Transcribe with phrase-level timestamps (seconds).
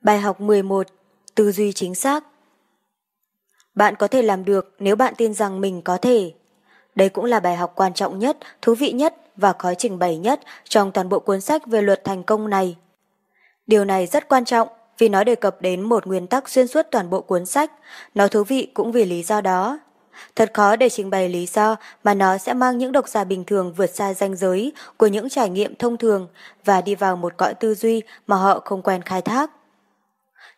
[0.00, 0.86] Bài học 11
[1.34, 2.24] Tư duy chính xác
[3.74, 6.32] Bạn có thể làm được nếu bạn tin rằng mình có thể.
[6.94, 10.16] Đây cũng là bài học quan trọng nhất, thú vị nhất và khó trình bày
[10.16, 12.76] nhất trong toàn bộ cuốn sách về luật thành công này.
[13.66, 14.68] Điều này rất quan trọng
[14.98, 17.72] vì nó đề cập đến một nguyên tắc xuyên suốt toàn bộ cuốn sách,
[18.14, 19.78] nó thú vị cũng vì lý do đó.
[20.36, 23.44] Thật khó để trình bày lý do mà nó sẽ mang những độc giả bình
[23.44, 26.28] thường vượt xa ranh giới của những trải nghiệm thông thường
[26.64, 29.50] và đi vào một cõi tư duy mà họ không quen khai thác.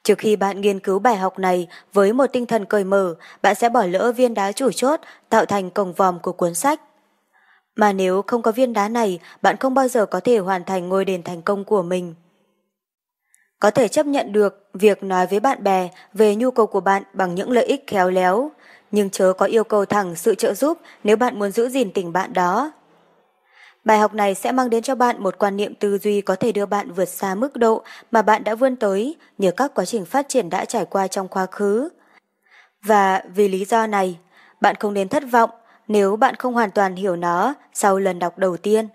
[0.04, 3.54] Trước khi bạn nghiên cứu bài học này với một tinh thần cởi mở, bạn
[3.54, 6.80] sẽ bỏ lỡ viên đá chủ chốt tạo thành cổng vòm của cuốn sách.
[7.76, 10.88] Mà nếu không có viên đá này, bạn không bao giờ có thể hoàn thành
[10.88, 12.14] ngôi đền thành công của mình.
[13.60, 17.02] Có thể chấp nhận được việc nói với bạn bè về nhu cầu của bạn
[17.12, 18.50] bằng những lợi ích khéo léo,
[18.90, 22.12] nhưng chớ có yêu cầu thẳng sự trợ giúp nếu bạn muốn giữ gìn tình
[22.12, 22.72] bạn đó.
[23.84, 26.52] Bài học này sẽ mang đến cho bạn một quan niệm tư duy có thể
[26.52, 30.04] đưa bạn vượt xa mức độ mà bạn đã vươn tới nhờ các quá trình
[30.04, 31.88] phát triển đã trải qua trong quá khứ.
[32.82, 34.18] Và vì lý do này,
[34.60, 35.50] bạn không nên thất vọng
[35.88, 38.88] nếu bạn không hoàn toàn hiểu nó sau lần đọc đầu tiên.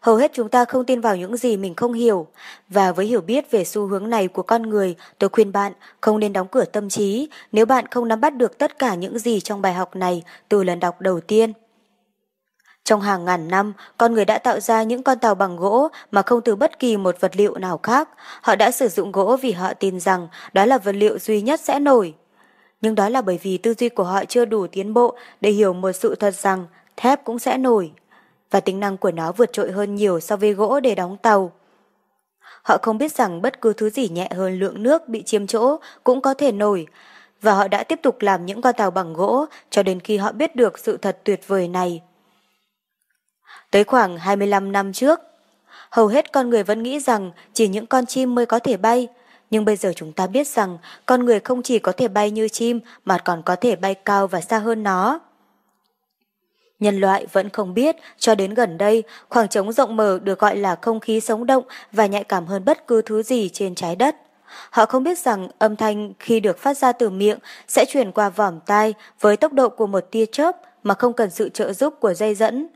[0.00, 2.26] Hầu hết chúng ta không tin vào những gì mình không hiểu,
[2.68, 6.18] và với hiểu biết về xu hướng này của con người, tôi khuyên bạn không
[6.18, 9.40] nên đóng cửa tâm trí nếu bạn không nắm bắt được tất cả những gì
[9.40, 11.52] trong bài học này từ lần đọc đầu tiên.
[12.84, 16.22] Trong hàng ngàn năm, con người đã tạo ra những con tàu bằng gỗ mà
[16.22, 18.08] không từ bất kỳ một vật liệu nào khác.
[18.42, 21.60] Họ đã sử dụng gỗ vì họ tin rằng đó là vật liệu duy nhất
[21.60, 22.14] sẽ nổi.
[22.80, 25.72] Nhưng đó là bởi vì tư duy của họ chưa đủ tiến bộ để hiểu
[25.72, 26.66] một sự thật rằng
[26.96, 27.92] thép cũng sẽ nổi.
[28.50, 31.52] Và tính năng của nó vượt trội hơn nhiều so với gỗ để đóng tàu.
[32.62, 35.76] Họ không biết rằng bất cứ thứ gì nhẹ hơn lượng nước bị chiếm chỗ
[36.04, 36.86] cũng có thể nổi,
[37.42, 40.32] và họ đã tiếp tục làm những con tàu bằng gỗ cho đến khi họ
[40.32, 42.02] biết được sự thật tuyệt vời này.
[43.72, 45.20] Tới khoảng 25 năm trước,
[45.90, 49.08] hầu hết con người vẫn nghĩ rằng chỉ những con chim mới có thể bay,
[49.50, 52.48] nhưng bây giờ chúng ta biết rằng con người không chỉ có thể bay như
[52.48, 55.20] chim mà còn có thể bay cao và xa hơn nó.
[56.80, 60.56] Nhân loại vẫn không biết, cho đến gần đây, khoảng trống rộng mở được gọi
[60.56, 63.96] là không khí sống động và nhạy cảm hơn bất cứ thứ gì trên trái
[63.96, 64.16] đất.
[64.70, 67.38] Họ không biết rằng âm thanh khi được phát ra từ miệng
[67.68, 71.30] sẽ truyền qua vòm tai với tốc độ của một tia chớp mà không cần
[71.30, 72.68] sự trợ giúp của dây dẫn.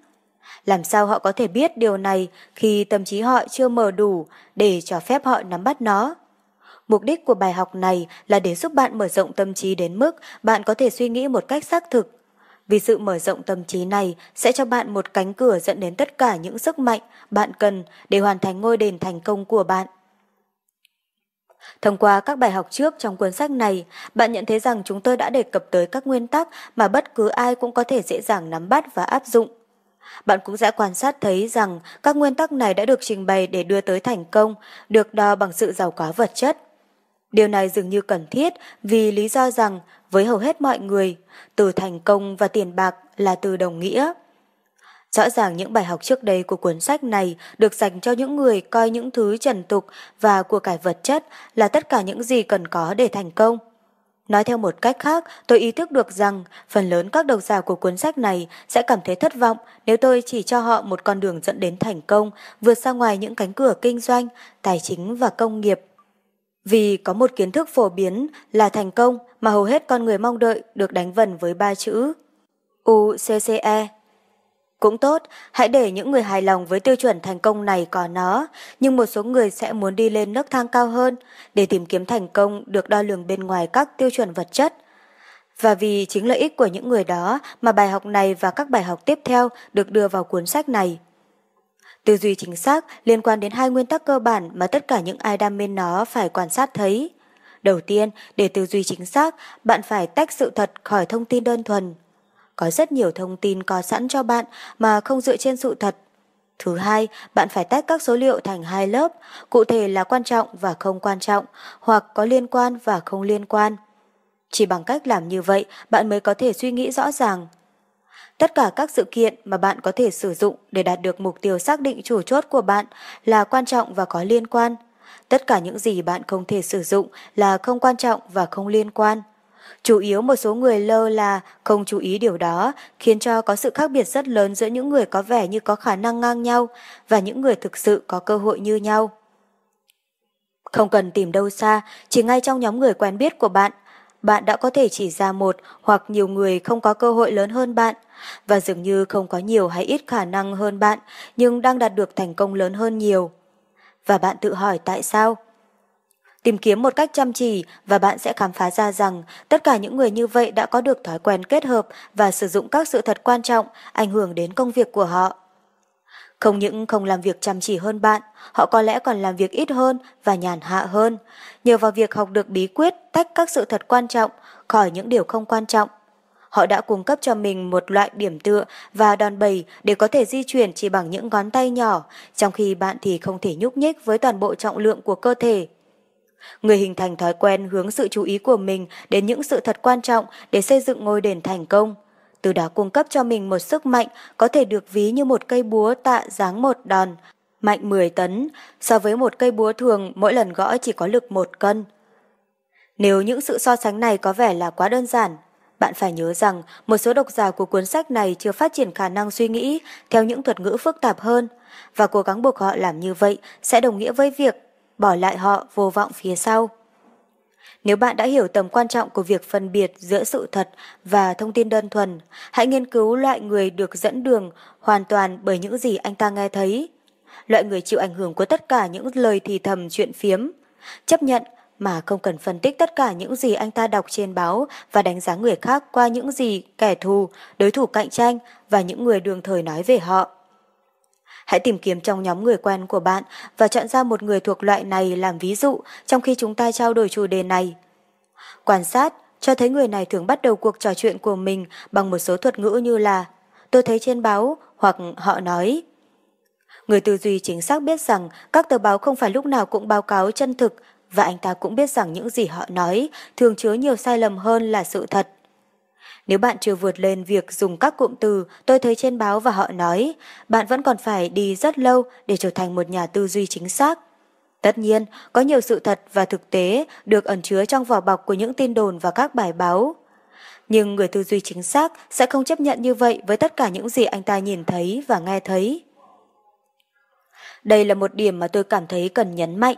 [0.65, 4.27] Làm sao họ có thể biết điều này khi tâm trí họ chưa mở đủ
[4.57, 6.15] để cho phép họ nắm bắt nó?
[6.89, 9.99] Mục đích của bài học này là để giúp bạn mở rộng tâm trí đến
[9.99, 12.13] mức bạn có thể suy nghĩ một cách xác thực.
[12.69, 15.95] Vì sự mở rộng tâm trí này sẽ cho bạn một cánh cửa dẫn đến
[15.95, 19.65] tất cả những sức mạnh bạn cần để hoàn thành ngôi đền thành công của
[19.65, 19.87] bạn.
[21.83, 25.01] Thông qua các bài học trước trong cuốn sách này, bạn nhận thấy rằng chúng
[25.01, 28.03] tôi đã đề cập tới các nguyên tắc mà bất cứ ai cũng có thể
[28.03, 29.49] dễ dàng nắm bắt và áp dụng.
[30.27, 33.47] Bạn cũng sẽ quan sát thấy rằng các nguyên tắc này đã được trình bày
[33.47, 34.55] để đưa tới thành công,
[34.89, 36.59] được đo bằng sự giàu có vật chất.
[37.33, 38.53] Điều này dường như cần thiết
[38.83, 39.81] vì lý do rằng
[40.11, 41.17] với hầu hết mọi người,
[41.57, 44.13] từ thành công và tiền bạc là từ đồng nghĩa.
[45.13, 48.37] Rõ ràng những bài học trước đây của cuốn sách này được dành cho những
[48.37, 49.87] người coi những thứ trần tục
[50.21, 51.25] và của cải vật chất
[51.55, 53.59] là tất cả những gì cần có để thành công.
[54.29, 57.61] Nói theo một cách khác, tôi ý thức được rằng phần lớn các độc giả
[57.61, 59.57] của cuốn sách này sẽ cảm thấy thất vọng
[59.87, 63.19] nếu tôi chỉ cho họ một con đường dẫn đến thành công, vượt ra ngoài
[63.19, 64.29] những cánh cửa kinh doanh,
[64.63, 65.81] tài chính và công nghiệp.
[66.65, 70.19] Vì có một kiến thức phổ biến là thành công mà hầu hết con người
[70.19, 72.13] mong đợi được đánh vần với ba chữ
[72.91, 73.89] UCCE
[74.81, 75.23] cũng tốt,
[75.53, 78.47] hãy để những người hài lòng với tiêu chuẩn thành công này có nó,
[78.81, 81.17] nhưng một số người sẽ muốn đi lên nấc thang cao hơn
[81.55, 84.75] để tìm kiếm thành công được đo lường bên ngoài các tiêu chuẩn vật chất.
[85.61, 88.71] Và vì chính lợi ích của những người đó mà bài học này và các
[88.71, 90.99] bài học tiếp theo được đưa vào cuốn sách này.
[92.05, 95.01] Tư duy chính xác liên quan đến hai nguyên tắc cơ bản mà tất cả
[95.01, 97.11] những ai đam mê nó phải quan sát thấy.
[97.63, 99.35] Đầu tiên, để tư duy chính xác,
[99.65, 101.95] bạn phải tách sự thật khỏi thông tin đơn thuần.
[102.57, 104.45] Có rất nhiều thông tin có sẵn cho bạn
[104.79, 105.97] mà không dựa trên sự thật.
[106.59, 109.13] Thứ hai, bạn phải tách các số liệu thành hai lớp,
[109.51, 111.45] cụ thể là quan trọng và không quan trọng,
[111.81, 113.77] hoặc có liên quan và không liên quan.
[114.51, 117.47] Chỉ bằng cách làm như vậy, bạn mới có thể suy nghĩ rõ ràng.
[118.39, 121.41] Tất cả các sự kiện mà bạn có thể sử dụng để đạt được mục
[121.41, 122.87] tiêu xác định chủ chốt của bạn
[123.25, 124.77] là quan trọng và có liên quan.
[125.29, 128.69] Tất cả những gì bạn không thể sử dụng là không quan trọng và không
[128.69, 129.23] liên quan.
[129.87, 133.57] Chủ yếu một số người lơ là không chú ý điều đó, khiến cho có
[133.57, 136.43] sự khác biệt rất lớn giữa những người có vẻ như có khả năng ngang
[136.43, 136.69] nhau
[137.09, 139.11] và những người thực sự có cơ hội như nhau.
[140.73, 143.73] Không cần tìm đâu xa, chỉ ngay trong nhóm người quen biết của bạn,
[144.23, 147.51] bạn đã có thể chỉ ra một hoặc nhiều người không có cơ hội lớn
[147.51, 147.95] hơn bạn,
[148.47, 150.99] và dường như không có nhiều hay ít khả năng hơn bạn,
[151.37, 153.31] nhưng đang đạt được thành công lớn hơn nhiều.
[154.07, 155.37] Và bạn tự hỏi tại sao?
[156.47, 159.77] Tìm kiếm một cách chăm chỉ và bạn sẽ khám phá ra rằng tất cả
[159.77, 162.89] những người như vậy đã có được thói quen kết hợp và sử dụng các
[162.89, 165.37] sự thật quan trọng ảnh hưởng đến công việc của họ.
[166.41, 168.23] Không những không làm việc chăm chỉ hơn bạn,
[168.53, 171.19] họ có lẽ còn làm việc ít hơn và nhàn hạ hơn,
[171.65, 174.31] nhờ vào việc học được bí quyết tách các sự thật quan trọng
[174.69, 175.89] khỏi những điều không quan trọng.
[176.51, 178.65] Họ đã cung cấp cho mình một loại điểm tựa
[178.95, 182.05] và đòn bẩy để có thể di chuyển chỉ bằng những ngón tay nhỏ,
[182.37, 185.35] trong khi bạn thì không thể nhúc nhích với toàn bộ trọng lượng của cơ
[185.35, 185.67] thể.
[186.63, 189.83] Người hình thành thói quen hướng sự chú ý của mình đến những sự thật
[189.83, 191.95] quan trọng để xây dựng ngôi đền thành công.
[192.43, 194.07] Từ đó cung cấp cho mình một sức mạnh
[194.37, 197.17] có thể được ví như một cây búa tạ dáng một đòn,
[197.61, 198.49] mạnh 10 tấn,
[198.81, 201.85] so với một cây búa thường mỗi lần gõ chỉ có lực một cân.
[202.99, 205.37] Nếu những sự so sánh này có vẻ là quá đơn giản,
[205.79, 208.95] bạn phải nhớ rằng một số độc giả của cuốn sách này chưa phát triển
[208.95, 211.49] khả năng suy nghĩ theo những thuật ngữ phức tạp hơn,
[211.97, 214.66] và cố gắng buộc họ làm như vậy sẽ đồng nghĩa với việc
[214.99, 216.71] bỏ lại họ vô vọng phía sau.
[217.85, 220.71] Nếu bạn đã hiểu tầm quan trọng của việc phân biệt giữa sự thật
[221.05, 222.21] và thông tin đơn thuần,
[222.53, 224.51] hãy nghiên cứu loại người được dẫn đường
[224.81, 226.89] hoàn toàn bởi những gì anh ta nghe thấy.
[227.47, 230.51] Loại người chịu ảnh hưởng của tất cả những lời thì thầm chuyện phiếm.
[231.07, 231.43] Chấp nhận
[231.79, 235.03] mà không cần phân tích tất cả những gì anh ta đọc trên báo và
[235.03, 237.29] đánh giá người khác qua những gì kẻ thù,
[237.59, 238.39] đối thủ cạnh tranh
[238.71, 240.36] và những người đường thời nói về họ.
[241.47, 243.23] Hãy tìm kiếm trong nhóm người quen của bạn
[243.59, 246.73] và chọn ra một người thuộc loại này làm ví dụ trong khi chúng ta
[246.73, 247.75] trao đổi chủ đề này.
[248.65, 252.11] Quan sát, cho thấy người này thường bắt đầu cuộc trò chuyện của mình bằng
[252.11, 253.25] một số thuật ngữ như là,
[253.71, 255.83] tôi thấy trên báo hoặc họ nói.
[256.87, 259.89] Người tư duy chính xác biết rằng các tờ báo không phải lúc nào cũng
[259.89, 260.75] báo cáo chân thực
[261.13, 264.39] và anh ta cũng biết rằng những gì họ nói thường chứa nhiều sai lầm
[264.39, 265.29] hơn là sự thật.
[266.27, 269.51] Nếu bạn chưa vượt lên việc dùng các cụm từ tôi thấy trên báo và
[269.51, 270.15] họ nói,
[270.49, 273.69] bạn vẫn còn phải đi rất lâu để trở thành một nhà tư duy chính
[273.69, 273.99] xác.
[274.61, 278.27] Tất nhiên, có nhiều sự thật và thực tế được ẩn chứa trong vỏ bọc
[278.27, 279.97] của những tin đồn và các bài báo.
[280.69, 283.69] Nhưng người tư duy chính xác sẽ không chấp nhận như vậy với tất cả
[283.69, 285.85] những gì anh ta nhìn thấy và nghe thấy.
[287.65, 289.77] Đây là một điểm mà tôi cảm thấy cần nhấn mạnh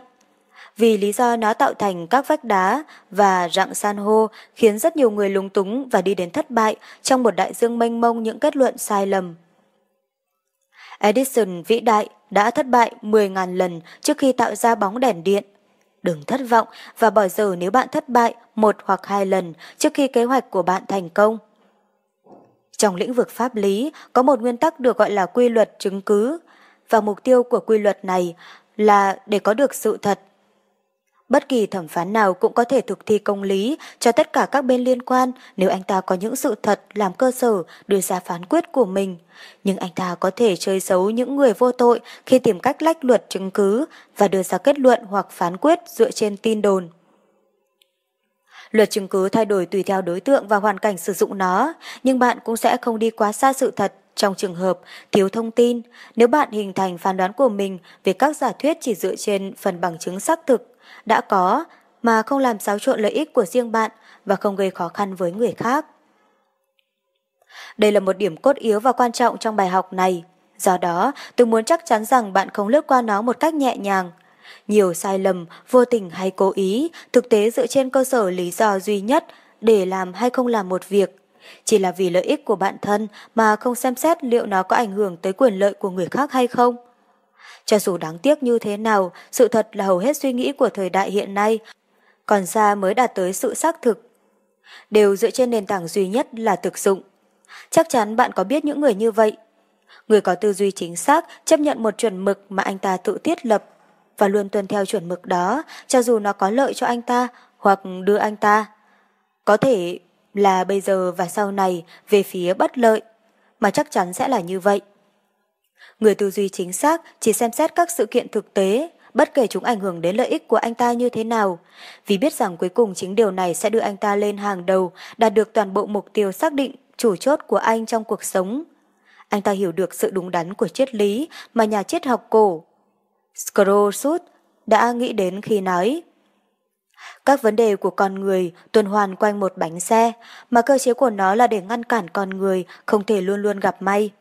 [0.79, 4.97] vì lý do nó tạo thành các vách đá và rặng san hô khiến rất
[4.97, 8.23] nhiều người lúng túng và đi đến thất bại trong một đại dương mênh mông
[8.23, 9.35] những kết luận sai lầm.
[10.99, 15.43] Edison vĩ đại đã thất bại 10.000 lần trước khi tạo ra bóng đèn điện.
[16.03, 16.67] Đừng thất vọng
[16.99, 20.51] và bỏ giờ nếu bạn thất bại một hoặc hai lần trước khi kế hoạch
[20.51, 21.37] của bạn thành công.
[22.77, 26.01] Trong lĩnh vực pháp lý, có một nguyên tắc được gọi là quy luật chứng
[26.01, 26.39] cứ,
[26.89, 28.35] và mục tiêu của quy luật này
[28.77, 30.19] là để có được sự thật
[31.29, 34.45] Bất kỳ thẩm phán nào cũng có thể thực thi công lý cho tất cả
[34.45, 38.01] các bên liên quan nếu anh ta có những sự thật làm cơ sở đưa
[38.01, 39.17] ra phán quyết của mình.
[39.63, 43.05] Nhưng anh ta có thể chơi xấu những người vô tội khi tìm cách lách
[43.05, 43.85] luật chứng cứ
[44.17, 46.89] và đưa ra kết luận hoặc phán quyết dựa trên tin đồn.
[48.71, 51.73] Luật chứng cứ thay đổi tùy theo đối tượng và hoàn cảnh sử dụng nó,
[52.03, 54.79] nhưng bạn cũng sẽ không đi quá xa sự thật trong trường hợp
[55.11, 55.81] thiếu thông tin
[56.15, 59.53] nếu bạn hình thành phán đoán của mình về các giả thuyết chỉ dựa trên
[59.55, 60.68] phần bằng chứng xác thực
[61.05, 61.65] đã có
[62.03, 63.91] mà không làm xáo trộn lợi ích của riêng bạn
[64.25, 65.85] và không gây khó khăn với người khác.
[67.77, 70.23] Đây là một điểm cốt yếu và quan trọng trong bài học này.
[70.57, 73.77] Do đó, tôi muốn chắc chắn rằng bạn không lướt qua nó một cách nhẹ
[73.77, 74.11] nhàng.
[74.67, 78.51] Nhiều sai lầm, vô tình hay cố ý, thực tế dựa trên cơ sở lý
[78.51, 79.25] do duy nhất
[79.61, 81.15] để làm hay không làm một việc.
[81.65, 84.75] Chỉ là vì lợi ích của bản thân mà không xem xét liệu nó có
[84.75, 86.75] ảnh hưởng tới quyền lợi của người khác hay không.
[87.69, 90.69] Cho dù đáng tiếc như thế nào, sự thật là hầu hết suy nghĩ của
[90.69, 91.59] thời đại hiện nay,
[92.25, 94.09] còn xa mới đạt tới sự xác thực.
[94.89, 97.01] Đều dựa trên nền tảng duy nhất là thực dụng.
[97.69, 99.37] Chắc chắn bạn có biết những người như vậy.
[100.07, 103.17] Người có tư duy chính xác chấp nhận một chuẩn mực mà anh ta tự
[103.23, 103.63] thiết lập
[104.17, 107.27] và luôn tuân theo chuẩn mực đó cho dù nó có lợi cho anh ta
[107.57, 108.65] hoặc đưa anh ta.
[109.45, 109.99] Có thể
[110.33, 113.01] là bây giờ và sau này về phía bất lợi,
[113.59, 114.81] mà chắc chắn sẽ là như vậy.
[115.99, 119.47] Người tư duy chính xác chỉ xem xét các sự kiện thực tế, bất kể
[119.47, 121.59] chúng ảnh hưởng đến lợi ích của anh ta như thế nào,
[122.07, 124.91] vì biết rằng cuối cùng chính điều này sẽ đưa anh ta lên hàng đầu,
[125.17, 128.63] đạt được toàn bộ mục tiêu xác định chủ chốt của anh trong cuộc sống.
[129.29, 132.63] Anh ta hiểu được sự đúng đắn của triết lý mà nhà triết học cổ
[133.35, 134.21] Scrosut
[134.67, 136.03] đã nghĩ đến khi nói
[137.25, 140.11] các vấn đề của con người tuần hoàn quanh một bánh xe,
[140.49, 143.59] mà cơ chế của nó là để ngăn cản con người không thể luôn luôn
[143.59, 144.11] gặp may.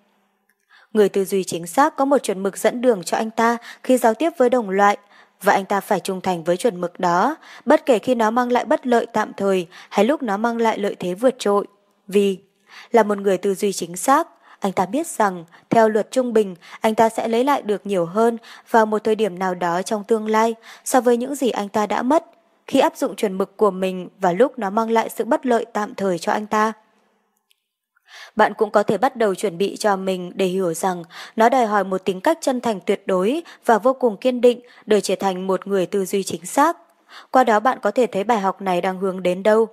[0.93, 3.99] Người tư duy chính xác có một chuẩn mực dẫn đường cho anh ta khi
[3.99, 4.97] giao tiếp với đồng loại,
[5.43, 8.53] và anh ta phải trung thành với chuẩn mực đó, bất kể khi nó mang
[8.53, 11.67] lại bất lợi tạm thời hay lúc nó mang lại lợi thế vượt trội.
[12.07, 12.39] Vì,
[12.91, 14.29] là một người tư duy chính xác,
[14.61, 18.07] anh ta biết rằng, theo luật trung bình, anh ta sẽ lấy lại được nhiều
[18.07, 18.39] hơn
[18.71, 20.55] vào một thời điểm nào đó trong tương lai
[20.85, 22.25] so với những gì anh ta đã mất
[22.67, 25.67] khi áp dụng chuẩn mực của mình và lúc nó mang lại sự bất lợi
[25.73, 26.73] tạm thời cho anh ta.
[28.37, 31.05] Bạn cũng có thể bắt đầu chuẩn bị cho mình để hiểu rằng
[31.37, 34.61] nó đòi hỏi một tính cách chân thành tuyệt đối và vô cùng kiên định
[34.87, 36.77] để trở thành một người tư duy chính xác.
[37.31, 39.69] Qua đó bạn có thể thấy bài học này đang hướng đến đâu.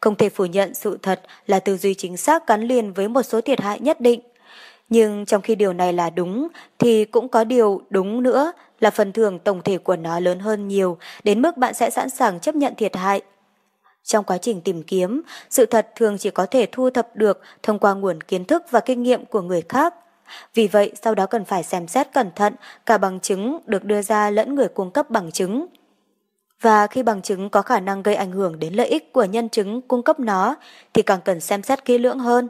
[0.00, 3.22] Không thể phủ nhận sự thật là tư duy chính xác gắn liền với một
[3.22, 4.20] số thiệt hại nhất định.
[4.88, 9.12] Nhưng trong khi điều này là đúng, thì cũng có điều đúng nữa là phần
[9.12, 12.54] thưởng tổng thể của nó lớn hơn nhiều, đến mức bạn sẽ sẵn sàng chấp
[12.54, 13.22] nhận thiệt hại.
[14.04, 17.78] Trong quá trình tìm kiếm, sự thật thường chỉ có thể thu thập được thông
[17.78, 19.94] qua nguồn kiến thức và kinh nghiệm của người khác.
[20.54, 22.54] Vì vậy, sau đó cần phải xem xét cẩn thận
[22.86, 25.66] cả bằng chứng được đưa ra lẫn người cung cấp bằng chứng.
[26.60, 29.48] Và khi bằng chứng có khả năng gây ảnh hưởng đến lợi ích của nhân
[29.48, 30.56] chứng cung cấp nó,
[30.94, 32.48] thì càng cần xem xét kỹ lưỡng hơn.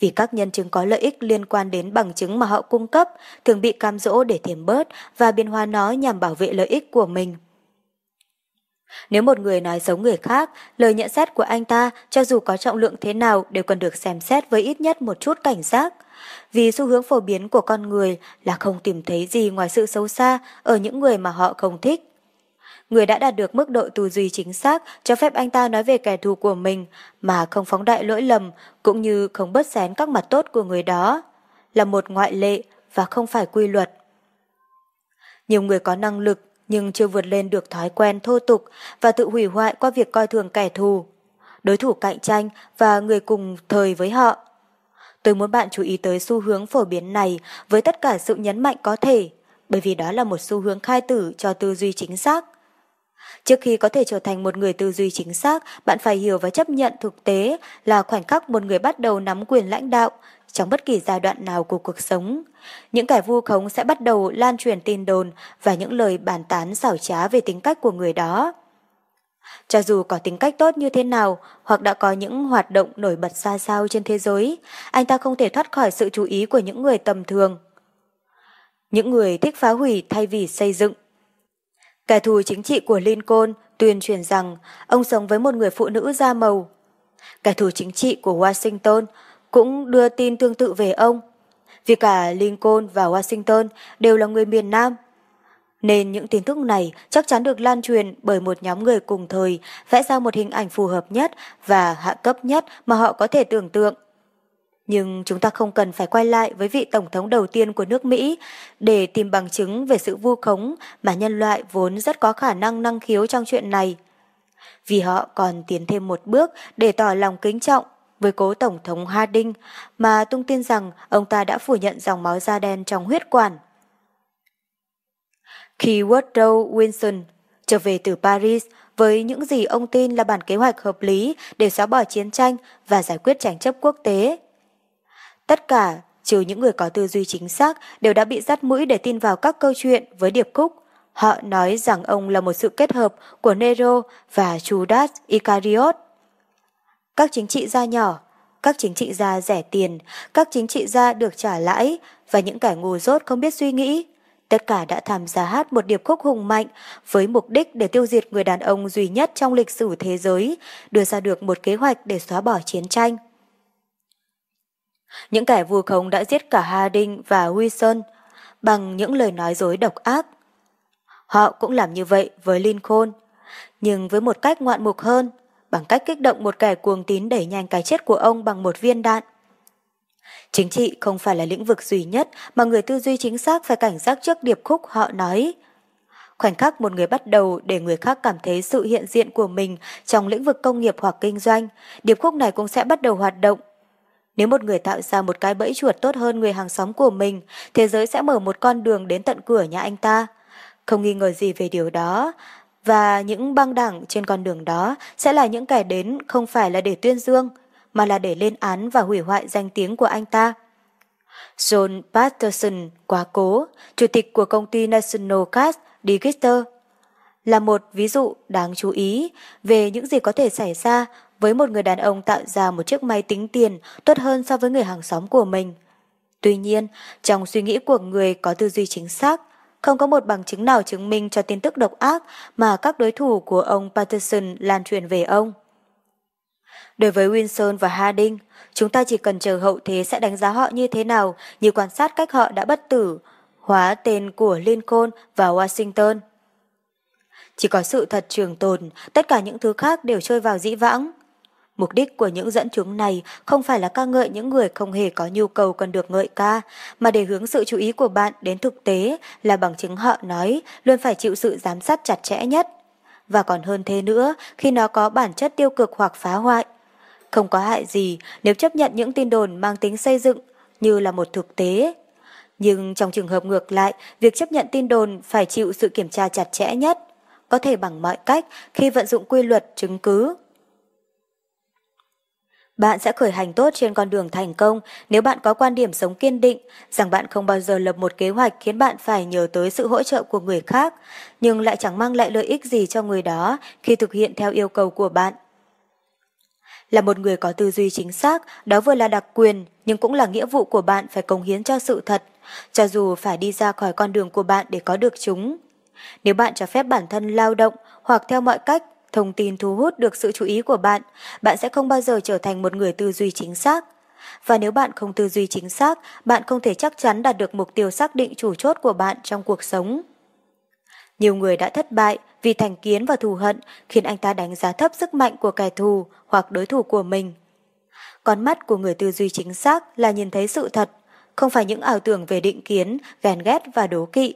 [0.00, 2.86] Vì các nhân chứng có lợi ích liên quan đến bằng chứng mà họ cung
[2.86, 3.08] cấp
[3.44, 6.66] thường bị cam dỗ để thêm bớt và biên hóa nó nhằm bảo vệ lợi
[6.66, 7.36] ích của mình.
[9.10, 12.40] Nếu một người nói giống người khác, lời nhận xét của anh ta cho dù
[12.40, 15.38] có trọng lượng thế nào đều cần được xem xét với ít nhất một chút
[15.44, 15.94] cảnh giác.
[16.52, 19.86] Vì xu hướng phổ biến của con người là không tìm thấy gì ngoài sự
[19.86, 22.08] xấu xa ở những người mà họ không thích.
[22.90, 25.82] Người đã đạt được mức độ tư duy chính xác cho phép anh ta nói
[25.82, 26.86] về kẻ thù của mình
[27.20, 28.50] mà không phóng đại lỗi lầm
[28.82, 31.22] cũng như không bớt xén các mặt tốt của người đó.
[31.74, 32.62] Là một ngoại lệ
[32.94, 33.92] và không phải quy luật.
[35.48, 38.64] Nhiều người có năng lực nhưng chưa vượt lên được thói quen thô tục
[39.00, 41.06] và tự hủy hoại qua việc coi thường kẻ thù,
[41.62, 42.48] đối thủ cạnh tranh
[42.78, 44.36] và người cùng thời với họ.
[45.22, 48.34] Tôi muốn bạn chú ý tới xu hướng phổ biến này với tất cả sự
[48.34, 49.30] nhấn mạnh có thể,
[49.68, 52.44] bởi vì đó là một xu hướng khai tử cho tư duy chính xác.
[53.44, 56.38] Trước khi có thể trở thành một người tư duy chính xác, bạn phải hiểu
[56.38, 59.90] và chấp nhận thực tế là khoảnh khắc một người bắt đầu nắm quyền lãnh
[59.90, 60.10] đạo
[60.52, 62.42] trong bất kỳ giai đoạn nào của cuộc sống.
[62.92, 65.32] Những kẻ vu khống sẽ bắt đầu lan truyền tin đồn
[65.62, 68.52] và những lời bàn tán xảo trá về tính cách của người đó.
[69.68, 72.92] Cho dù có tính cách tốt như thế nào hoặc đã có những hoạt động
[72.96, 74.58] nổi bật xa sao trên thế giới,
[74.90, 77.58] anh ta không thể thoát khỏi sự chú ý của những người tầm thường.
[78.90, 80.92] Những người thích phá hủy thay vì xây dựng.
[82.06, 84.56] Kẻ thù chính trị của Lincoln tuyên truyền rằng
[84.86, 86.70] ông sống với một người phụ nữ da màu.
[87.44, 89.06] Kẻ thù chính trị của Washington
[89.52, 91.20] cũng đưa tin tương tự về ông,
[91.86, 93.68] vì cả Lincoln và Washington
[94.00, 94.96] đều là người miền Nam.
[95.82, 99.28] Nên những tin tức này chắc chắn được lan truyền bởi một nhóm người cùng
[99.28, 101.32] thời vẽ ra một hình ảnh phù hợp nhất
[101.66, 103.94] và hạ cấp nhất mà họ có thể tưởng tượng.
[104.86, 107.84] Nhưng chúng ta không cần phải quay lại với vị tổng thống đầu tiên của
[107.84, 108.38] nước Mỹ
[108.80, 112.54] để tìm bằng chứng về sự vu khống mà nhân loại vốn rất có khả
[112.54, 113.96] năng năng khiếu trong chuyện này.
[114.86, 117.84] Vì họ còn tiến thêm một bước để tỏ lòng kính trọng
[118.22, 119.52] với cố Tổng thống Harding
[119.98, 123.30] mà tung tin rằng ông ta đã phủ nhận dòng máu da đen trong huyết
[123.30, 123.58] quản.
[125.78, 127.22] Khi Woodrow Wilson
[127.66, 128.64] trở về từ Paris
[128.96, 132.30] với những gì ông tin là bản kế hoạch hợp lý để xóa bỏ chiến
[132.30, 132.56] tranh
[132.88, 134.38] và giải quyết tranh chấp quốc tế.
[135.46, 138.86] Tất cả, trừ những người có tư duy chính xác, đều đã bị dắt mũi
[138.86, 140.72] để tin vào các câu chuyện với điệp khúc.
[141.12, 144.02] Họ nói rằng ông là một sự kết hợp của Nero
[144.34, 145.96] và Judas Iscariot.
[147.16, 148.20] Các chính trị gia nhỏ,
[148.62, 149.98] các chính trị gia rẻ tiền,
[150.34, 151.98] các chính trị gia được trả lãi
[152.30, 154.06] và những kẻ ngu dốt không biết suy nghĩ.
[154.48, 156.66] Tất cả đã tham gia hát một điệp khúc hùng mạnh
[157.10, 160.18] với mục đích để tiêu diệt người đàn ông duy nhất trong lịch sử thế
[160.18, 160.56] giới,
[160.90, 163.16] đưa ra được một kế hoạch để xóa bỏ chiến tranh.
[165.30, 168.02] Những kẻ vu khống đã giết cả Harding và Wilson
[168.62, 170.26] bằng những lời nói dối độc ác.
[171.26, 173.12] Họ cũng làm như vậy với Lincoln,
[173.80, 175.30] nhưng với một cách ngoạn mục hơn–
[175.72, 178.62] bằng cách kích động một kẻ cuồng tín đẩy nhanh cái chết của ông bằng
[178.62, 179.22] một viên đạn.
[180.52, 183.64] Chính trị không phải là lĩnh vực duy nhất mà người tư duy chính xác
[183.64, 185.54] phải cảnh giác trước điệp khúc họ nói.
[186.38, 189.48] Khoảnh khắc một người bắt đầu để người khác cảm thấy sự hiện diện của
[189.48, 189.76] mình
[190.06, 191.68] trong lĩnh vực công nghiệp hoặc kinh doanh,
[192.02, 193.58] điệp khúc này cũng sẽ bắt đầu hoạt động.
[194.36, 197.10] Nếu một người tạo ra một cái bẫy chuột tốt hơn người hàng xóm của
[197.10, 197.40] mình,
[197.74, 200.26] thế giới sẽ mở một con đường đến tận cửa nhà anh ta.
[200.86, 202.32] Không nghi ngờ gì về điều đó,
[202.84, 206.70] và những băng đảng trên con đường đó sẽ là những kẻ đến không phải
[206.70, 207.48] là để tuyên dương,
[207.92, 210.54] mà là để lên án và hủy hoại danh tiếng của anh ta.
[211.58, 216.62] John Patterson quá cố, chủ tịch của công ty National Cast Register,
[217.44, 221.06] là một ví dụ đáng chú ý về những gì có thể xảy ra
[221.40, 224.56] với một người đàn ông tạo ra một chiếc máy tính tiền tốt hơn so
[224.56, 225.74] với người hàng xóm của mình.
[226.40, 226.86] Tuy nhiên,
[227.22, 229.40] trong suy nghĩ của người có tư duy chính xác,
[229.82, 232.22] không có một bằng chứng nào chứng minh cho tin tức độc ác
[232.56, 235.52] mà các đối thủ của ông Patterson lan truyền về ông.
[236.98, 238.38] Đối với Wilson và Harding,
[238.74, 241.70] chúng ta chỉ cần chờ hậu thế sẽ đánh giá họ như thế nào như
[241.70, 243.18] quan sát cách họ đã bất tử,
[243.60, 246.18] hóa tên của Lincoln và Washington.
[247.56, 250.74] Chỉ có sự thật trường tồn, tất cả những thứ khác đều trôi vào dĩ
[250.74, 251.10] vãng.
[251.76, 254.92] Mục đích của những dẫn chứng này không phải là ca ngợi những người không
[254.92, 256.60] hề có nhu cầu cần được ngợi ca,
[257.00, 260.16] mà để hướng sự chú ý của bạn đến thực tế là bằng chứng họ
[260.22, 262.68] nói luôn phải chịu sự giám sát chặt chẽ nhất.
[263.28, 266.64] Và còn hơn thế nữa khi nó có bản chất tiêu cực hoặc phá hoại.
[267.30, 270.38] Không có hại gì nếu chấp nhận những tin đồn mang tính xây dựng
[270.80, 271.94] như là một thực tế.
[272.58, 276.08] Nhưng trong trường hợp ngược lại, việc chấp nhận tin đồn phải chịu sự kiểm
[276.08, 276.98] tra chặt chẽ nhất,
[277.48, 280.34] có thể bằng mọi cách khi vận dụng quy luật chứng cứ.
[282.76, 285.92] Bạn sẽ khởi hành tốt trên con đường thành công nếu bạn có quan điểm
[285.92, 286.58] sống kiên định
[286.90, 289.88] rằng bạn không bao giờ lập một kế hoạch khiến bạn phải nhờ tới sự
[289.88, 290.94] hỗ trợ của người khác,
[291.40, 294.50] nhưng lại chẳng mang lại lợi ích gì cho người đó khi thực hiện theo
[294.50, 295.34] yêu cầu của bạn.
[296.90, 300.14] Là một người có tư duy chính xác, đó vừa là đặc quyền, nhưng cũng
[300.14, 302.22] là nghĩa vụ của bạn phải cống hiến cho sự thật,
[302.72, 305.56] cho dù phải đi ra khỏi con đường của bạn để có được chúng.
[306.24, 309.76] Nếu bạn cho phép bản thân lao động hoặc theo mọi cách thông tin thu
[309.76, 311.02] hút được sự chú ý của bạn,
[311.42, 313.84] bạn sẽ không bao giờ trở thành một người tư duy chính xác.
[314.46, 317.54] Và nếu bạn không tư duy chính xác, bạn không thể chắc chắn đạt được
[317.54, 320.02] mục tiêu xác định chủ chốt của bạn trong cuộc sống.
[321.18, 324.54] Nhiều người đã thất bại vì thành kiến và thù hận khiến anh ta đánh
[324.54, 327.32] giá thấp sức mạnh của kẻ thù hoặc đối thủ của mình.
[328.24, 330.90] Con mắt của người tư duy chính xác là nhìn thấy sự thật,
[331.36, 334.34] không phải những ảo tưởng về định kiến, ghen ghét và đố kỵ.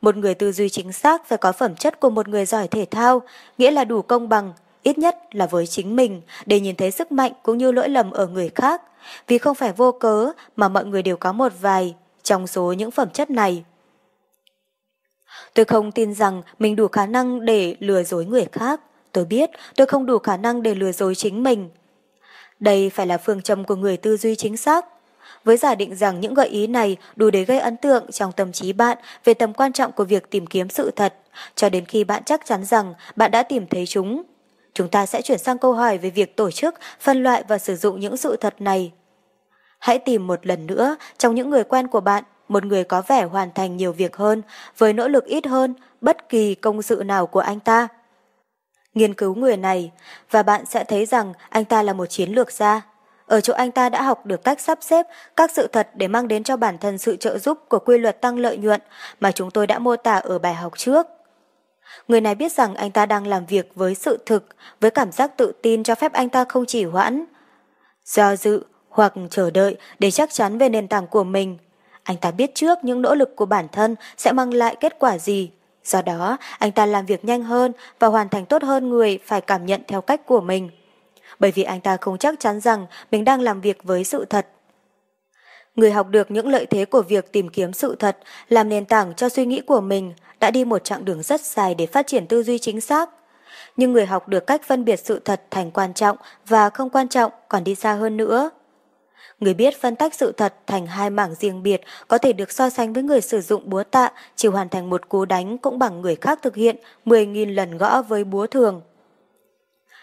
[0.00, 2.86] Một người tư duy chính xác phải có phẩm chất của một người giỏi thể
[2.90, 3.22] thao,
[3.58, 4.52] nghĩa là đủ công bằng,
[4.82, 8.10] ít nhất là với chính mình, để nhìn thấy sức mạnh cũng như lỗi lầm
[8.10, 8.82] ở người khác,
[9.26, 12.90] vì không phải vô cớ mà mọi người đều có một vài trong số những
[12.90, 13.64] phẩm chất này.
[15.54, 18.80] Tôi không tin rằng mình đủ khả năng để lừa dối người khác.
[19.12, 21.70] Tôi biết tôi không đủ khả năng để lừa dối chính mình.
[22.60, 24.86] Đây phải là phương châm của người tư duy chính xác
[25.48, 28.52] với giả định rằng những gợi ý này đủ để gây ấn tượng trong tâm
[28.52, 31.14] trí bạn về tầm quan trọng của việc tìm kiếm sự thật,
[31.54, 34.22] cho đến khi bạn chắc chắn rằng bạn đã tìm thấy chúng.
[34.74, 37.76] Chúng ta sẽ chuyển sang câu hỏi về việc tổ chức, phân loại và sử
[37.76, 38.92] dụng những sự thật này.
[39.78, 43.24] Hãy tìm một lần nữa trong những người quen của bạn, một người có vẻ
[43.24, 44.42] hoàn thành nhiều việc hơn,
[44.78, 47.88] với nỗ lực ít hơn bất kỳ công sự nào của anh ta.
[48.94, 49.92] Nghiên cứu người này,
[50.30, 52.97] và bạn sẽ thấy rằng anh ta là một chiến lược gia.
[53.28, 56.28] Ở chỗ anh ta đã học được cách sắp xếp các sự thật để mang
[56.28, 58.80] đến cho bản thân sự trợ giúp của quy luật tăng lợi nhuận
[59.20, 61.06] mà chúng tôi đã mô tả ở bài học trước.
[62.08, 64.44] Người này biết rằng anh ta đang làm việc với sự thực,
[64.80, 67.24] với cảm giác tự tin cho phép anh ta không chỉ hoãn,
[68.04, 71.58] do dự hoặc chờ đợi để chắc chắn về nền tảng của mình.
[72.02, 75.18] Anh ta biết trước những nỗ lực của bản thân sẽ mang lại kết quả
[75.18, 75.50] gì.
[75.84, 79.40] Do đó, anh ta làm việc nhanh hơn và hoàn thành tốt hơn người phải
[79.40, 80.70] cảm nhận theo cách của mình
[81.38, 84.46] bởi vì anh ta không chắc chắn rằng mình đang làm việc với sự thật.
[85.76, 89.14] Người học được những lợi thế của việc tìm kiếm sự thật, làm nền tảng
[89.14, 92.26] cho suy nghĩ của mình, đã đi một chặng đường rất dài để phát triển
[92.26, 93.10] tư duy chính xác.
[93.76, 97.08] Nhưng người học được cách phân biệt sự thật thành quan trọng và không quan
[97.08, 98.50] trọng còn đi xa hơn nữa.
[99.40, 102.70] Người biết phân tách sự thật thành hai mảng riêng biệt có thể được so
[102.70, 106.00] sánh với người sử dụng búa tạ, chỉ hoàn thành một cú đánh cũng bằng
[106.00, 108.82] người khác thực hiện 10.000 lần gõ với búa thường.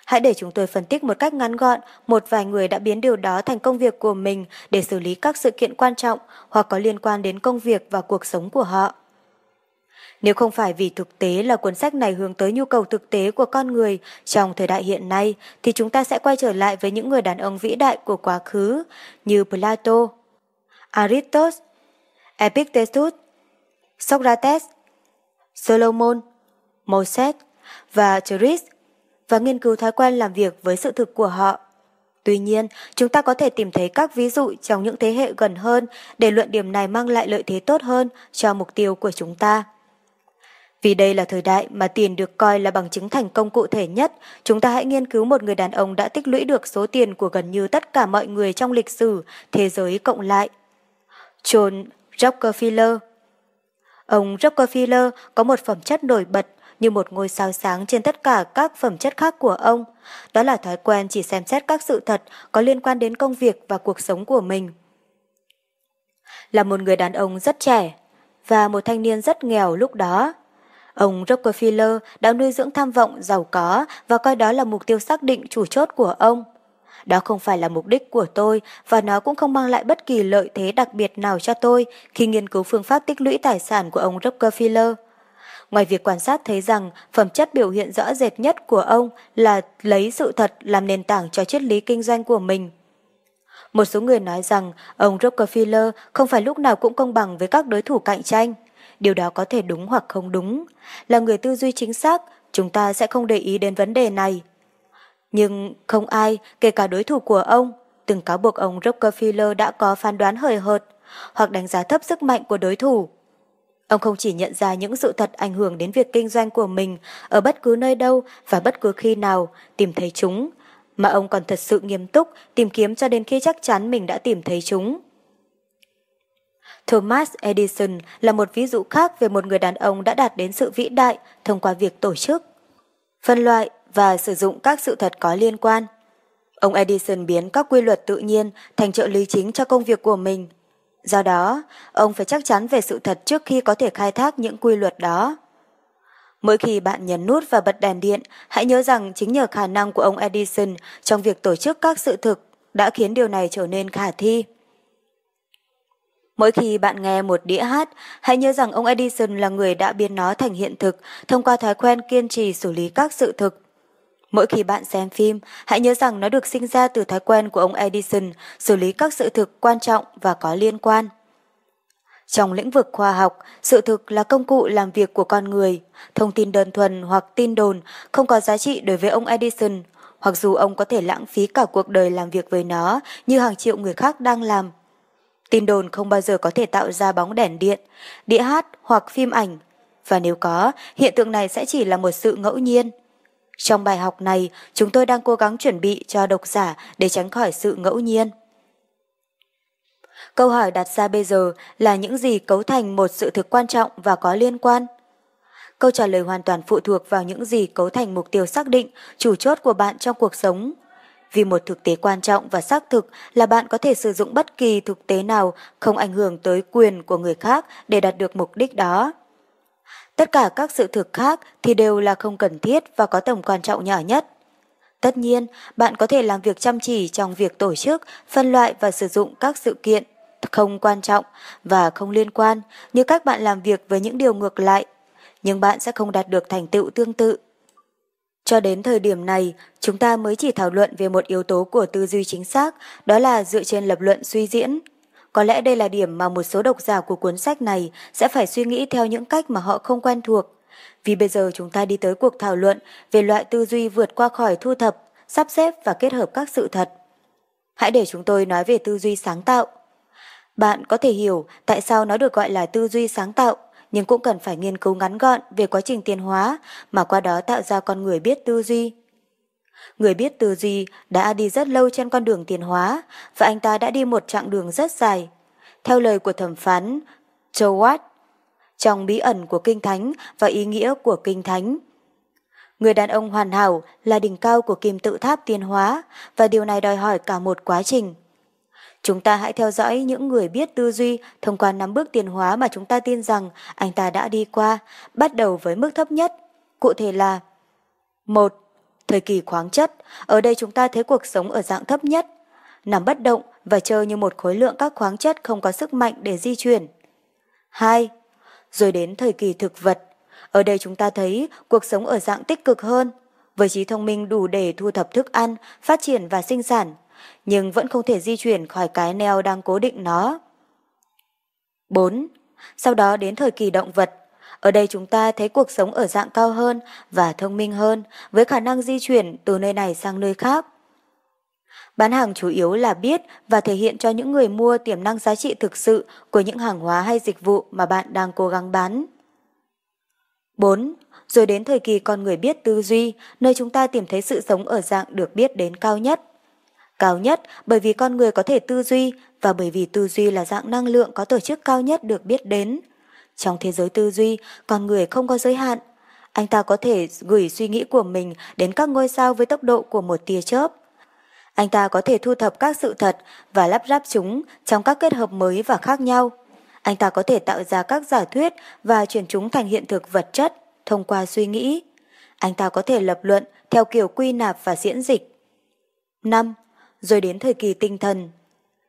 [0.06, 3.02] Hãy để chúng tôi phân tích một cách ngắn gọn một vài người đã biến
[3.02, 6.20] điều đó thành công việc của mình để xử lý các sự kiện quan trọng
[6.50, 8.96] hoặc có liên quan đến công việc và cuộc sống của họ.
[10.22, 13.10] Nếu không phải vì thực tế là cuốn sách này hướng tới nhu cầu thực
[13.10, 16.54] tế của con người trong thời đại hiện nay, thì chúng ta sẽ quay trở
[16.54, 18.84] lại với những người đàn ông vĩ đại của quá khứ
[19.26, 20.08] như Plato,
[20.92, 21.50] Aristotle,
[22.38, 23.14] Epictetus,
[24.00, 24.64] Socrates,
[25.56, 26.22] Solomon,
[26.86, 27.36] Moses
[27.94, 28.62] và Chris
[29.30, 31.60] và nghiên cứu thói quen làm việc với sự thực của họ.
[32.24, 35.34] Tuy nhiên, chúng ta có thể tìm thấy các ví dụ trong những thế hệ
[35.38, 35.86] gần hơn
[36.18, 39.36] để luận điểm này mang lại lợi thế tốt hơn cho mục tiêu của chúng
[39.36, 39.64] ta.
[40.82, 43.68] Vì đây là thời đại mà tiền được coi là bằng chứng thành công cụ
[43.68, 46.68] thể nhất, chúng ta hãy nghiên cứu một người đàn ông đã tích lũy được
[46.68, 50.22] số tiền của gần như tất cả mọi người trong lịch sử thế giới cộng
[50.22, 50.50] lại.
[51.44, 51.86] John
[52.18, 52.98] Rockefeller
[54.06, 56.48] Ông Rockefeller có một phẩm chất nổi bật
[56.80, 59.84] như một ngôi sao sáng trên tất cả các phẩm chất khác của ông.
[60.34, 63.34] Đó là thói quen chỉ xem xét các sự thật có liên quan đến công
[63.34, 64.72] việc và cuộc sống của mình.
[66.52, 67.94] Là một người đàn ông rất trẻ
[68.48, 70.34] và một thanh niên rất nghèo lúc đó.
[70.94, 75.00] Ông Rockefeller đã nuôi dưỡng tham vọng, giàu có và coi đó là mục tiêu
[75.00, 76.44] xác định chủ chốt của ông.
[77.06, 80.06] Đó không phải là mục đích của tôi và nó cũng không mang lại bất
[80.06, 83.38] kỳ lợi thế đặc biệt nào cho tôi khi nghiên cứu phương pháp tích lũy
[83.38, 84.96] tài sản của ông Rockefeller.
[85.72, 89.10] Ngoài việc quan sát thấy rằng phẩm chất biểu hiện rõ rệt nhất của ông
[89.36, 92.70] là lấy sự thật làm nền tảng cho triết lý kinh doanh của mình.
[93.74, 97.48] Một số người nói rằng ông Rockefeller không phải lúc nào cũng công bằng với
[97.48, 98.54] các đối thủ cạnh tranh.
[99.00, 100.66] điều đó có thể đúng hoặc không đúng.
[101.08, 104.10] Là người tư duy chính xác, chúng ta sẽ không để ý đến vấn đề
[104.10, 104.42] này.
[105.32, 107.74] Nhưng không ai, kể cả đối thủ của ông,
[108.06, 110.84] từng cáo buộc ông Rockefeller đã có phán đoán hời hợt
[111.34, 113.10] hoặc đánh giá thấp sức mạnh của đối thủ.
[113.88, 116.68] Ông không chỉ nhận ra những sự thật ảnh hưởng đến việc kinh doanh của
[116.68, 116.98] mình
[117.30, 120.50] ở bất cứ nơi đâu và bất cứ khi nào tìm thấy chúng,
[120.98, 124.06] mà ông còn thật sự nghiêm túc tìm kiếm cho đến khi chắc chắn mình
[124.06, 125.00] đã tìm thấy chúng.
[126.88, 130.52] Thomas Edison là một ví dụ khác về một người đàn ông đã đạt đến
[130.52, 132.44] sự vĩ đại thông qua việc tổ chức,
[133.24, 135.86] phân loại và sử dụng các sự thật có liên quan.
[136.56, 140.02] Ông Edison biến các quy luật tự nhiên thành trợ lý chính cho công việc
[140.02, 140.48] của mình.
[141.06, 144.40] Do đó, ông phải chắc chắn về sự thật trước khi có thể khai thác
[144.40, 145.38] những quy luật đó.
[146.42, 149.68] Mỗi khi bạn nhấn nút và bật đèn điện, hãy nhớ rằng chính nhờ khả
[149.68, 152.42] năng của ông Edison trong việc tổ chức các sự thực
[152.74, 154.44] đã khiến điều này trở nên khả thi.
[156.38, 157.90] Mỗi khi bạn nghe một đĩa hát,
[158.22, 161.58] hãy nhớ rằng ông Edison là người đã biến nó thành hiện thực thông qua
[161.58, 163.65] thói quen kiên trì xử lý các sự thực.
[164.36, 167.50] Mỗi khi bạn xem phim, hãy nhớ rằng nó được sinh ra từ thói quen
[167.50, 171.10] của ông Edison xử lý các sự thực quan trọng và có liên quan.
[172.28, 175.82] Trong lĩnh vực khoa học, sự thực là công cụ làm việc của con người.
[176.16, 179.84] Thông tin đơn thuần hoặc tin đồn không có giá trị đối với ông Edison,
[180.20, 183.40] hoặc dù ông có thể lãng phí cả cuộc đời làm việc với nó như
[183.40, 184.72] hàng triệu người khác đang làm.
[185.50, 187.80] Tin đồn không bao giờ có thể tạo ra bóng đèn điện,
[188.28, 189.58] đĩa hát hoặc phim ảnh.
[190.08, 192.92] Và nếu có, hiện tượng này sẽ chỉ là một sự ngẫu nhiên.
[193.58, 197.10] Trong bài học này, chúng tôi đang cố gắng chuẩn bị cho độc giả để
[197.10, 198.30] tránh khỏi sự ngẫu nhiên.
[200.36, 203.68] Câu hỏi đặt ra bây giờ là những gì cấu thành một sự thực quan
[203.68, 204.86] trọng và có liên quan?
[205.80, 208.68] Câu trả lời hoàn toàn phụ thuộc vào những gì cấu thành mục tiêu xác
[208.68, 210.74] định, chủ chốt của bạn trong cuộc sống.
[211.32, 214.34] Vì một thực tế quan trọng và xác thực là bạn có thể sử dụng
[214.34, 218.18] bất kỳ thực tế nào không ảnh hưởng tới quyền của người khác để đạt
[218.18, 219.14] được mục đích đó.
[220.16, 223.42] Tất cả các sự thực khác thì đều là không cần thiết và có tầm
[223.42, 224.28] quan trọng nhỏ nhất.
[225.02, 225.48] Tất nhiên,
[225.78, 229.08] bạn có thể làm việc chăm chỉ trong việc tổ chức, phân loại và sử
[229.08, 230.04] dụng các sự kiện
[230.52, 231.26] không quan trọng
[231.64, 232.62] và không liên quan
[232.94, 234.86] như các bạn làm việc với những điều ngược lại,
[235.44, 237.38] nhưng bạn sẽ không đạt được thành tựu tương tự.
[238.46, 241.64] Cho đến thời điểm này, chúng ta mới chỉ thảo luận về một yếu tố
[241.64, 242.76] của tư duy chính xác,
[243.06, 244.80] đó là dựa trên lập luận suy diễn.
[245.36, 248.28] Có lẽ đây là điểm mà một số độc giả của cuốn sách này sẽ
[248.28, 250.46] phải suy nghĩ theo những cách mà họ không quen thuộc.
[251.04, 252.80] Vì bây giờ chúng ta đi tới cuộc thảo luận
[253.12, 256.50] về loại tư duy vượt qua khỏi thu thập, sắp xếp và kết hợp các
[256.50, 256.92] sự thật.
[257.76, 259.68] Hãy để chúng tôi nói về tư duy sáng tạo.
[260.58, 263.56] Bạn có thể hiểu tại sao nó được gọi là tư duy sáng tạo,
[263.92, 266.60] nhưng cũng cần phải nghiên cứu ngắn gọn về quá trình tiến hóa
[266.92, 268.94] mà qua đó tạo ra con người biết tư duy.
[269.98, 273.04] Người biết tư duy đã đi rất lâu trên con đường tiến hóa
[273.38, 275.30] và anh ta đã đi một chặng đường rất dài.
[275.84, 277.00] Theo lời của thẩm phán
[277.54, 278.00] Jowat,
[278.78, 281.78] trong bí ẩn của Kinh Thánh và ý nghĩa của Kinh Thánh.
[282.80, 286.04] Người đàn ông hoàn hảo là đỉnh cao của kim tự tháp tiến hóa
[286.38, 288.16] và điều này đòi hỏi cả một quá trình.
[289.04, 292.28] Chúng ta hãy theo dõi những người biết tư duy thông qua năm bước tiến
[292.28, 294.80] hóa mà chúng ta tin rằng anh ta đã đi qua,
[295.14, 296.34] bắt đầu với mức thấp nhất,
[296.80, 297.40] cụ thể là
[298.26, 298.65] một
[299.08, 299.94] Thời kỳ khoáng chất,
[300.26, 302.28] ở đây chúng ta thấy cuộc sống ở dạng thấp nhất,
[302.86, 305.94] nằm bất động và chơi như một khối lượng các khoáng chất không có sức
[305.94, 306.88] mạnh để di chuyển.
[307.70, 308.10] 2.
[308.72, 310.00] Rồi đến thời kỳ thực vật,
[310.52, 313.12] ở đây chúng ta thấy cuộc sống ở dạng tích cực hơn,
[313.56, 316.94] với trí thông minh đủ để thu thập thức ăn, phát triển và sinh sản,
[317.46, 320.40] nhưng vẫn không thể di chuyển khỏi cái neo đang cố định nó.
[321.90, 322.28] 4.
[322.78, 324.14] Sau đó đến thời kỳ động vật,
[324.66, 326.80] ở đây chúng ta thấy cuộc sống ở dạng cao hơn
[327.12, 330.66] và thông minh hơn, với khả năng di chuyển từ nơi này sang nơi khác.
[331.98, 335.20] Bán hàng chủ yếu là biết và thể hiện cho những người mua tiềm năng
[335.20, 338.48] giá trị thực sự của những hàng hóa hay dịch vụ mà bạn đang cố
[338.48, 339.06] gắng bán.
[340.58, 340.94] 4.
[341.28, 344.42] Rồi đến thời kỳ con người biết tư duy, nơi chúng ta tìm thấy sự
[344.42, 346.22] sống ở dạng được biết đến cao nhất.
[347.00, 350.32] Cao nhất bởi vì con người có thể tư duy và bởi vì tư duy
[350.32, 352.80] là dạng năng lượng có tổ chức cao nhất được biết đến.
[353.36, 355.80] Trong thế giới tư duy, con người không có giới hạn.
[356.32, 359.64] Anh ta có thể gửi suy nghĩ của mình đến các ngôi sao với tốc
[359.64, 360.76] độ của một tia chớp.
[361.54, 363.18] Anh ta có thể thu thập các sự thật
[363.54, 366.32] và lắp ráp chúng trong các kết hợp mới và khác nhau.
[366.82, 370.12] Anh ta có thể tạo ra các giả thuyết và chuyển chúng thành hiện thực
[370.12, 370.54] vật chất
[370.86, 371.84] thông qua suy nghĩ.
[372.40, 375.36] Anh ta có thể lập luận theo kiểu quy nạp và diễn dịch.
[376.24, 376.54] 5.
[377.02, 378.30] Rồi đến thời kỳ tinh thần,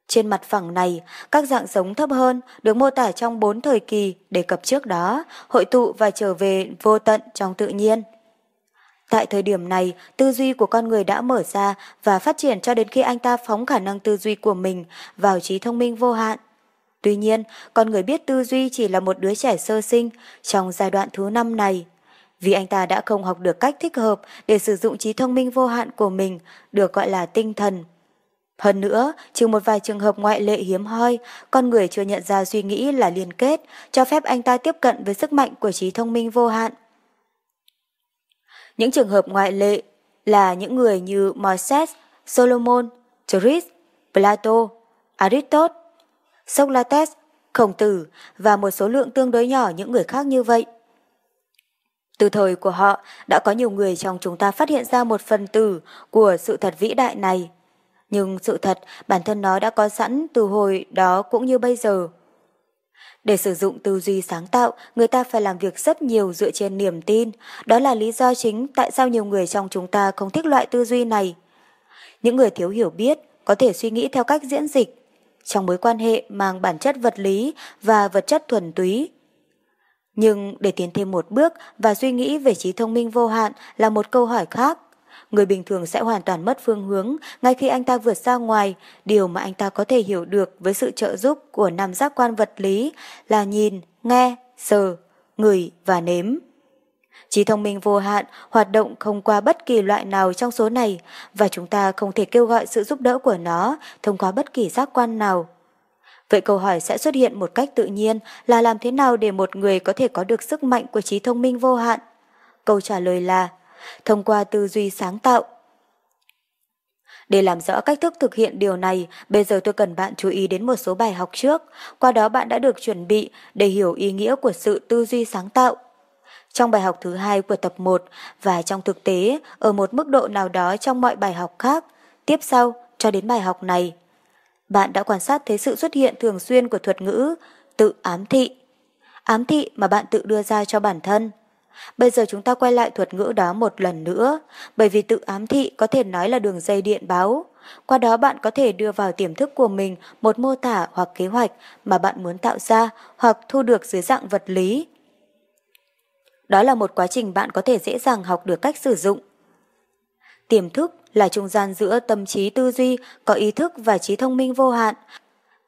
[0.09, 3.81] trên mặt phẳng này, các dạng sống thấp hơn được mô tả trong bốn thời
[3.81, 8.03] kỳ đề cập trước đó, hội tụ và trở về vô tận trong tự nhiên.
[9.11, 12.61] Tại thời điểm này, tư duy của con người đã mở ra và phát triển
[12.61, 14.85] cho đến khi anh ta phóng khả năng tư duy của mình
[15.17, 16.39] vào trí thông minh vô hạn.
[17.03, 17.43] Tuy nhiên,
[17.75, 20.11] con người biết tư duy chỉ là một đứa trẻ sơ sinh
[20.43, 21.87] trong giai đoạn thứ năm này.
[22.41, 25.35] Vì anh ta đã không học được cách thích hợp để sử dụng trí thông
[25.35, 26.39] minh vô hạn của mình,
[26.73, 27.85] được gọi là tinh thần.
[28.59, 31.19] Hơn nữa, trừ một vài trường hợp ngoại lệ hiếm hoi,
[31.51, 34.77] con người chưa nhận ra suy nghĩ là liên kết, cho phép anh ta tiếp
[34.81, 36.73] cận với sức mạnh của trí thông minh vô hạn.
[38.77, 39.83] Những trường hợp ngoại lệ
[40.27, 41.91] là những người như Moses,
[42.27, 42.89] Solomon,
[43.29, 43.65] Chris,
[44.15, 44.69] Plato,
[45.17, 45.81] Aristotle,
[46.47, 47.13] Socrates,
[47.53, 48.07] Khổng Tử
[48.39, 50.67] và một số lượng tương đối nhỏ những người khác như vậy.
[52.19, 55.21] Từ thời của họ, đã có nhiều người trong chúng ta phát hiện ra một
[55.21, 57.51] phần tử của sự thật vĩ đại này.
[58.11, 61.77] Nhưng sự thật, bản thân nó đã có sẵn từ hồi đó cũng như bây
[61.77, 62.09] giờ.
[63.25, 66.51] Để sử dụng tư duy sáng tạo, người ta phải làm việc rất nhiều dựa
[66.51, 67.31] trên niềm tin.
[67.67, 70.67] Đó là lý do chính tại sao nhiều người trong chúng ta không thích loại
[70.67, 71.35] tư duy này.
[72.23, 75.07] Những người thiếu hiểu biết có thể suy nghĩ theo cách diễn dịch,
[75.45, 79.11] trong mối quan hệ mang bản chất vật lý và vật chất thuần túy.
[80.15, 83.53] Nhưng để tiến thêm một bước và suy nghĩ về trí thông minh vô hạn
[83.77, 84.79] là một câu hỏi khác.
[85.31, 88.37] Người bình thường sẽ hoàn toàn mất phương hướng ngay khi anh ta vượt ra
[88.37, 91.95] ngoài, điều mà anh ta có thể hiểu được với sự trợ giúp của năm
[91.95, 92.93] giác quan vật lý
[93.29, 94.97] là nhìn, nghe, sờ,
[95.37, 96.37] ngửi và nếm.
[97.29, 100.69] Trí thông minh vô hạn hoạt động không qua bất kỳ loại nào trong số
[100.69, 101.01] này
[101.35, 104.53] và chúng ta không thể kêu gọi sự giúp đỡ của nó thông qua bất
[104.53, 105.49] kỳ giác quan nào.
[106.31, 109.31] Vậy câu hỏi sẽ xuất hiện một cách tự nhiên là làm thế nào để
[109.31, 112.01] một người có thể có được sức mạnh của trí thông minh vô hạn?
[112.65, 113.49] Câu trả lời là
[114.05, 115.45] thông qua tư duy sáng tạo.
[117.29, 120.29] Để làm rõ cách thức thực hiện điều này, bây giờ tôi cần bạn chú
[120.29, 121.63] ý đến một số bài học trước,
[121.99, 125.25] qua đó bạn đã được chuẩn bị để hiểu ý nghĩa của sự tư duy
[125.25, 125.77] sáng tạo.
[126.53, 128.05] Trong bài học thứ hai của tập 1
[128.43, 131.85] và trong thực tế ở một mức độ nào đó trong mọi bài học khác,
[132.27, 133.95] tiếp sau cho đến bài học này.
[134.69, 137.35] Bạn đã quan sát thấy sự xuất hiện thường xuyên của thuật ngữ
[137.77, 138.51] tự ám thị.
[139.23, 141.31] Ám thị mà bạn tự đưa ra cho bản thân.
[141.99, 144.41] Bây giờ chúng ta quay lại thuật ngữ đó một lần nữa,
[144.77, 147.45] bởi vì tự ám thị có thể nói là đường dây điện báo.
[147.87, 151.09] Qua đó bạn có thể đưa vào tiềm thức của mình một mô tả hoặc
[151.15, 151.53] kế hoạch
[151.85, 154.87] mà bạn muốn tạo ra hoặc thu được dưới dạng vật lý.
[156.49, 159.21] Đó là một quá trình bạn có thể dễ dàng học được cách sử dụng.
[160.49, 164.17] Tiềm thức là trung gian giữa tâm trí tư duy, có ý thức và trí
[164.17, 164.95] thông minh vô hạn,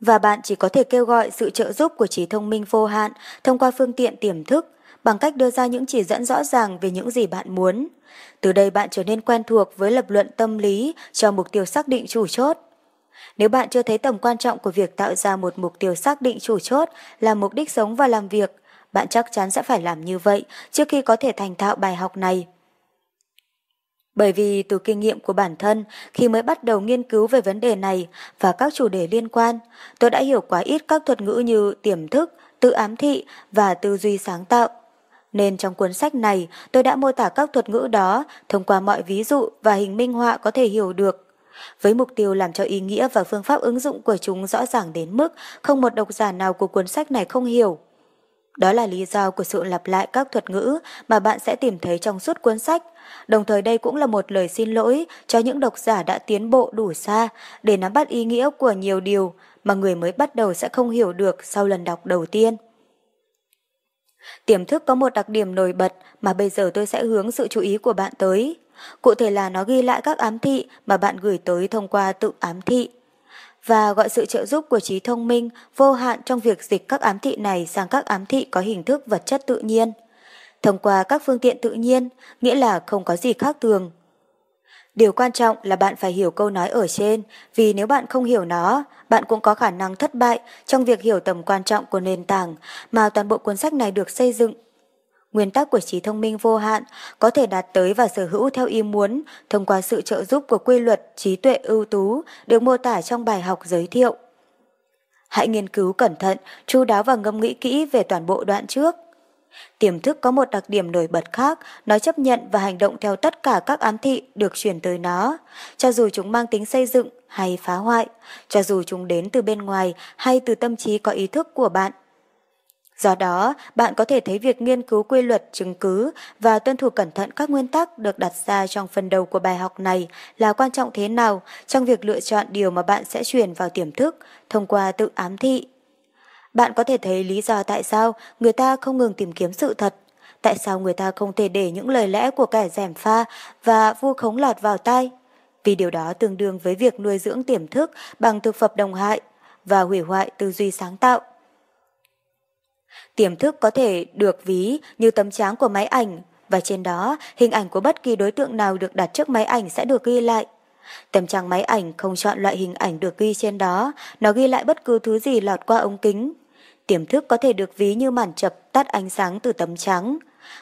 [0.00, 2.86] và bạn chỉ có thể kêu gọi sự trợ giúp của trí thông minh vô
[2.86, 3.12] hạn
[3.44, 4.66] thông qua phương tiện tiềm thức
[5.04, 7.88] bằng cách đưa ra những chỉ dẫn rõ ràng về những gì bạn muốn.
[8.40, 11.64] Từ đây bạn trở nên quen thuộc với lập luận tâm lý cho mục tiêu
[11.64, 12.58] xác định chủ chốt.
[13.36, 16.22] Nếu bạn chưa thấy tầm quan trọng của việc tạo ra một mục tiêu xác
[16.22, 16.88] định chủ chốt
[17.20, 18.52] là mục đích sống và làm việc,
[18.92, 21.96] bạn chắc chắn sẽ phải làm như vậy trước khi có thể thành thạo bài
[21.96, 22.46] học này.
[24.14, 25.84] Bởi vì từ kinh nghiệm của bản thân,
[26.14, 28.08] khi mới bắt đầu nghiên cứu về vấn đề này
[28.40, 29.58] và các chủ đề liên quan,
[29.98, 33.74] tôi đã hiểu quá ít các thuật ngữ như tiềm thức, tự ám thị và
[33.74, 34.77] tư duy sáng tạo.
[35.38, 38.80] Nên trong cuốn sách này, tôi đã mô tả các thuật ngữ đó thông qua
[38.80, 41.26] mọi ví dụ và hình minh họa có thể hiểu được.
[41.82, 44.66] Với mục tiêu làm cho ý nghĩa và phương pháp ứng dụng của chúng rõ
[44.66, 47.78] ràng đến mức không một độc giả nào của cuốn sách này không hiểu.
[48.56, 51.78] Đó là lý do của sự lặp lại các thuật ngữ mà bạn sẽ tìm
[51.78, 52.82] thấy trong suốt cuốn sách.
[53.28, 56.50] Đồng thời đây cũng là một lời xin lỗi cho những độc giả đã tiến
[56.50, 57.28] bộ đủ xa
[57.62, 60.90] để nắm bắt ý nghĩa của nhiều điều mà người mới bắt đầu sẽ không
[60.90, 62.56] hiểu được sau lần đọc đầu tiên.
[64.46, 67.48] Tiềm thức có một đặc điểm nổi bật mà bây giờ tôi sẽ hướng sự
[67.48, 68.56] chú ý của bạn tới.
[69.02, 72.12] Cụ thể là nó ghi lại các ám thị mà bạn gửi tới thông qua
[72.12, 72.88] tự ám thị
[73.64, 77.00] và gọi sự trợ giúp của trí thông minh vô hạn trong việc dịch các
[77.00, 79.92] ám thị này sang các ám thị có hình thức vật chất tự nhiên.
[80.62, 82.08] Thông qua các phương tiện tự nhiên,
[82.40, 83.90] nghĩa là không có gì khác thường.
[84.94, 87.22] Điều quan trọng là bạn phải hiểu câu nói ở trên,
[87.54, 91.02] vì nếu bạn không hiểu nó, bạn cũng có khả năng thất bại trong việc
[91.02, 92.54] hiểu tầm quan trọng của nền tảng
[92.92, 94.54] mà toàn bộ cuốn sách này được xây dựng
[95.32, 96.82] Nguyên tắc của trí thông minh vô hạn
[97.18, 100.44] có thể đạt tới và sở hữu theo ý muốn thông qua sự trợ giúp
[100.48, 104.16] của quy luật trí tuệ ưu tú được mô tả trong bài học giới thiệu.
[105.28, 108.66] Hãy nghiên cứu cẩn thận, chu đáo và ngâm nghĩ kỹ về toàn bộ đoạn
[108.66, 108.94] trước.
[109.78, 112.96] Tiềm thức có một đặc điểm nổi bật khác, nó chấp nhận và hành động
[113.00, 115.38] theo tất cả các ám thị được truyền tới nó,
[115.76, 118.06] cho dù chúng mang tính xây dựng hay phá hoại,
[118.48, 121.68] cho dù chúng đến từ bên ngoài hay từ tâm trí có ý thức của
[121.68, 121.92] bạn.
[122.98, 126.76] Do đó, bạn có thể thấy việc nghiên cứu quy luật, chứng cứ và tuân
[126.76, 129.80] thủ cẩn thận các nguyên tắc được đặt ra trong phần đầu của bài học
[129.80, 133.52] này là quan trọng thế nào trong việc lựa chọn điều mà bạn sẽ truyền
[133.52, 134.16] vào tiềm thức
[134.50, 135.66] thông qua tự ám thị.
[136.54, 139.74] Bạn có thể thấy lý do tại sao người ta không ngừng tìm kiếm sự
[139.74, 139.94] thật,
[140.42, 143.24] tại sao người ta không thể để những lời lẽ của kẻ dèm pha
[143.64, 145.10] và vu khống lọt vào tai.
[145.64, 148.94] Vì điều đó tương đương với việc nuôi dưỡng tiềm thức bằng thực phẩm đồng
[148.94, 149.20] hại
[149.64, 151.20] và hủy hoại tư duy sáng tạo.
[153.16, 157.16] Tiềm thức có thể được ví như tấm tráng của máy ảnh, và trên đó
[157.36, 160.04] hình ảnh của bất kỳ đối tượng nào được đặt trước máy ảnh sẽ được
[160.04, 160.46] ghi lại.
[161.12, 164.48] Tấm trắng máy ảnh không chọn loại hình ảnh được ghi trên đó, nó ghi
[164.48, 166.32] lại bất cứ thứ gì lọt qua ống kính.
[166.88, 170.18] Tiềm thức có thể được ví như màn chập tắt ánh sáng từ tấm trắng,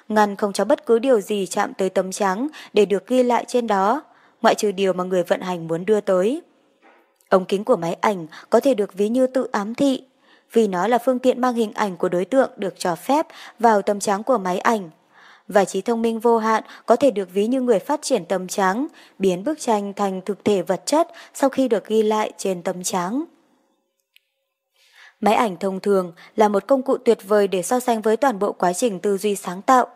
[0.08, 3.44] ngăn không cho bất cứ điều gì chạm tới tấm trắng để được ghi lại
[3.48, 4.02] trên đó,
[4.42, 6.42] ngoại trừ điều mà người vận hành muốn đưa tới.
[7.28, 10.02] Ống kính của máy ảnh có thể được ví như tự ám thị,
[10.52, 13.26] vì nó là phương tiện mang hình ảnh của đối tượng được cho phép
[13.58, 14.90] vào tấm trắng của máy ảnh.
[15.48, 18.48] Và trí thông minh vô hạn có thể được ví như người phát triển tấm
[18.48, 18.86] trắng,
[19.18, 22.82] biến bức tranh thành thực thể vật chất sau khi được ghi lại trên tấm
[22.82, 23.24] trắng.
[25.20, 28.38] Máy ảnh thông thường là một công cụ tuyệt vời để so sánh với toàn
[28.38, 29.86] bộ quá trình tư duy sáng tạo.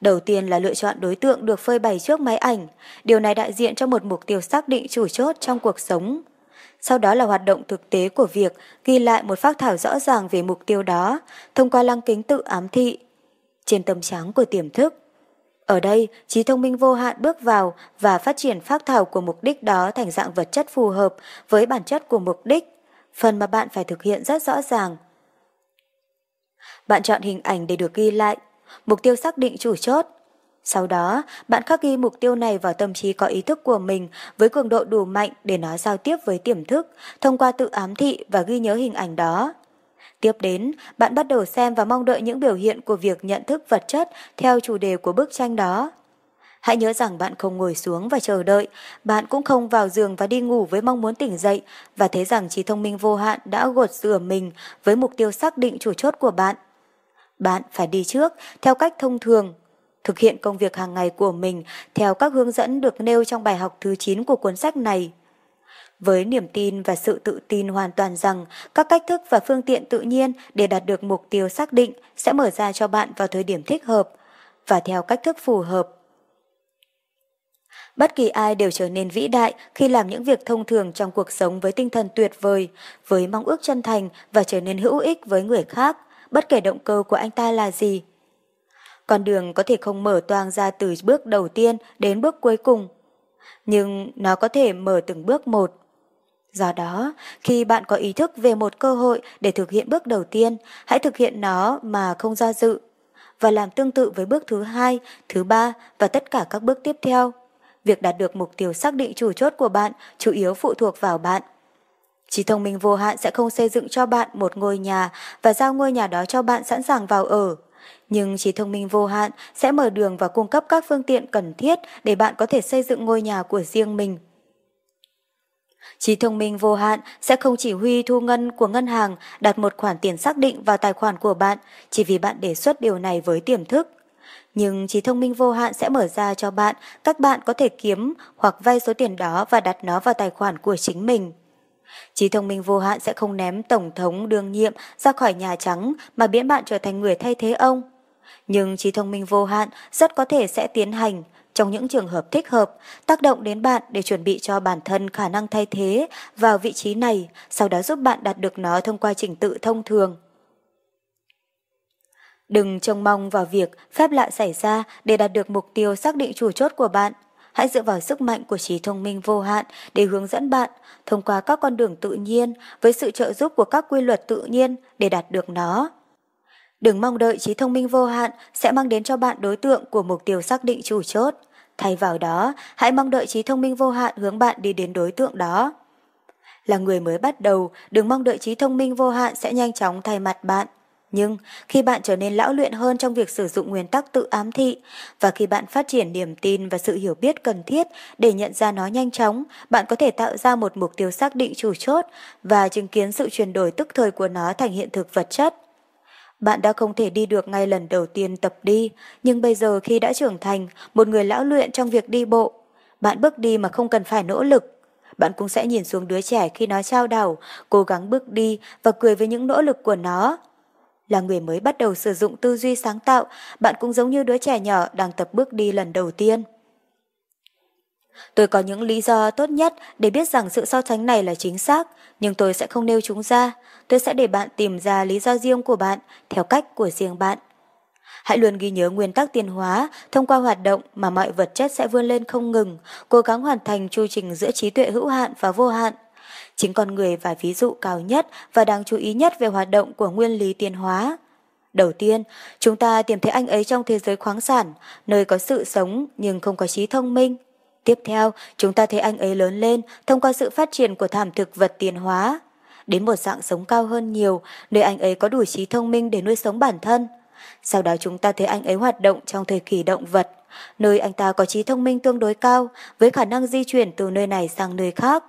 [0.00, 2.66] Đầu tiên là lựa chọn đối tượng được phơi bày trước máy ảnh.
[3.04, 6.22] Điều này đại diện cho một mục tiêu xác định chủ chốt trong cuộc sống.
[6.80, 8.54] Sau đó là hoạt động thực tế của việc
[8.84, 11.20] ghi lại một phác thảo rõ ràng về mục tiêu đó
[11.54, 12.98] thông qua lăng kính tự ám thị.
[13.64, 14.94] Trên tâm trắng của tiềm thức.
[15.66, 19.20] Ở đây, trí thông minh vô hạn bước vào và phát triển phác thảo của
[19.20, 21.14] mục đích đó thành dạng vật chất phù hợp
[21.48, 22.79] với bản chất của mục đích
[23.14, 24.96] phần mà bạn phải thực hiện rất rõ ràng.
[26.88, 28.36] Bạn chọn hình ảnh để được ghi lại,
[28.86, 30.06] mục tiêu xác định chủ chốt.
[30.64, 33.78] Sau đó, bạn khắc ghi mục tiêu này vào tâm trí có ý thức của
[33.78, 36.88] mình với cường độ đủ mạnh để nó giao tiếp với tiềm thức,
[37.20, 39.54] thông qua tự ám thị và ghi nhớ hình ảnh đó.
[40.20, 43.44] Tiếp đến, bạn bắt đầu xem và mong đợi những biểu hiện của việc nhận
[43.44, 45.90] thức vật chất theo chủ đề của bức tranh đó.
[46.60, 48.68] Hãy nhớ rằng bạn không ngồi xuống và chờ đợi,
[49.04, 51.62] bạn cũng không vào giường và đi ngủ với mong muốn tỉnh dậy
[51.96, 54.52] và thấy rằng trí thông minh vô hạn đã gột rửa mình
[54.84, 56.56] với mục tiêu xác định chủ chốt của bạn.
[57.38, 59.54] Bạn phải đi trước theo cách thông thường,
[60.04, 61.62] thực hiện công việc hàng ngày của mình
[61.94, 65.12] theo các hướng dẫn được nêu trong bài học thứ 9 của cuốn sách này.
[66.00, 69.62] Với niềm tin và sự tự tin hoàn toàn rằng các cách thức và phương
[69.62, 73.12] tiện tự nhiên để đạt được mục tiêu xác định sẽ mở ra cho bạn
[73.16, 74.10] vào thời điểm thích hợp
[74.66, 75.88] và theo cách thức phù hợp
[78.00, 81.10] Bất kỳ ai đều trở nên vĩ đại khi làm những việc thông thường trong
[81.10, 82.68] cuộc sống với tinh thần tuyệt vời,
[83.08, 85.96] với mong ước chân thành và trở nên hữu ích với người khác,
[86.30, 88.02] bất kể động cơ của anh ta là gì.
[89.06, 92.56] Con đường có thể không mở toang ra từ bước đầu tiên đến bước cuối
[92.56, 92.88] cùng,
[93.66, 95.72] nhưng nó có thể mở từng bước một.
[96.52, 100.06] Do đó, khi bạn có ý thức về một cơ hội để thực hiện bước
[100.06, 102.80] đầu tiên, hãy thực hiện nó mà không do dự
[103.40, 106.78] và làm tương tự với bước thứ hai, thứ ba và tất cả các bước
[106.82, 107.32] tiếp theo
[107.84, 111.00] việc đạt được mục tiêu xác định chủ chốt của bạn chủ yếu phụ thuộc
[111.00, 111.42] vào bạn.
[112.28, 115.10] Trí thông minh vô hạn sẽ không xây dựng cho bạn một ngôi nhà
[115.42, 117.56] và giao ngôi nhà đó cho bạn sẵn sàng vào ở.
[118.08, 121.26] Nhưng trí thông minh vô hạn sẽ mở đường và cung cấp các phương tiện
[121.26, 124.18] cần thiết để bạn có thể xây dựng ngôi nhà của riêng mình.
[125.98, 129.58] Trí thông minh vô hạn sẽ không chỉ huy thu ngân của ngân hàng, đặt
[129.58, 131.58] một khoản tiền xác định vào tài khoản của bạn
[131.90, 133.88] chỉ vì bạn đề xuất điều này với tiềm thức
[134.54, 137.68] nhưng trí thông minh vô hạn sẽ mở ra cho bạn các bạn có thể
[137.68, 141.32] kiếm hoặc vay số tiền đó và đặt nó vào tài khoản của chính mình.
[142.14, 145.56] Trí thông minh vô hạn sẽ không ném Tổng thống đương nhiệm ra khỏi Nhà
[145.56, 147.82] Trắng mà biến bạn trở thành người thay thế ông.
[148.46, 151.22] Nhưng trí thông minh vô hạn rất có thể sẽ tiến hành,
[151.54, 154.80] trong những trường hợp thích hợp, tác động đến bạn để chuẩn bị cho bản
[154.84, 158.58] thân khả năng thay thế vào vị trí này, sau đó giúp bạn đạt được
[158.58, 160.16] nó thông qua trình tự thông thường.
[162.50, 166.16] Đừng trông mong vào việc phép lạ xảy ra để đạt được mục tiêu xác
[166.16, 167.12] định chủ chốt của bạn.
[167.52, 170.70] Hãy dựa vào sức mạnh của trí thông minh vô hạn để hướng dẫn bạn
[171.06, 174.28] thông qua các con đường tự nhiên với sự trợ giúp của các quy luật
[174.28, 175.90] tự nhiên để đạt được nó.
[176.80, 179.84] Đừng mong đợi trí thông minh vô hạn sẽ mang đến cho bạn đối tượng
[179.90, 181.34] của mục tiêu xác định chủ chốt.
[181.78, 184.92] Thay vào đó, hãy mong đợi trí thông minh vô hạn hướng bạn đi đến
[184.92, 185.72] đối tượng đó.
[186.66, 189.72] Là người mới bắt đầu, đừng mong đợi trí thông minh vô hạn sẽ nhanh
[189.72, 190.66] chóng thay mặt bạn.
[191.12, 191.36] Nhưng
[191.68, 194.52] khi bạn trở nên lão luyện hơn trong việc sử dụng nguyên tắc tự ám
[194.52, 194.76] thị
[195.20, 197.86] và khi bạn phát triển niềm tin và sự hiểu biết cần thiết
[198.18, 201.34] để nhận ra nó nhanh chóng, bạn có thể tạo ra một mục tiêu xác
[201.34, 202.04] định chủ chốt
[202.42, 205.54] và chứng kiến sự chuyển đổi tức thời của nó thành hiện thực vật chất.
[206.40, 208.90] Bạn đã không thể đi được ngay lần đầu tiên tập đi,
[209.22, 212.52] nhưng bây giờ khi đã trưởng thành, một người lão luyện trong việc đi bộ,
[213.00, 214.76] bạn bước đi mà không cần phải nỗ lực.
[215.18, 217.38] Bạn cũng sẽ nhìn xuống đứa trẻ khi nó trao đảo,
[217.70, 220.38] cố gắng bước đi và cười với những nỗ lực của nó
[221.10, 223.24] là người mới bắt đầu sử dụng tư duy sáng tạo,
[223.60, 226.42] bạn cũng giống như đứa trẻ nhỏ đang tập bước đi lần đầu tiên.
[228.34, 231.34] Tôi có những lý do tốt nhất để biết rằng sự so sánh này là
[231.34, 231.88] chính xác,
[232.20, 233.52] nhưng tôi sẽ không nêu chúng ra.
[233.88, 235.98] Tôi sẽ để bạn tìm ra lý do riêng của bạn,
[236.28, 237.38] theo cách của riêng bạn.
[238.24, 241.54] Hãy luôn ghi nhớ nguyên tắc tiền hóa, thông qua hoạt động mà mọi vật
[241.54, 244.90] chất sẽ vươn lên không ngừng, cố gắng hoàn thành chu trình giữa trí tuệ
[244.90, 245.92] hữu hạn và vô hạn.
[246.60, 249.70] Chính con người và ví dụ cao nhất và đáng chú ý nhất về hoạt
[249.70, 251.18] động của nguyên lý tiến hóa.
[251.72, 252.22] Đầu tiên,
[252.58, 254.72] chúng ta tìm thấy anh ấy trong thế giới khoáng sản,
[255.06, 257.36] nơi có sự sống nhưng không có trí thông minh.
[257.84, 261.08] Tiếp theo, chúng ta thấy anh ấy lớn lên thông qua sự phát triển của
[261.08, 262.40] thảm thực vật tiến hóa.
[262.86, 264.40] Đến một dạng sống cao hơn nhiều,
[264.70, 267.08] nơi anh ấy có đủ trí thông minh để nuôi sống bản thân.
[267.62, 270.30] Sau đó chúng ta thấy anh ấy hoạt động trong thời kỳ động vật,
[270.78, 273.92] nơi anh ta có trí thông minh tương đối cao, với khả năng di chuyển
[273.92, 275.24] từ nơi này sang nơi khác.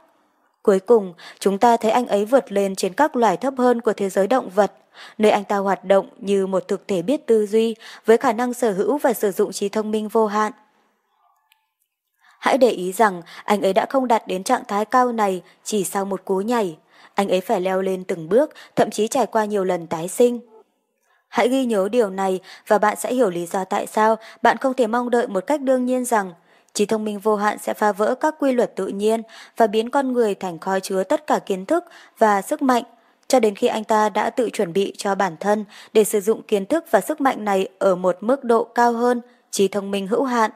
[0.64, 3.94] Cuối cùng, chúng ta thấy anh ấy vượt lên trên các loài thấp hơn của
[3.94, 4.74] thế giới động vật,
[5.18, 8.54] nơi anh ta hoạt động như một thực thể biết tư duy với khả năng
[8.54, 10.52] sở hữu và sử dụng trí thông minh vô hạn.
[12.40, 15.84] Hãy để ý rằng anh ấy đã không đạt đến trạng thái cao này chỉ
[15.84, 16.78] sau một cú nhảy.
[17.16, 20.40] Anh ấy phải leo lên từng bước, thậm chí trải qua nhiều lần tái sinh.
[21.28, 24.74] Hãy ghi nhớ điều này và bạn sẽ hiểu lý do tại sao bạn không
[24.74, 26.34] thể mong đợi một cách đương nhiên rằng
[26.74, 29.22] trí thông minh vô hạn sẽ phá vỡ các quy luật tự nhiên
[29.58, 31.84] và biến con người thành kho chứa tất cả kiến thức
[32.18, 32.84] và sức mạnh
[33.32, 36.42] cho đến khi anh ta đã tự chuẩn bị cho bản thân để sử dụng
[36.44, 40.08] kiến thức và sức mạnh này ở một mức độ cao hơn, trí thông minh
[40.08, 40.52] hữu hạn.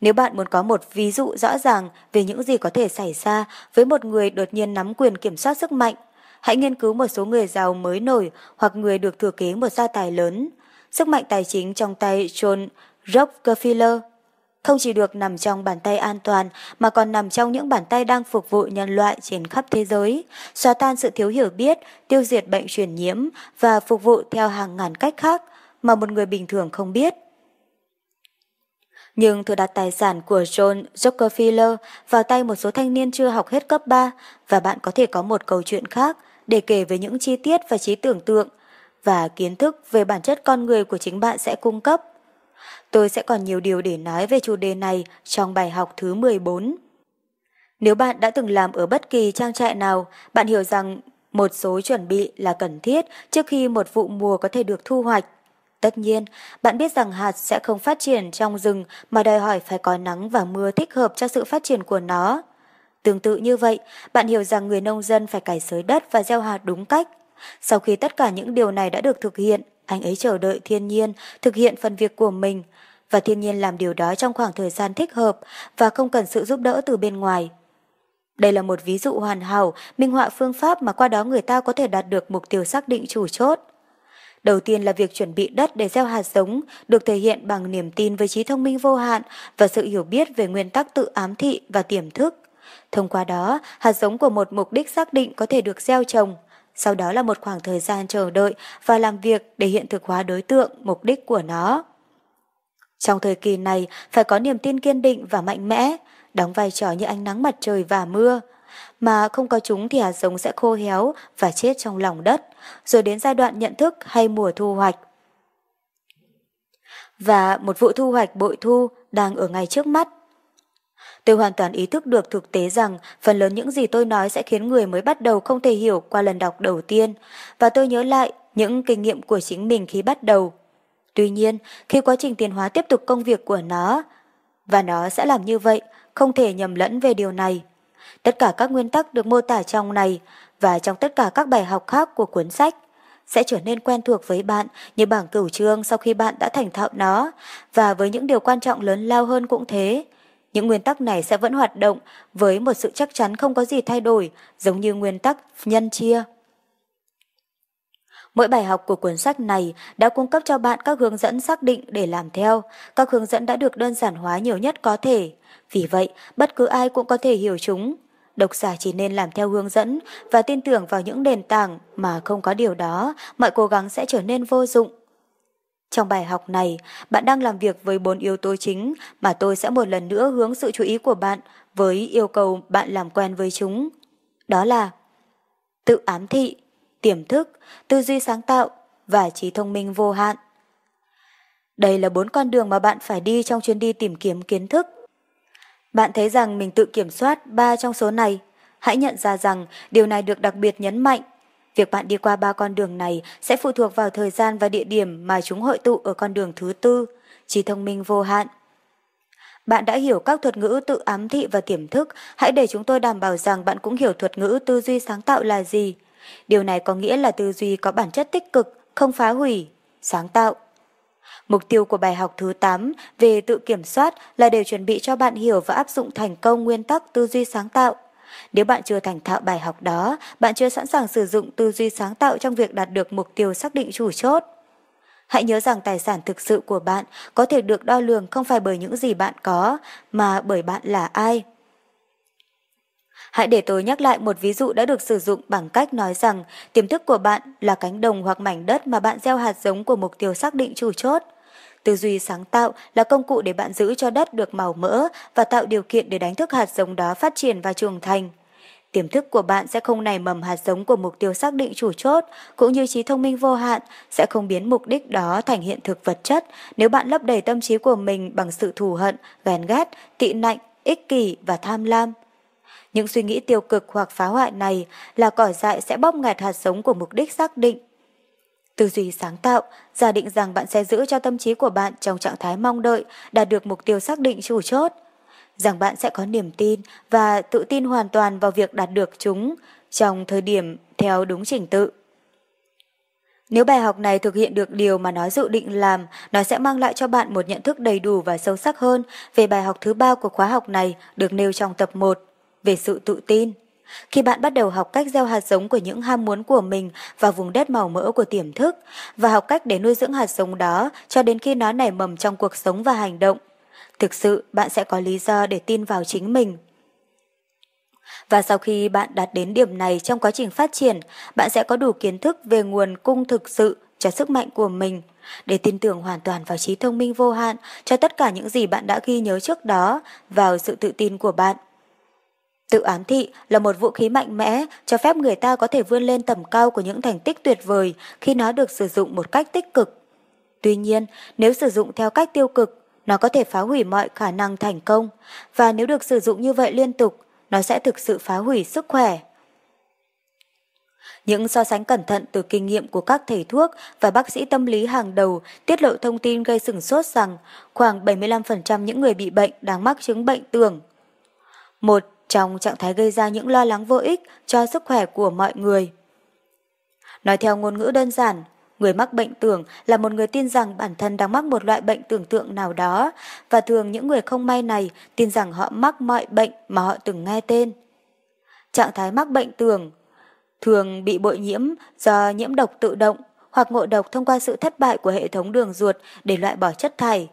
[0.00, 3.12] Nếu bạn muốn có một ví dụ rõ ràng về những gì có thể xảy
[3.12, 5.94] ra với một người đột nhiên nắm quyền kiểm soát sức mạnh,
[6.40, 9.72] hãy nghiên cứu một số người giàu mới nổi hoặc người được thừa kế một
[9.72, 10.48] gia tài lớn.
[10.92, 12.68] Sức mạnh tài chính trong tay John
[13.06, 14.00] Rockefeller
[14.62, 16.48] không chỉ được nằm trong bàn tay an toàn
[16.78, 19.84] mà còn nằm trong những bàn tay đang phục vụ nhân loại trên khắp thế
[19.84, 23.28] giới, xóa tan sự thiếu hiểu biết, tiêu diệt bệnh truyền nhiễm
[23.60, 25.42] và phục vụ theo hàng ngàn cách khác
[25.82, 27.14] mà một người bình thường không biết.
[29.16, 31.76] Nhưng thừa đặt tài sản của John Rockefeller
[32.10, 34.10] vào tay một số thanh niên chưa học hết cấp 3
[34.48, 37.60] và bạn có thể có một câu chuyện khác để kể về những chi tiết
[37.68, 38.48] và trí tưởng tượng
[39.04, 42.09] và kiến thức về bản chất con người của chính bạn sẽ cung cấp.
[42.90, 46.14] Tôi sẽ còn nhiều điều để nói về chủ đề này trong bài học thứ
[46.14, 46.76] 14.
[47.80, 51.00] Nếu bạn đã từng làm ở bất kỳ trang trại nào, bạn hiểu rằng
[51.32, 54.84] một số chuẩn bị là cần thiết trước khi một vụ mùa có thể được
[54.84, 55.24] thu hoạch.
[55.80, 56.24] Tất nhiên,
[56.62, 59.96] bạn biết rằng hạt sẽ không phát triển trong rừng mà đòi hỏi phải có
[59.96, 62.42] nắng và mưa thích hợp cho sự phát triển của nó.
[63.02, 63.78] Tương tự như vậy,
[64.12, 67.08] bạn hiểu rằng người nông dân phải cải sới đất và gieo hạt đúng cách.
[67.60, 70.60] Sau khi tất cả những điều này đã được thực hiện, anh ấy chờ đợi
[70.64, 71.12] thiên nhiên
[71.42, 72.62] thực hiện phần việc của mình
[73.10, 75.38] và thiên nhiên làm điều đó trong khoảng thời gian thích hợp
[75.76, 77.50] và không cần sự giúp đỡ từ bên ngoài.
[78.38, 81.42] Đây là một ví dụ hoàn hảo, minh họa phương pháp mà qua đó người
[81.42, 83.60] ta có thể đạt được mục tiêu xác định chủ chốt.
[84.42, 87.70] Đầu tiên là việc chuẩn bị đất để gieo hạt giống, được thể hiện bằng
[87.70, 89.22] niềm tin với trí thông minh vô hạn
[89.58, 92.34] và sự hiểu biết về nguyên tắc tự ám thị và tiềm thức.
[92.92, 96.04] Thông qua đó, hạt giống của một mục đích xác định có thể được gieo
[96.04, 96.36] trồng.
[96.74, 98.54] Sau đó là một khoảng thời gian chờ đợi
[98.84, 101.84] và làm việc để hiện thực hóa đối tượng, mục đích của nó.
[103.00, 105.96] Trong thời kỳ này, phải có niềm tin kiên định và mạnh mẽ,
[106.34, 108.40] đóng vai trò như ánh nắng mặt trời và mưa.
[109.00, 112.42] Mà không có chúng thì hạt giống sẽ khô héo và chết trong lòng đất,
[112.86, 114.96] rồi đến giai đoạn nhận thức hay mùa thu hoạch.
[117.18, 120.08] Và một vụ thu hoạch bội thu đang ở ngay trước mắt.
[121.24, 124.28] Tôi hoàn toàn ý thức được thực tế rằng phần lớn những gì tôi nói
[124.28, 127.14] sẽ khiến người mới bắt đầu không thể hiểu qua lần đọc đầu tiên,
[127.58, 130.52] và tôi nhớ lại những kinh nghiệm của chính mình khi bắt đầu.
[131.14, 131.58] Tuy nhiên,
[131.88, 134.02] khi quá trình tiến hóa tiếp tục công việc của nó,
[134.66, 135.80] và nó sẽ làm như vậy,
[136.14, 137.62] không thể nhầm lẫn về điều này.
[138.22, 140.20] Tất cả các nguyên tắc được mô tả trong này
[140.60, 142.76] và trong tất cả các bài học khác của cuốn sách
[143.26, 146.48] sẽ trở nên quen thuộc với bạn như bảng cửu trương sau khi bạn đã
[146.48, 147.30] thành thạo nó
[147.74, 150.04] và với những điều quan trọng lớn lao hơn cũng thế.
[150.52, 151.98] Những nguyên tắc này sẽ vẫn hoạt động
[152.34, 155.90] với một sự chắc chắn không có gì thay đổi giống như nguyên tắc nhân
[155.90, 156.22] chia.
[158.34, 161.40] Mỗi bài học của cuốn sách này đã cung cấp cho bạn các hướng dẫn
[161.40, 162.62] xác định để làm theo.
[162.96, 165.32] Các hướng dẫn đã được đơn giản hóa nhiều nhất có thể.
[165.70, 167.94] Vì vậy, bất cứ ai cũng có thể hiểu chúng.
[168.36, 169.98] Độc giả chỉ nên làm theo hướng dẫn
[170.30, 173.88] và tin tưởng vào những nền tảng mà không có điều đó, mọi cố gắng
[173.88, 174.90] sẽ trở nên vô dụng.
[175.90, 176.78] Trong bài học này,
[177.10, 180.30] bạn đang làm việc với bốn yếu tố chính mà tôi sẽ một lần nữa
[180.30, 181.40] hướng sự chú ý của bạn
[181.74, 183.88] với yêu cầu bạn làm quen với chúng.
[184.48, 184.90] Đó là
[185.84, 186.56] tự ám thị,
[187.00, 188.70] tiềm thức, tư duy sáng tạo
[189.06, 190.36] và trí thông minh vô hạn.
[191.76, 194.66] Đây là bốn con đường mà bạn phải đi trong chuyến đi tìm kiếm kiến
[194.68, 194.86] thức.
[195.92, 198.40] Bạn thấy rằng mình tự kiểm soát ba trong số này.
[198.78, 201.20] Hãy nhận ra rằng điều này được đặc biệt nhấn mạnh.
[201.74, 204.68] Việc bạn đi qua ba con đường này sẽ phụ thuộc vào thời gian và
[204.68, 207.06] địa điểm mà chúng hội tụ ở con đường thứ tư,
[207.46, 208.46] trí thông minh vô hạn.
[209.66, 212.84] Bạn đã hiểu các thuật ngữ tự ám thị và tiềm thức, hãy để chúng
[212.84, 215.94] tôi đảm bảo rằng bạn cũng hiểu thuật ngữ tư duy sáng tạo là gì.
[216.48, 219.68] Điều này có nghĩa là tư duy có bản chất tích cực, không phá hủy,
[220.02, 220.54] sáng tạo.
[221.48, 224.98] Mục tiêu của bài học thứ 8 về tự kiểm soát là để chuẩn bị
[224.98, 227.96] cho bạn hiểu và áp dụng thành công nguyên tắc tư duy sáng tạo.
[228.52, 231.72] Nếu bạn chưa thành thạo bài học đó, bạn chưa sẵn sàng sử dụng tư
[231.72, 234.44] duy sáng tạo trong việc đạt được mục tiêu xác định chủ chốt.
[235.26, 237.04] Hãy nhớ rằng tài sản thực sự của bạn
[237.34, 239.78] có thể được đo lường không phải bởi những gì bạn có,
[240.12, 241.44] mà bởi bạn là ai.
[243.32, 246.14] Hãy để tôi nhắc lại một ví dụ đã được sử dụng bằng cách nói
[246.14, 249.56] rằng tiềm thức của bạn là cánh đồng hoặc mảnh đất mà bạn gieo hạt
[249.62, 251.22] giống của mục tiêu xác định chủ chốt.
[251.84, 255.08] Tư duy sáng tạo là công cụ để bạn giữ cho đất được màu mỡ
[255.34, 258.30] và tạo điều kiện để đánh thức hạt giống đó phát triển và trưởng thành.
[258.92, 261.72] Tiềm thức của bạn sẽ không nảy mầm hạt giống của mục tiêu xác định
[261.76, 262.24] chủ chốt,
[262.56, 265.78] cũng như trí thông minh vô hạn sẽ không biến mục đích đó thành hiện
[265.84, 266.44] thực vật chất
[266.76, 270.32] nếu bạn lấp đầy tâm trí của mình bằng sự thù hận, ghen ghét, tị
[270.32, 272.12] nạnh, ích kỷ và tham lam.
[272.92, 274.86] Những suy nghĩ tiêu cực hoặc phá hoại này
[275.16, 277.78] là cỏ dại sẽ bóp nghẹt hạt giống của mục đích xác định.
[278.76, 279.62] Tư duy sáng tạo,
[279.94, 282.82] giả định rằng bạn sẽ giữ cho tâm trí của bạn trong trạng thái mong
[282.82, 284.92] đợi, đạt được mục tiêu xác định chủ chốt.
[285.56, 286.80] Rằng bạn sẽ có niềm tin
[287.10, 289.54] và tự tin hoàn toàn vào việc đạt được chúng
[289.90, 291.90] trong thời điểm theo đúng trình tự.
[293.50, 296.58] Nếu bài học này thực hiện được điều mà nó dự định làm, nó sẽ
[296.58, 299.02] mang lại cho bạn một nhận thức đầy đủ và sâu sắc hơn
[299.34, 302.29] về bài học thứ ba của khóa học này được nêu trong tập 1
[302.62, 303.52] về sự tự tin.
[304.10, 306.90] Khi bạn bắt đầu học cách gieo hạt giống của những ham muốn của mình
[307.18, 308.76] vào vùng đất màu mỡ của tiềm thức
[309.16, 312.16] và học cách để nuôi dưỡng hạt giống đó cho đến khi nó nảy mầm
[312.16, 313.38] trong cuộc sống và hành động,
[313.98, 316.56] thực sự bạn sẽ có lý do để tin vào chính mình.
[318.28, 321.00] Và sau khi bạn đạt đến điểm này trong quá trình phát triển,
[321.36, 324.68] bạn sẽ có đủ kiến thức về nguồn cung thực sự cho sức mạnh của
[324.68, 325.02] mình,
[325.46, 328.48] để tin tưởng hoàn toàn vào trí thông minh vô hạn cho tất cả những
[328.48, 331.56] gì bạn đã ghi nhớ trước đó vào sự tự tin của bạn.
[332.70, 335.82] Tự ám thị là một vũ khí mạnh mẽ cho phép người ta có thể
[335.82, 339.14] vươn lên tầm cao của những thành tích tuyệt vời khi nó được sử dụng
[339.14, 340.00] một cách tích cực.
[340.60, 341.06] Tuy nhiên,
[341.38, 344.56] nếu sử dụng theo cách tiêu cực, nó có thể phá hủy mọi khả năng
[344.56, 345.08] thành công,
[345.56, 347.18] và nếu được sử dụng như vậy liên tục,
[347.50, 349.18] nó sẽ thực sự phá hủy sức khỏe.
[351.26, 354.44] Những so sánh cẩn thận từ kinh nghiệm của các thầy thuốc và bác sĩ
[354.44, 357.36] tâm lý hàng đầu tiết lộ thông tin gây sửng sốt rằng
[357.74, 360.80] khoảng 75% những người bị bệnh đang mắc chứng bệnh tưởng.
[361.80, 365.30] Một trong trạng thái gây ra những lo lắng vô ích cho sức khỏe của
[365.30, 365.92] mọi người.
[367.24, 368.42] Nói theo ngôn ngữ đơn giản,
[368.78, 371.80] người mắc bệnh tưởng là một người tin rằng bản thân đang mắc một loại
[371.80, 373.12] bệnh tưởng tượng nào đó
[373.50, 376.96] và thường những người không may này tin rằng họ mắc mọi bệnh mà họ
[377.04, 377.72] từng nghe tên.
[378.72, 379.90] Trạng thái mắc bệnh tưởng
[380.60, 381.68] thường bị bội nhiễm
[381.98, 383.16] do nhiễm độc tự động
[383.50, 386.56] hoặc ngộ độc thông qua sự thất bại của hệ thống đường ruột để loại
[386.56, 387.28] bỏ chất thải.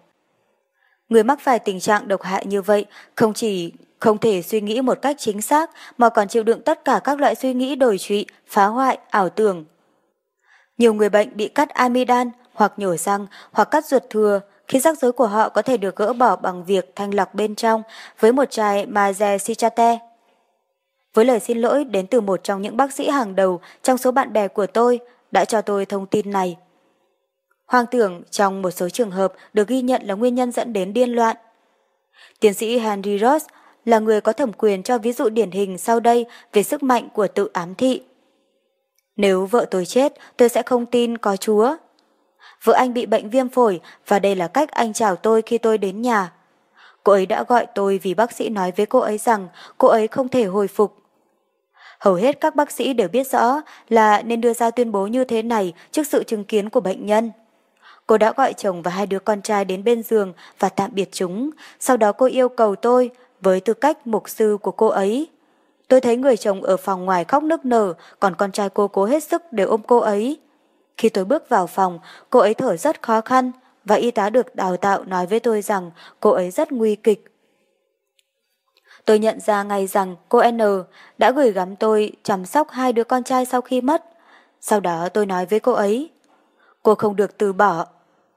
[1.09, 2.85] Người mắc phải tình trạng độc hại như vậy
[3.15, 6.85] không chỉ không thể suy nghĩ một cách chính xác mà còn chịu đựng tất
[6.85, 9.65] cả các loại suy nghĩ đổi trụy, phá hoại, ảo tưởng.
[10.77, 14.97] Nhiều người bệnh bị cắt amidan hoặc nhổ răng hoặc cắt ruột thừa khi rắc
[14.97, 17.83] rối của họ có thể được gỡ bỏ bằng việc thanh lọc bên trong
[18.19, 19.97] với một chai Mazesichate.
[21.13, 24.11] Với lời xin lỗi đến từ một trong những bác sĩ hàng đầu trong số
[24.11, 24.99] bạn bè của tôi
[25.31, 26.57] đã cho tôi thông tin này.
[27.65, 30.93] Hoang tưởng trong một số trường hợp được ghi nhận là nguyên nhân dẫn đến
[30.93, 31.35] điên loạn.
[32.39, 33.45] Tiến sĩ Henry Ross
[33.87, 37.09] là người có thẩm quyền cho ví dụ điển hình sau đây về sức mạnh
[37.13, 38.01] của tự ám thị.
[39.15, 41.75] Nếu vợ tôi chết, tôi sẽ không tin có Chúa.
[42.63, 45.77] Vợ anh bị bệnh viêm phổi và đây là cách anh chào tôi khi tôi
[45.77, 46.31] đến nhà.
[47.03, 50.07] Cô ấy đã gọi tôi vì bác sĩ nói với cô ấy rằng cô ấy
[50.07, 50.95] không thể hồi phục.
[51.99, 55.23] Hầu hết các bác sĩ đều biết rõ là nên đưa ra tuyên bố như
[55.23, 57.31] thế này trước sự chứng kiến của bệnh nhân.
[58.07, 61.09] Cô đã gọi chồng và hai đứa con trai đến bên giường và tạm biệt
[61.11, 61.49] chúng.
[61.79, 63.11] Sau đó cô yêu cầu tôi
[63.41, 65.29] với tư cách mục sư của cô ấy.
[65.87, 69.05] Tôi thấy người chồng ở phòng ngoài khóc nức nở, còn con trai cô cố
[69.05, 70.39] hết sức để ôm cô ấy.
[70.97, 73.51] Khi tôi bước vào phòng, cô ấy thở rất khó khăn
[73.85, 77.25] và y tá được đào tạo nói với tôi rằng cô ấy rất nguy kịch.
[79.05, 80.59] Tôi nhận ra ngay rằng cô N
[81.17, 84.03] đã gửi gắm tôi chăm sóc hai đứa con trai sau khi mất.
[84.61, 86.09] Sau đó tôi nói với cô ấy,
[86.83, 87.85] cô không được từ bỏ,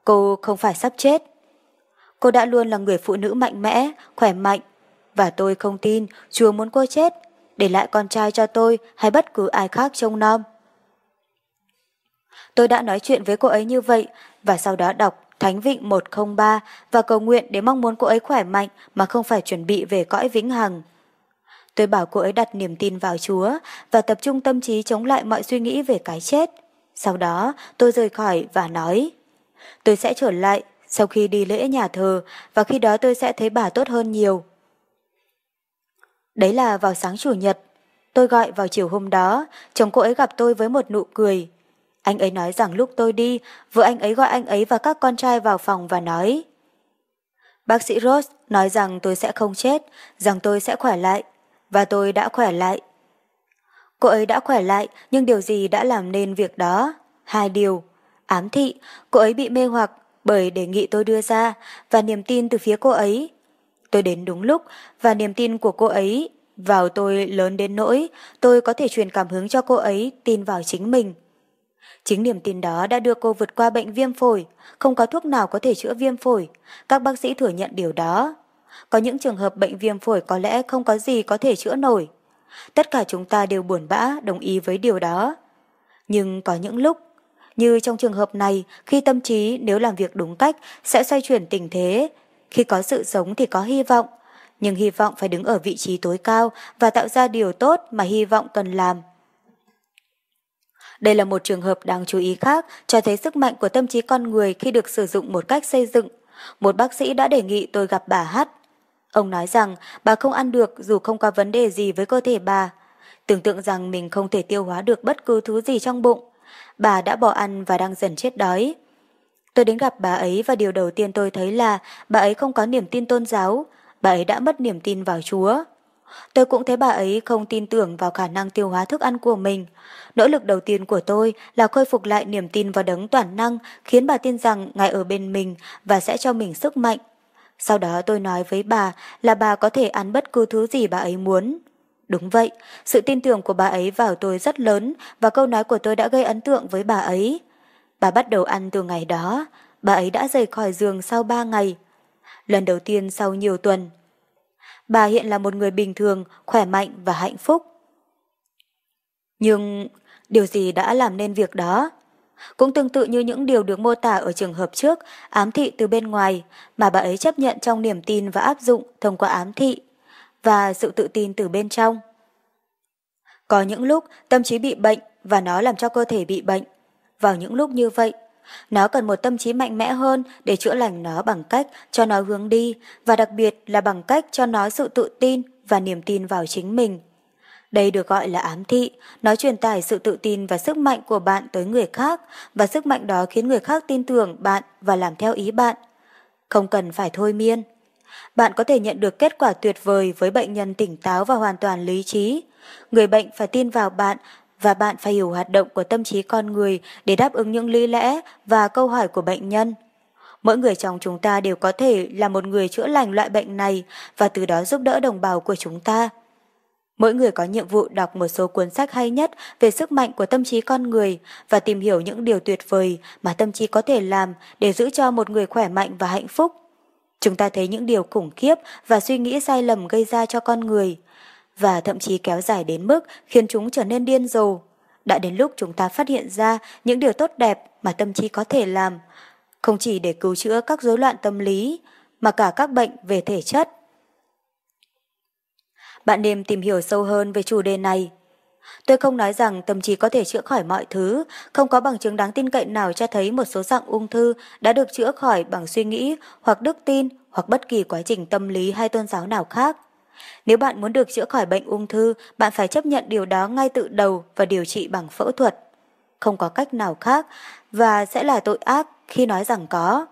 [0.04, 1.22] cô không phải sắp chết.
[2.20, 4.60] Cô đã luôn là người phụ nữ mạnh mẽ, khỏe mạnh
[5.20, 7.14] và tôi không tin Chúa muốn cô chết,
[7.56, 10.42] để lại con trai cho tôi hay bất cứ ai khác trông nom.
[12.54, 14.08] Tôi đã nói chuyện với cô ấy như vậy
[14.42, 16.60] và sau đó đọc Thánh Vịnh 103
[16.90, 19.84] và cầu nguyện để mong muốn cô ấy khỏe mạnh mà không phải chuẩn bị
[19.84, 20.82] về cõi vĩnh hằng.
[21.74, 23.58] Tôi bảo cô ấy đặt niềm tin vào Chúa
[23.90, 26.50] và tập trung tâm trí chống lại mọi suy nghĩ về cái chết.
[26.94, 29.10] Sau đó tôi rời khỏi và nói
[29.84, 32.22] Tôi sẽ trở lại sau khi đi lễ nhà thờ
[32.54, 34.44] và khi đó tôi sẽ thấy bà tốt hơn nhiều.
[36.40, 37.58] Đấy là vào sáng chủ nhật.
[38.12, 41.48] Tôi gọi vào chiều hôm đó, chồng cô ấy gặp tôi với một nụ cười.
[42.02, 43.40] Anh ấy nói rằng lúc tôi đi,
[43.72, 46.44] vợ anh ấy gọi anh ấy và các con trai vào phòng và nói
[47.66, 49.82] Bác sĩ Ross nói rằng tôi sẽ không chết,
[50.18, 51.22] rằng tôi sẽ khỏe lại.
[51.70, 52.80] và tôi đã khỏe lại.
[54.00, 56.94] Cô ấy đã khỏe lại, nhưng điều gì đã làm nên việc đó?
[57.24, 57.82] Hai điều.
[58.26, 58.74] Ám thị,
[59.10, 59.90] cô ấy bị mê hoặc
[60.24, 61.54] bởi đề nghị tôi đưa ra
[61.90, 63.30] và niềm tin từ phía cô ấy.
[63.90, 64.62] Tôi đến đúng lúc
[65.00, 68.08] và niềm tin của cô ấy vào tôi lớn đến nỗi
[68.40, 71.14] tôi có thể truyền cảm hứng cho cô ấy tin vào chính mình.
[72.04, 74.46] Chính niềm tin đó đã đưa cô vượt qua bệnh viêm phổi,
[74.78, 76.48] không có thuốc nào có thể chữa viêm phổi.
[76.88, 78.34] Các bác sĩ thừa nhận điều đó.
[78.90, 81.76] Có những trường hợp bệnh viêm phổi có lẽ không có gì có thể chữa
[81.76, 82.08] nổi.
[82.74, 85.36] Tất cả chúng ta đều buồn bã, đồng ý với điều đó.
[86.08, 86.98] Nhưng có những lúc,
[87.56, 91.20] như trong trường hợp này, khi tâm trí nếu làm việc đúng cách sẽ xoay
[91.22, 92.08] chuyển tình thế.
[92.50, 94.06] Khi có sự sống thì có hy vọng,
[94.60, 97.80] nhưng hy vọng phải đứng ở vị trí tối cao và tạo ra điều tốt
[97.90, 99.02] mà hy vọng cần làm.
[101.00, 103.86] Đây là một trường hợp đáng chú ý khác cho thấy sức mạnh của tâm
[103.86, 106.08] trí con người khi được sử dụng một cách xây dựng.
[106.60, 108.48] Một bác sĩ đã đề nghị tôi gặp bà Hát.
[109.12, 112.20] Ông nói rằng bà không ăn được dù không có vấn đề gì với cơ
[112.20, 112.70] thể bà.
[113.26, 116.24] Tưởng tượng rằng mình không thể tiêu hóa được bất cứ thứ gì trong bụng.
[116.78, 118.74] Bà đã bỏ ăn và đang dần chết đói.
[119.54, 121.78] Tôi đến gặp bà ấy và điều đầu tiên tôi thấy là
[122.08, 123.66] bà ấy không có niềm tin tôn giáo,
[124.02, 125.64] bà ấy đã mất niềm tin vào Chúa.
[126.34, 129.18] Tôi cũng thấy bà ấy không tin tưởng vào khả năng tiêu hóa thức ăn
[129.18, 129.66] của mình.
[130.14, 133.36] Nỗ lực đầu tiên của tôi là khôi phục lại niềm tin vào đấng toàn
[133.36, 136.98] năng, khiến bà tin rằng Ngài ở bên mình và sẽ cho mình sức mạnh.
[137.58, 138.92] Sau đó tôi nói với bà
[139.22, 141.58] là bà có thể ăn bất cứ thứ gì bà ấy muốn.
[142.08, 142.50] Đúng vậy,
[142.84, 145.96] sự tin tưởng của bà ấy vào tôi rất lớn và câu nói của tôi
[145.96, 147.40] đã gây ấn tượng với bà ấy.
[148.00, 149.46] Bà bắt đầu ăn từ ngày đó,
[149.82, 151.76] bà ấy đã rời khỏi giường sau ba ngày.
[152.46, 153.90] Lần đầu tiên sau nhiều tuần,
[154.88, 157.66] bà hiện là một người bình thường, khỏe mạnh và hạnh phúc.
[159.38, 159.88] Nhưng
[160.28, 161.90] điều gì đã làm nên việc đó?
[162.56, 164.98] Cũng tương tự như những điều được mô tả ở trường hợp trước,
[165.30, 166.44] ám thị từ bên ngoài,
[166.76, 169.80] mà bà ấy chấp nhận trong niềm tin và áp dụng thông qua ám thị,
[170.42, 172.00] và sự tự tin từ bên trong.
[173.48, 176.62] Có những lúc tâm trí bị bệnh và nó làm cho cơ thể bị bệnh.
[177.20, 178.12] Vào những lúc như vậy,
[178.70, 182.04] nó cần một tâm trí mạnh mẽ hơn để chữa lành nó bằng cách cho
[182.04, 182.74] nó hướng đi
[183.06, 186.46] và đặc biệt là bằng cách cho nó sự tự tin và niềm tin vào
[186.46, 187.00] chính mình.
[187.72, 188.90] Đây được gọi là ám thị,
[189.22, 192.20] nó truyền tải sự tự tin và sức mạnh của bạn tới người khác
[192.54, 195.76] và sức mạnh đó khiến người khác tin tưởng bạn và làm theo ý bạn.
[196.48, 197.62] Không cần phải thôi miên.
[198.36, 201.34] Bạn có thể nhận được kết quả tuyệt vời với bệnh nhân tỉnh táo và
[201.34, 202.42] hoàn toàn lý trí.
[202.90, 204.16] Người bệnh phải tin vào bạn
[204.60, 207.70] và bạn phải hiểu hoạt động của tâm trí con người để đáp ứng những
[207.70, 209.74] lý lẽ và câu hỏi của bệnh nhân.
[210.42, 213.56] Mỗi người trong chúng ta đều có thể là một người chữa lành loại bệnh
[213.56, 213.84] này
[214.16, 216.08] và từ đó giúp đỡ đồng bào của chúng ta.
[216.98, 219.30] Mỗi người có nhiệm vụ đọc một số cuốn sách hay nhất
[219.60, 222.98] về sức mạnh của tâm trí con người và tìm hiểu những điều tuyệt vời
[223.22, 226.28] mà tâm trí có thể làm để giữ cho một người khỏe mạnh và hạnh
[226.28, 226.52] phúc.
[227.20, 228.54] Chúng ta thấy những điều khủng khiếp
[228.86, 230.96] và suy nghĩ sai lầm gây ra cho con người
[231.60, 234.60] và thậm chí kéo dài đến mức khiến chúng trở nên điên rồ.
[235.04, 238.28] Đã đến lúc chúng ta phát hiện ra những điều tốt đẹp mà tâm trí
[238.28, 238.98] có thể làm,
[239.62, 241.80] không chỉ để cứu chữa các rối loạn tâm lý,
[242.20, 243.68] mà cả các bệnh về thể chất.
[246.06, 248.10] Bạn nên tìm hiểu sâu hơn về chủ đề này.
[248.86, 251.98] Tôi không nói rằng tâm trí có thể chữa khỏi mọi thứ, không có bằng
[251.98, 255.12] chứng đáng tin cậy nào cho thấy một số dạng ung thư đã được chữa
[255.12, 258.88] khỏi bằng suy nghĩ hoặc đức tin hoặc bất kỳ quá trình tâm lý hay
[258.88, 259.76] tôn giáo nào khác.
[260.46, 263.48] Nếu bạn muốn được chữa khỏi bệnh ung thư, bạn phải chấp nhận điều đó
[263.48, 265.58] ngay từ đầu và điều trị bằng phẫu thuật.
[266.20, 267.26] Không có cách nào khác
[267.72, 270.06] và sẽ là tội ác khi nói rằng có.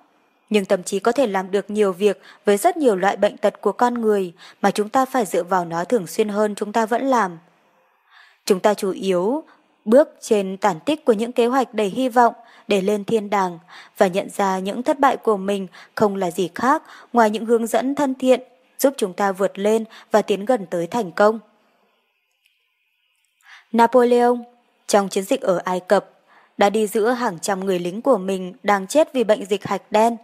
[0.51, 3.61] Nhưng tâm trí có thể làm được nhiều việc với rất nhiều loại bệnh tật
[3.61, 4.33] của con người
[4.63, 7.39] mà chúng ta phải dựa vào nó thường xuyên hơn chúng ta vẫn làm.
[8.45, 9.45] Chúng ta chủ yếu
[9.85, 12.35] bước trên tản tích của những kế hoạch đầy hy vọng
[12.69, 13.59] để lên thiên đàng
[13.99, 16.83] và nhận ra những thất bại của mình không là gì khác
[17.13, 18.41] ngoài những hướng dẫn thân thiện
[18.79, 21.39] giúp chúng ta vượt lên và tiến gần tới thành công.
[23.72, 24.37] Napoleon,
[24.87, 26.11] trong chiến dịch ở Ai Cập,
[26.59, 29.93] đã đi giữa hàng trăm người lính của mình đang chết vì bệnh dịch hạch
[29.93, 30.16] đen.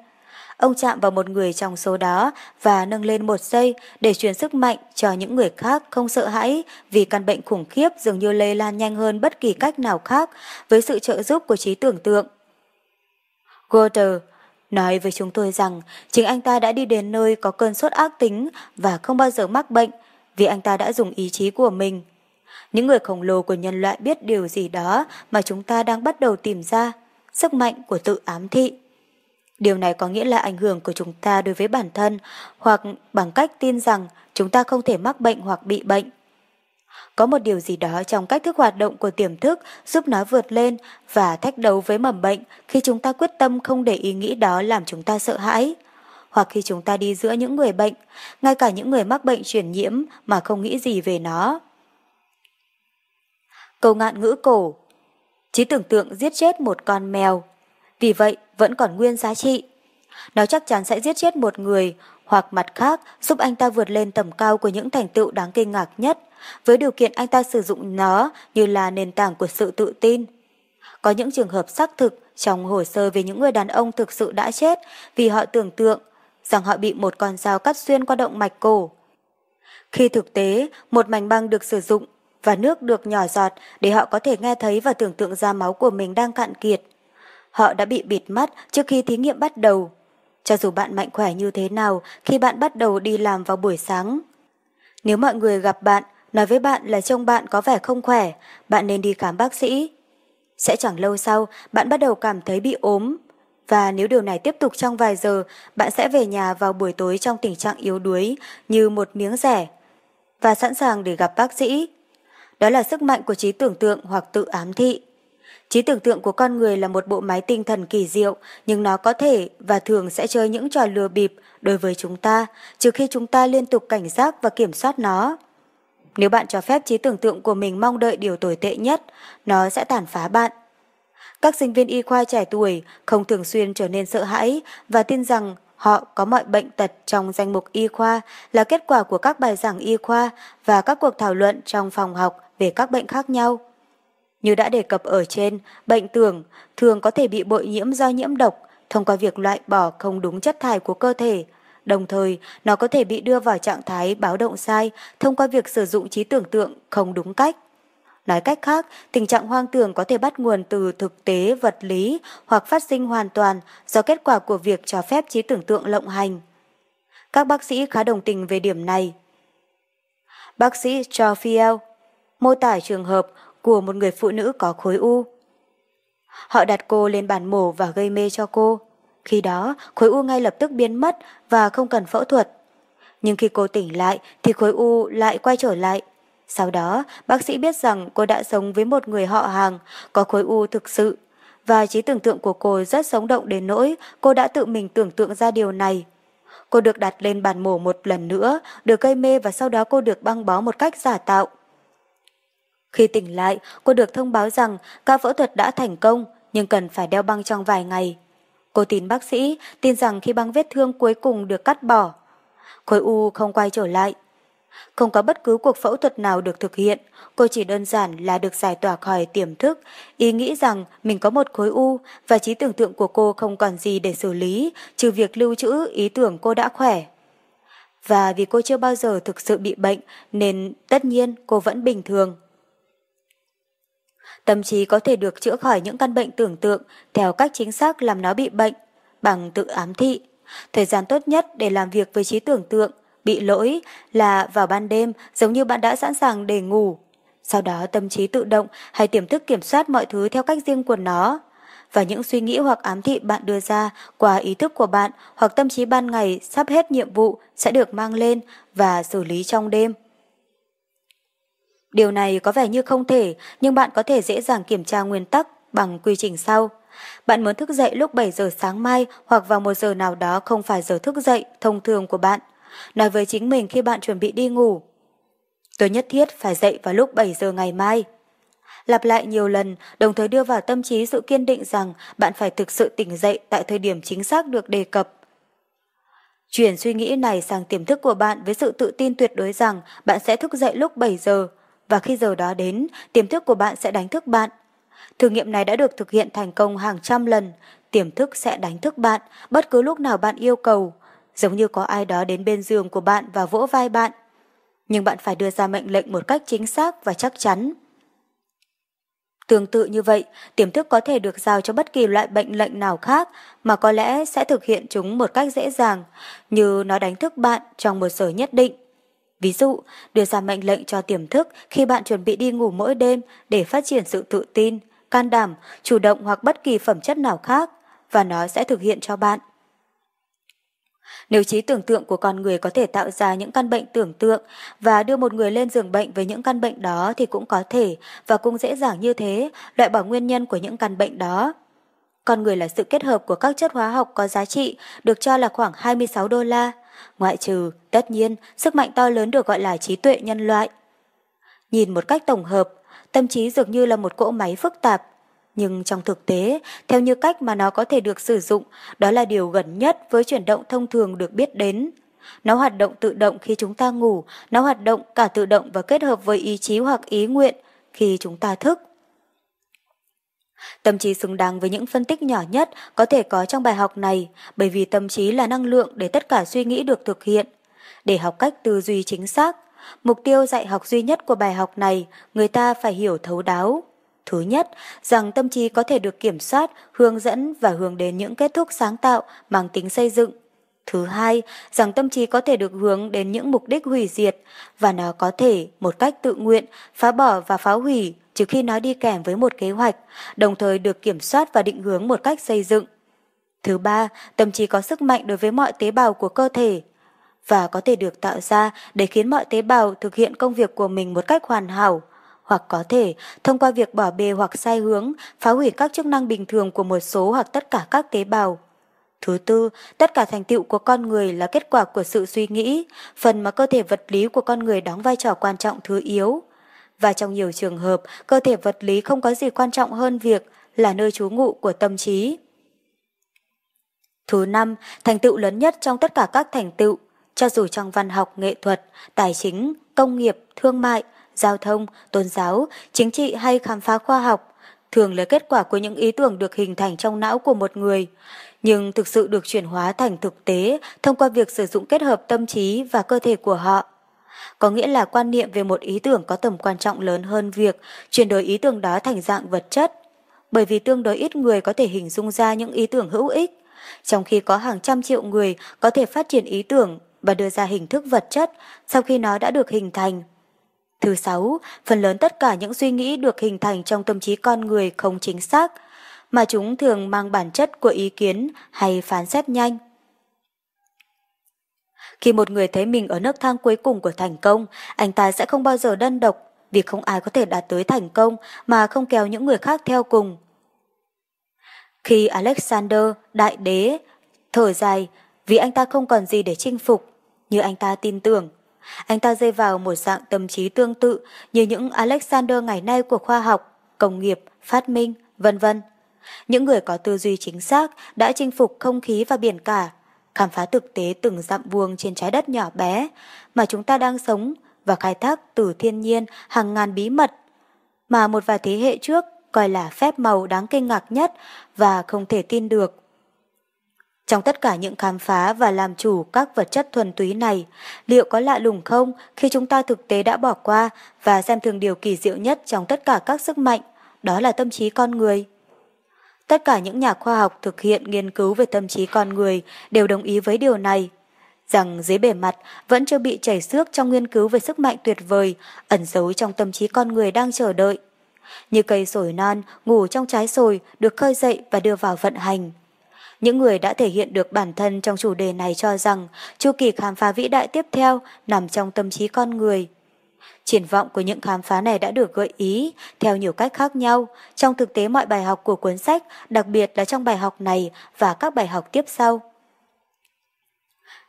[0.57, 2.33] Ông chạm vào một người trong số đó
[2.63, 6.29] và nâng lên một giây để truyền sức mạnh cho những người khác không sợ
[6.29, 9.79] hãi vì căn bệnh khủng khiếp dường như lây lan nhanh hơn bất kỳ cách
[9.79, 10.31] nào khác
[10.69, 12.27] với sự trợ giúp của trí tưởng tượng.
[13.71, 14.19] Goethe
[14.71, 17.93] nói với chúng tôi rằng chính anh ta đã đi đến nơi có cơn sốt
[17.93, 19.91] ác tính và không bao giờ mắc bệnh
[20.37, 22.03] vì anh ta đã dùng ý chí của mình.
[22.73, 26.05] Những người khổng lồ của nhân loại biết điều gì đó mà chúng ta đang
[26.05, 26.93] bắt đầu tìm ra,
[27.33, 28.73] sức mạnh của tự ám thị.
[29.59, 32.19] Điều này có nghĩa là ảnh hưởng của chúng ta đối với bản thân
[32.59, 36.11] hoặc bằng cách tin rằng chúng ta không thể mắc bệnh hoặc bị bệnh.
[37.17, 40.25] Có một điều gì đó trong cách thức hoạt động của tiềm thức giúp nó
[40.25, 40.77] vượt lên
[41.13, 44.35] và thách đấu với mầm bệnh khi chúng ta quyết tâm không để ý nghĩ
[44.35, 45.75] đó làm chúng ta sợ hãi.
[46.31, 47.95] hoặc khi chúng ta đi giữa những người bệnh,
[48.43, 51.61] ngay cả những người mắc bệnh truyền nhiễm mà không nghĩ gì về nó.
[53.81, 54.75] Câu ngạn ngữ cổ
[55.55, 57.45] Trí tưởng tượng giết chết một con mèo,
[58.01, 59.63] vì vậy vẫn còn nguyên giá trị.
[60.35, 63.91] Nó chắc chắn sẽ giết chết một người, hoặc mặt khác giúp anh ta vượt
[63.91, 66.19] lên tầm cao của những thành tựu đáng kinh ngạc nhất,
[66.65, 69.93] với điều kiện anh ta sử dụng nó như là nền tảng của sự tự
[70.01, 70.25] tin.
[71.03, 74.13] Có những trường hợp xác thực trong hồ sơ về những người đàn ông thực
[74.13, 74.79] sự đã chết
[75.17, 76.01] vì họ tưởng tượng
[76.45, 78.91] rằng họ bị một con dao cắt xuyên qua động mạch cổ.
[79.93, 82.07] Khi thực tế, một mảnh băng được sử dụng
[82.43, 85.53] và nước được nhỏ giọt để họ có thể nghe thấy và tưởng tượng ra
[85.53, 86.83] máu của mình đang cạn kiệt.
[87.51, 89.91] Họ đã bị bịt mắt trước khi thí nghiệm bắt đầu.
[90.45, 93.57] Cho dù bạn mạnh khỏe như thế nào khi bạn bắt đầu đi làm vào
[93.57, 94.21] buổi sáng.
[95.05, 98.33] Nếu mọi người gặp bạn, nói với bạn là trông bạn có vẻ không khỏe,
[98.69, 99.91] bạn nên đi khám bác sĩ.
[100.59, 103.17] Sẽ chẳng lâu sau, bạn bắt đầu cảm thấy bị ốm.
[103.69, 105.45] Và nếu điều này tiếp tục trong vài giờ,
[105.77, 108.37] bạn sẽ về nhà vào buổi tối trong tình trạng yếu đuối,
[108.69, 109.67] như một miếng rẻ,
[110.41, 111.89] và sẵn sàng để gặp bác sĩ.
[112.61, 115.01] Đó là sức mạnh của trí tưởng tượng hoặc tự ám thị.
[115.69, 118.37] Trí tưởng tượng của con người là một bộ máy tinh thần kỳ diệu,
[118.67, 122.17] nhưng nó có thể và thường sẽ chơi những trò lừa bịp đối với chúng
[122.17, 122.47] ta,
[122.79, 125.37] trừ khi chúng ta liên tục cảnh giác và kiểm soát nó.
[126.17, 129.03] Nếu bạn cho phép trí tưởng tượng của mình mong đợi điều tồi tệ nhất,
[129.47, 130.53] nó sẽ tàn phá bạn.
[131.43, 135.03] Các sinh viên y khoa trẻ tuổi không thường xuyên trở nên sợ hãi và
[135.03, 138.21] tin rằng họ có mọi bệnh tật trong danh mục y khoa
[138.53, 140.31] là kết quả của các bài giảng y khoa
[140.65, 143.61] và các cuộc thảo luận trong phòng học về các bệnh khác nhau.
[144.45, 146.43] Như đã đề cập ở trên, bệnh tưởng
[146.77, 150.21] thường có thể bị bội nhiễm do nhiễm độc thông qua việc loại bỏ không
[150.21, 151.45] đúng chất thải của cơ thể.
[151.85, 154.91] Đồng thời, nó có thể bị đưa vào trạng thái báo động sai
[155.21, 157.57] thông qua việc sử dụng trí tưởng tượng không đúng cách.
[158.27, 161.77] Nói cách khác, tình trạng hoang tưởng có thể bắt nguồn từ thực tế vật
[161.81, 165.63] lý hoặc phát sinh hoàn toàn do kết quả của việc cho phép trí tưởng
[165.63, 166.41] tượng lộng hành.
[167.33, 169.15] Các bác sĩ khá đồng tình về điểm này.
[170.59, 171.81] Bác sĩ Charles
[172.41, 173.27] mô tả trường hợp
[173.65, 175.25] của một người phụ nữ có khối u.
[176.49, 178.81] Họ đặt cô lên bàn mổ và gây mê cho cô.
[179.25, 181.17] Khi đó, khối u ngay lập tức biến mất
[181.51, 182.51] và không cần phẫu thuật.
[183.23, 186.03] Nhưng khi cô tỉnh lại thì khối u lại quay trở lại.
[186.49, 189.79] Sau đó, bác sĩ biết rằng cô đã sống với một người họ hàng
[190.13, 191.19] có khối u thực sự
[191.67, 194.89] và trí tưởng tượng của cô rất sống động đến nỗi cô đã tự mình
[194.89, 196.05] tưởng tượng ra điều này.
[196.71, 199.85] Cô được đặt lên bàn mổ một lần nữa, được gây mê và sau đó
[199.85, 201.49] cô được băng bó một cách giả tạo.
[202.95, 206.67] Khi tỉnh lại, cô được thông báo rằng ca phẫu thuật đã thành công, nhưng
[206.67, 208.17] cần phải đeo băng trong vài ngày.
[208.73, 212.13] Cô tin bác sĩ, tin rằng khi băng vết thương cuối cùng được cắt bỏ,
[212.87, 214.15] khối u không quay trở lại.
[214.97, 216.99] Không có bất cứ cuộc phẫu thuật nào được thực hiện,
[217.37, 219.81] cô chỉ đơn giản là được giải tỏa khỏi tiềm thức,
[220.17, 223.57] ý nghĩ rằng mình có một khối u và trí tưởng tượng của cô không
[223.57, 227.05] còn gì để xử lý, trừ việc lưu trữ ý tưởng cô đã khỏe.
[228.07, 229.99] Và vì cô chưa bao giờ thực sự bị bệnh
[230.33, 232.37] nên tất nhiên cô vẫn bình thường.
[234.45, 236.83] Tâm trí có thể được chữa khỏi những căn bệnh tưởng tượng
[237.15, 238.75] theo cách chính xác làm nó bị bệnh,
[239.23, 240.21] bằng tự ám thị.
[240.73, 242.91] Thời gian tốt nhất để làm việc với trí tưởng tượng,
[243.25, 243.81] bị lỗi
[244.13, 246.99] là vào ban đêm giống như bạn đã sẵn sàng để ngủ.
[247.43, 250.59] Sau đó tâm trí tự động hay tiềm thức kiểm soát mọi thứ theo cách
[250.67, 251.41] riêng của nó.
[251.93, 255.11] Và những suy nghĩ hoặc ám thị bạn đưa ra qua ý thức của bạn
[255.35, 258.41] hoặc tâm trí ban ngày sắp hết nhiệm vụ sẽ được mang lên
[258.75, 259.93] và xử lý trong đêm.
[261.95, 265.03] Điều này có vẻ như không thể, nhưng bạn có thể dễ dàng kiểm tra
[265.03, 266.71] nguyên tắc bằng quy trình sau.
[267.27, 270.41] Bạn muốn thức dậy lúc 7 giờ sáng mai hoặc vào một giờ nào đó
[270.45, 272.41] không phải giờ thức dậy thông thường của bạn.
[272.95, 274.83] Nói với chính mình khi bạn chuẩn bị đi ngủ.
[275.79, 278.05] Tôi nhất thiết phải dậy vào lúc 7 giờ ngày mai.
[278.87, 282.33] Lặp lại nhiều lần, đồng thời đưa vào tâm trí sự kiên định rằng bạn
[282.33, 285.13] phải thực sự tỉnh dậy tại thời điểm chính xác được đề cập.
[286.51, 289.53] Chuyển suy nghĩ này sang tiềm thức của bạn với sự tự tin tuyệt đối
[289.53, 291.49] rằng bạn sẽ thức dậy lúc 7 giờ,
[291.89, 294.51] và khi giờ đó đến, tiềm thức của bạn sẽ đánh thức bạn.
[295.19, 297.53] Thử nghiệm này đã được thực hiện thành công hàng trăm lần,
[297.91, 299.21] tiềm thức sẽ đánh thức bạn
[299.51, 300.93] bất cứ lúc nào bạn yêu cầu,
[301.37, 304.13] giống như có ai đó đến bên giường của bạn và vỗ vai bạn.
[304.89, 307.73] Nhưng bạn phải đưa ra mệnh lệnh một cách chính xác và chắc chắn.
[309.47, 310.25] Tương tự như vậy,
[310.57, 313.29] tiềm thức có thể được giao cho bất kỳ loại bệnh lệnh nào khác
[313.65, 316.05] mà có lẽ sẽ thực hiện chúng một cách dễ dàng,
[316.51, 318.84] như nó đánh thức bạn trong một giờ nhất định.
[319.41, 319.81] Ví dụ,
[320.15, 323.21] đưa ra mệnh lệnh cho tiềm thức khi bạn chuẩn bị đi ngủ mỗi đêm
[323.49, 324.79] để phát triển sự tự tin,
[325.11, 327.71] can đảm, chủ động hoặc bất kỳ phẩm chất nào khác,
[328.11, 329.39] và nó sẽ thực hiện cho bạn.
[331.31, 334.13] Nếu trí tưởng tượng của con người có thể tạo ra những căn bệnh tưởng
[334.13, 334.43] tượng
[334.81, 337.63] và đưa một người lên giường bệnh với những căn bệnh đó thì cũng có
[337.71, 341.19] thể và cũng dễ dàng như thế loại bỏ nguyên nhân của những căn bệnh
[341.19, 341.53] đó.
[342.25, 345.21] Con người là sự kết hợp của các chất hóa học có giá trị, được
[345.21, 346.73] cho là khoảng 26 đô la.
[347.19, 350.69] Ngoại trừ, tất nhiên, sức mạnh to lớn được gọi là trí tuệ nhân loại.
[351.71, 352.71] Nhìn một cách tổng hợp,
[353.13, 355.03] tâm trí dường như là một cỗ máy phức tạp.
[355.57, 358.63] Nhưng trong thực tế, theo như cách mà nó có thể được sử dụng,
[358.99, 361.91] đó là điều gần nhất với chuyển động thông thường được biết đến.
[362.45, 365.71] Nó hoạt động tự động khi chúng ta ngủ, nó hoạt động cả tự động
[365.73, 367.55] và kết hợp với ý chí hoặc ý nguyện
[367.93, 368.79] khi chúng ta thức.
[370.83, 373.75] Tâm trí xứng đáng với những phân tích nhỏ nhất có thể có trong bài
[373.75, 377.05] học này, bởi vì tâm trí là năng lượng để tất cả suy nghĩ được
[377.05, 377.47] thực hiện.
[378.05, 379.57] Để học cách tư duy chính xác,
[380.05, 383.43] mục tiêu dạy học duy nhất của bài học này, người ta phải hiểu thấu
[383.43, 383.83] đáo.
[384.27, 384.71] Thứ nhất,
[385.03, 388.55] rằng tâm trí có thể được kiểm soát, hướng dẫn và hướng đến những kết
[388.55, 390.31] thúc sáng tạo mang tính xây dựng.
[390.87, 391.43] Thứ hai,
[391.73, 394.37] rằng tâm trí có thể được hướng đến những mục đích hủy diệt
[394.79, 398.63] và nó có thể một cách tự nguyện phá bỏ và phá hủy trừ khi
[398.63, 399.97] nó đi kèm với một kế hoạch,
[400.37, 402.85] đồng thời được kiểm soát và định hướng một cách xây dựng.
[403.63, 406.83] Thứ ba, tâm trí có sức mạnh đối với mọi tế bào của cơ thể
[407.47, 410.75] và có thể được tạo ra để khiến mọi tế bào thực hiện công việc
[410.75, 412.03] của mình một cách hoàn hảo,
[412.43, 413.15] hoặc có thể
[413.45, 416.71] thông qua việc bỏ bê hoặc sai hướng, phá hủy các chức năng bình thường
[416.71, 418.59] của một số hoặc tất cả các tế bào.
[419.21, 419.69] Thứ tư,
[419.99, 423.43] tất cả thành tựu của con người là kết quả của sự suy nghĩ, phần
[423.43, 426.43] mà cơ thể vật lý của con người đóng vai trò quan trọng thứ yếu
[427.01, 430.19] và trong nhiều trường hợp, cơ thể vật lý không có gì quan trọng hơn
[430.19, 432.39] việc là nơi trú ngụ của tâm trí.
[434.27, 434.75] Thứ năm,
[435.05, 436.99] thành tựu lớn nhất trong tất cả các thành tựu,
[437.35, 438.85] cho dù trong văn học, nghệ thuật,
[439.15, 441.03] tài chính, công nghiệp, thương mại,
[441.35, 444.57] giao thông, tôn giáo, chính trị hay khám phá khoa học,
[444.93, 447.77] thường là kết quả của những ý tưởng được hình thành trong não của một
[447.77, 448.07] người,
[448.63, 452.03] nhưng thực sự được chuyển hóa thành thực tế thông qua việc sử dụng kết
[452.03, 453.94] hợp tâm trí và cơ thể của họ
[454.59, 457.51] có nghĩa là quan niệm về một ý tưởng có tầm quan trọng lớn hơn
[457.51, 457.81] việc
[458.11, 459.93] chuyển đổi ý tưởng đó thành dạng vật chất.
[460.53, 463.29] Bởi vì tương đối ít người có thể hình dung ra những ý tưởng hữu
[463.29, 463.51] ích,
[464.03, 467.51] trong khi có hàng trăm triệu người có thể phát triển ý tưởng và đưa
[467.51, 468.53] ra hình thức vật chất
[468.87, 470.23] sau khi nó đã được hình thành.
[471.01, 474.37] Thứ sáu, phần lớn tất cả những suy nghĩ được hình thành trong tâm trí
[474.37, 475.73] con người không chính xác,
[476.31, 479.79] mà chúng thường mang bản chất của ý kiến hay phán xét nhanh.
[482.25, 484.67] Khi một người thấy mình ở nước thang cuối cùng của thành công,
[484.97, 487.85] anh ta sẽ không bao giờ đơn độc, vì không ai có thể đạt tới
[487.85, 490.37] thành công mà không kéo những người khác theo cùng.
[492.05, 493.99] Khi Alexander, đại đế,
[494.53, 495.09] thở dài
[495.47, 497.13] vì anh ta không còn gì để chinh phục,
[497.51, 498.49] như anh ta tin tưởng,
[499.07, 501.21] anh ta rơi vào một dạng tâm trí tương tự
[501.53, 505.83] như những Alexander ngày nay của khoa học, công nghiệp, phát minh, vân vân.
[506.49, 509.91] Những người có tư duy chính xác đã chinh phục không khí và biển cả,
[510.35, 513.09] khám phá thực tế từng dặm vuông trên trái đất nhỏ bé
[513.55, 514.55] mà chúng ta đang sống
[514.85, 517.33] và khai thác từ thiên nhiên hàng ngàn bí mật
[518.09, 521.33] mà một vài thế hệ trước coi là phép màu đáng kinh ngạc nhất
[521.77, 523.01] và không thể tin được.
[524.27, 527.67] Trong tất cả những khám phá và làm chủ các vật chất thuần túy này,
[528.07, 530.91] liệu có lạ lùng không khi chúng ta thực tế đã bỏ qua
[531.23, 533.81] và xem thường điều kỳ diệu nhất trong tất cả các sức mạnh,
[534.23, 535.47] đó là tâm trí con người?
[536.47, 539.63] Tất cả những nhà khoa học thực hiện nghiên cứu về tâm trí con người
[539.91, 541.11] đều đồng ý với điều này,
[541.69, 542.57] rằng dưới bề mặt
[542.89, 545.55] vẫn chưa bị chảy xước trong nghiên cứu về sức mạnh tuyệt vời
[545.89, 547.99] ẩn giấu trong tâm trí con người đang chờ đợi.
[548.71, 552.35] Như cây sồi non ngủ trong trái sồi được khơi dậy và đưa vào vận
[552.35, 552.71] hành.
[553.41, 556.29] Những người đã thể hiện được bản thân trong chủ đề này cho rằng
[556.59, 559.89] chu kỳ khám phá vĩ đại tiếp theo nằm trong tâm trí con người.
[560.65, 563.97] Triển vọng của những khám phá này đã được gợi ý theo nhiều cách khác
[563.97, 567.37] nhau trong thực tế mọi bài học của cuốn sách, đặc biệt là trong bài
[567.37, 569.41] học này và các bài học tiếp sau.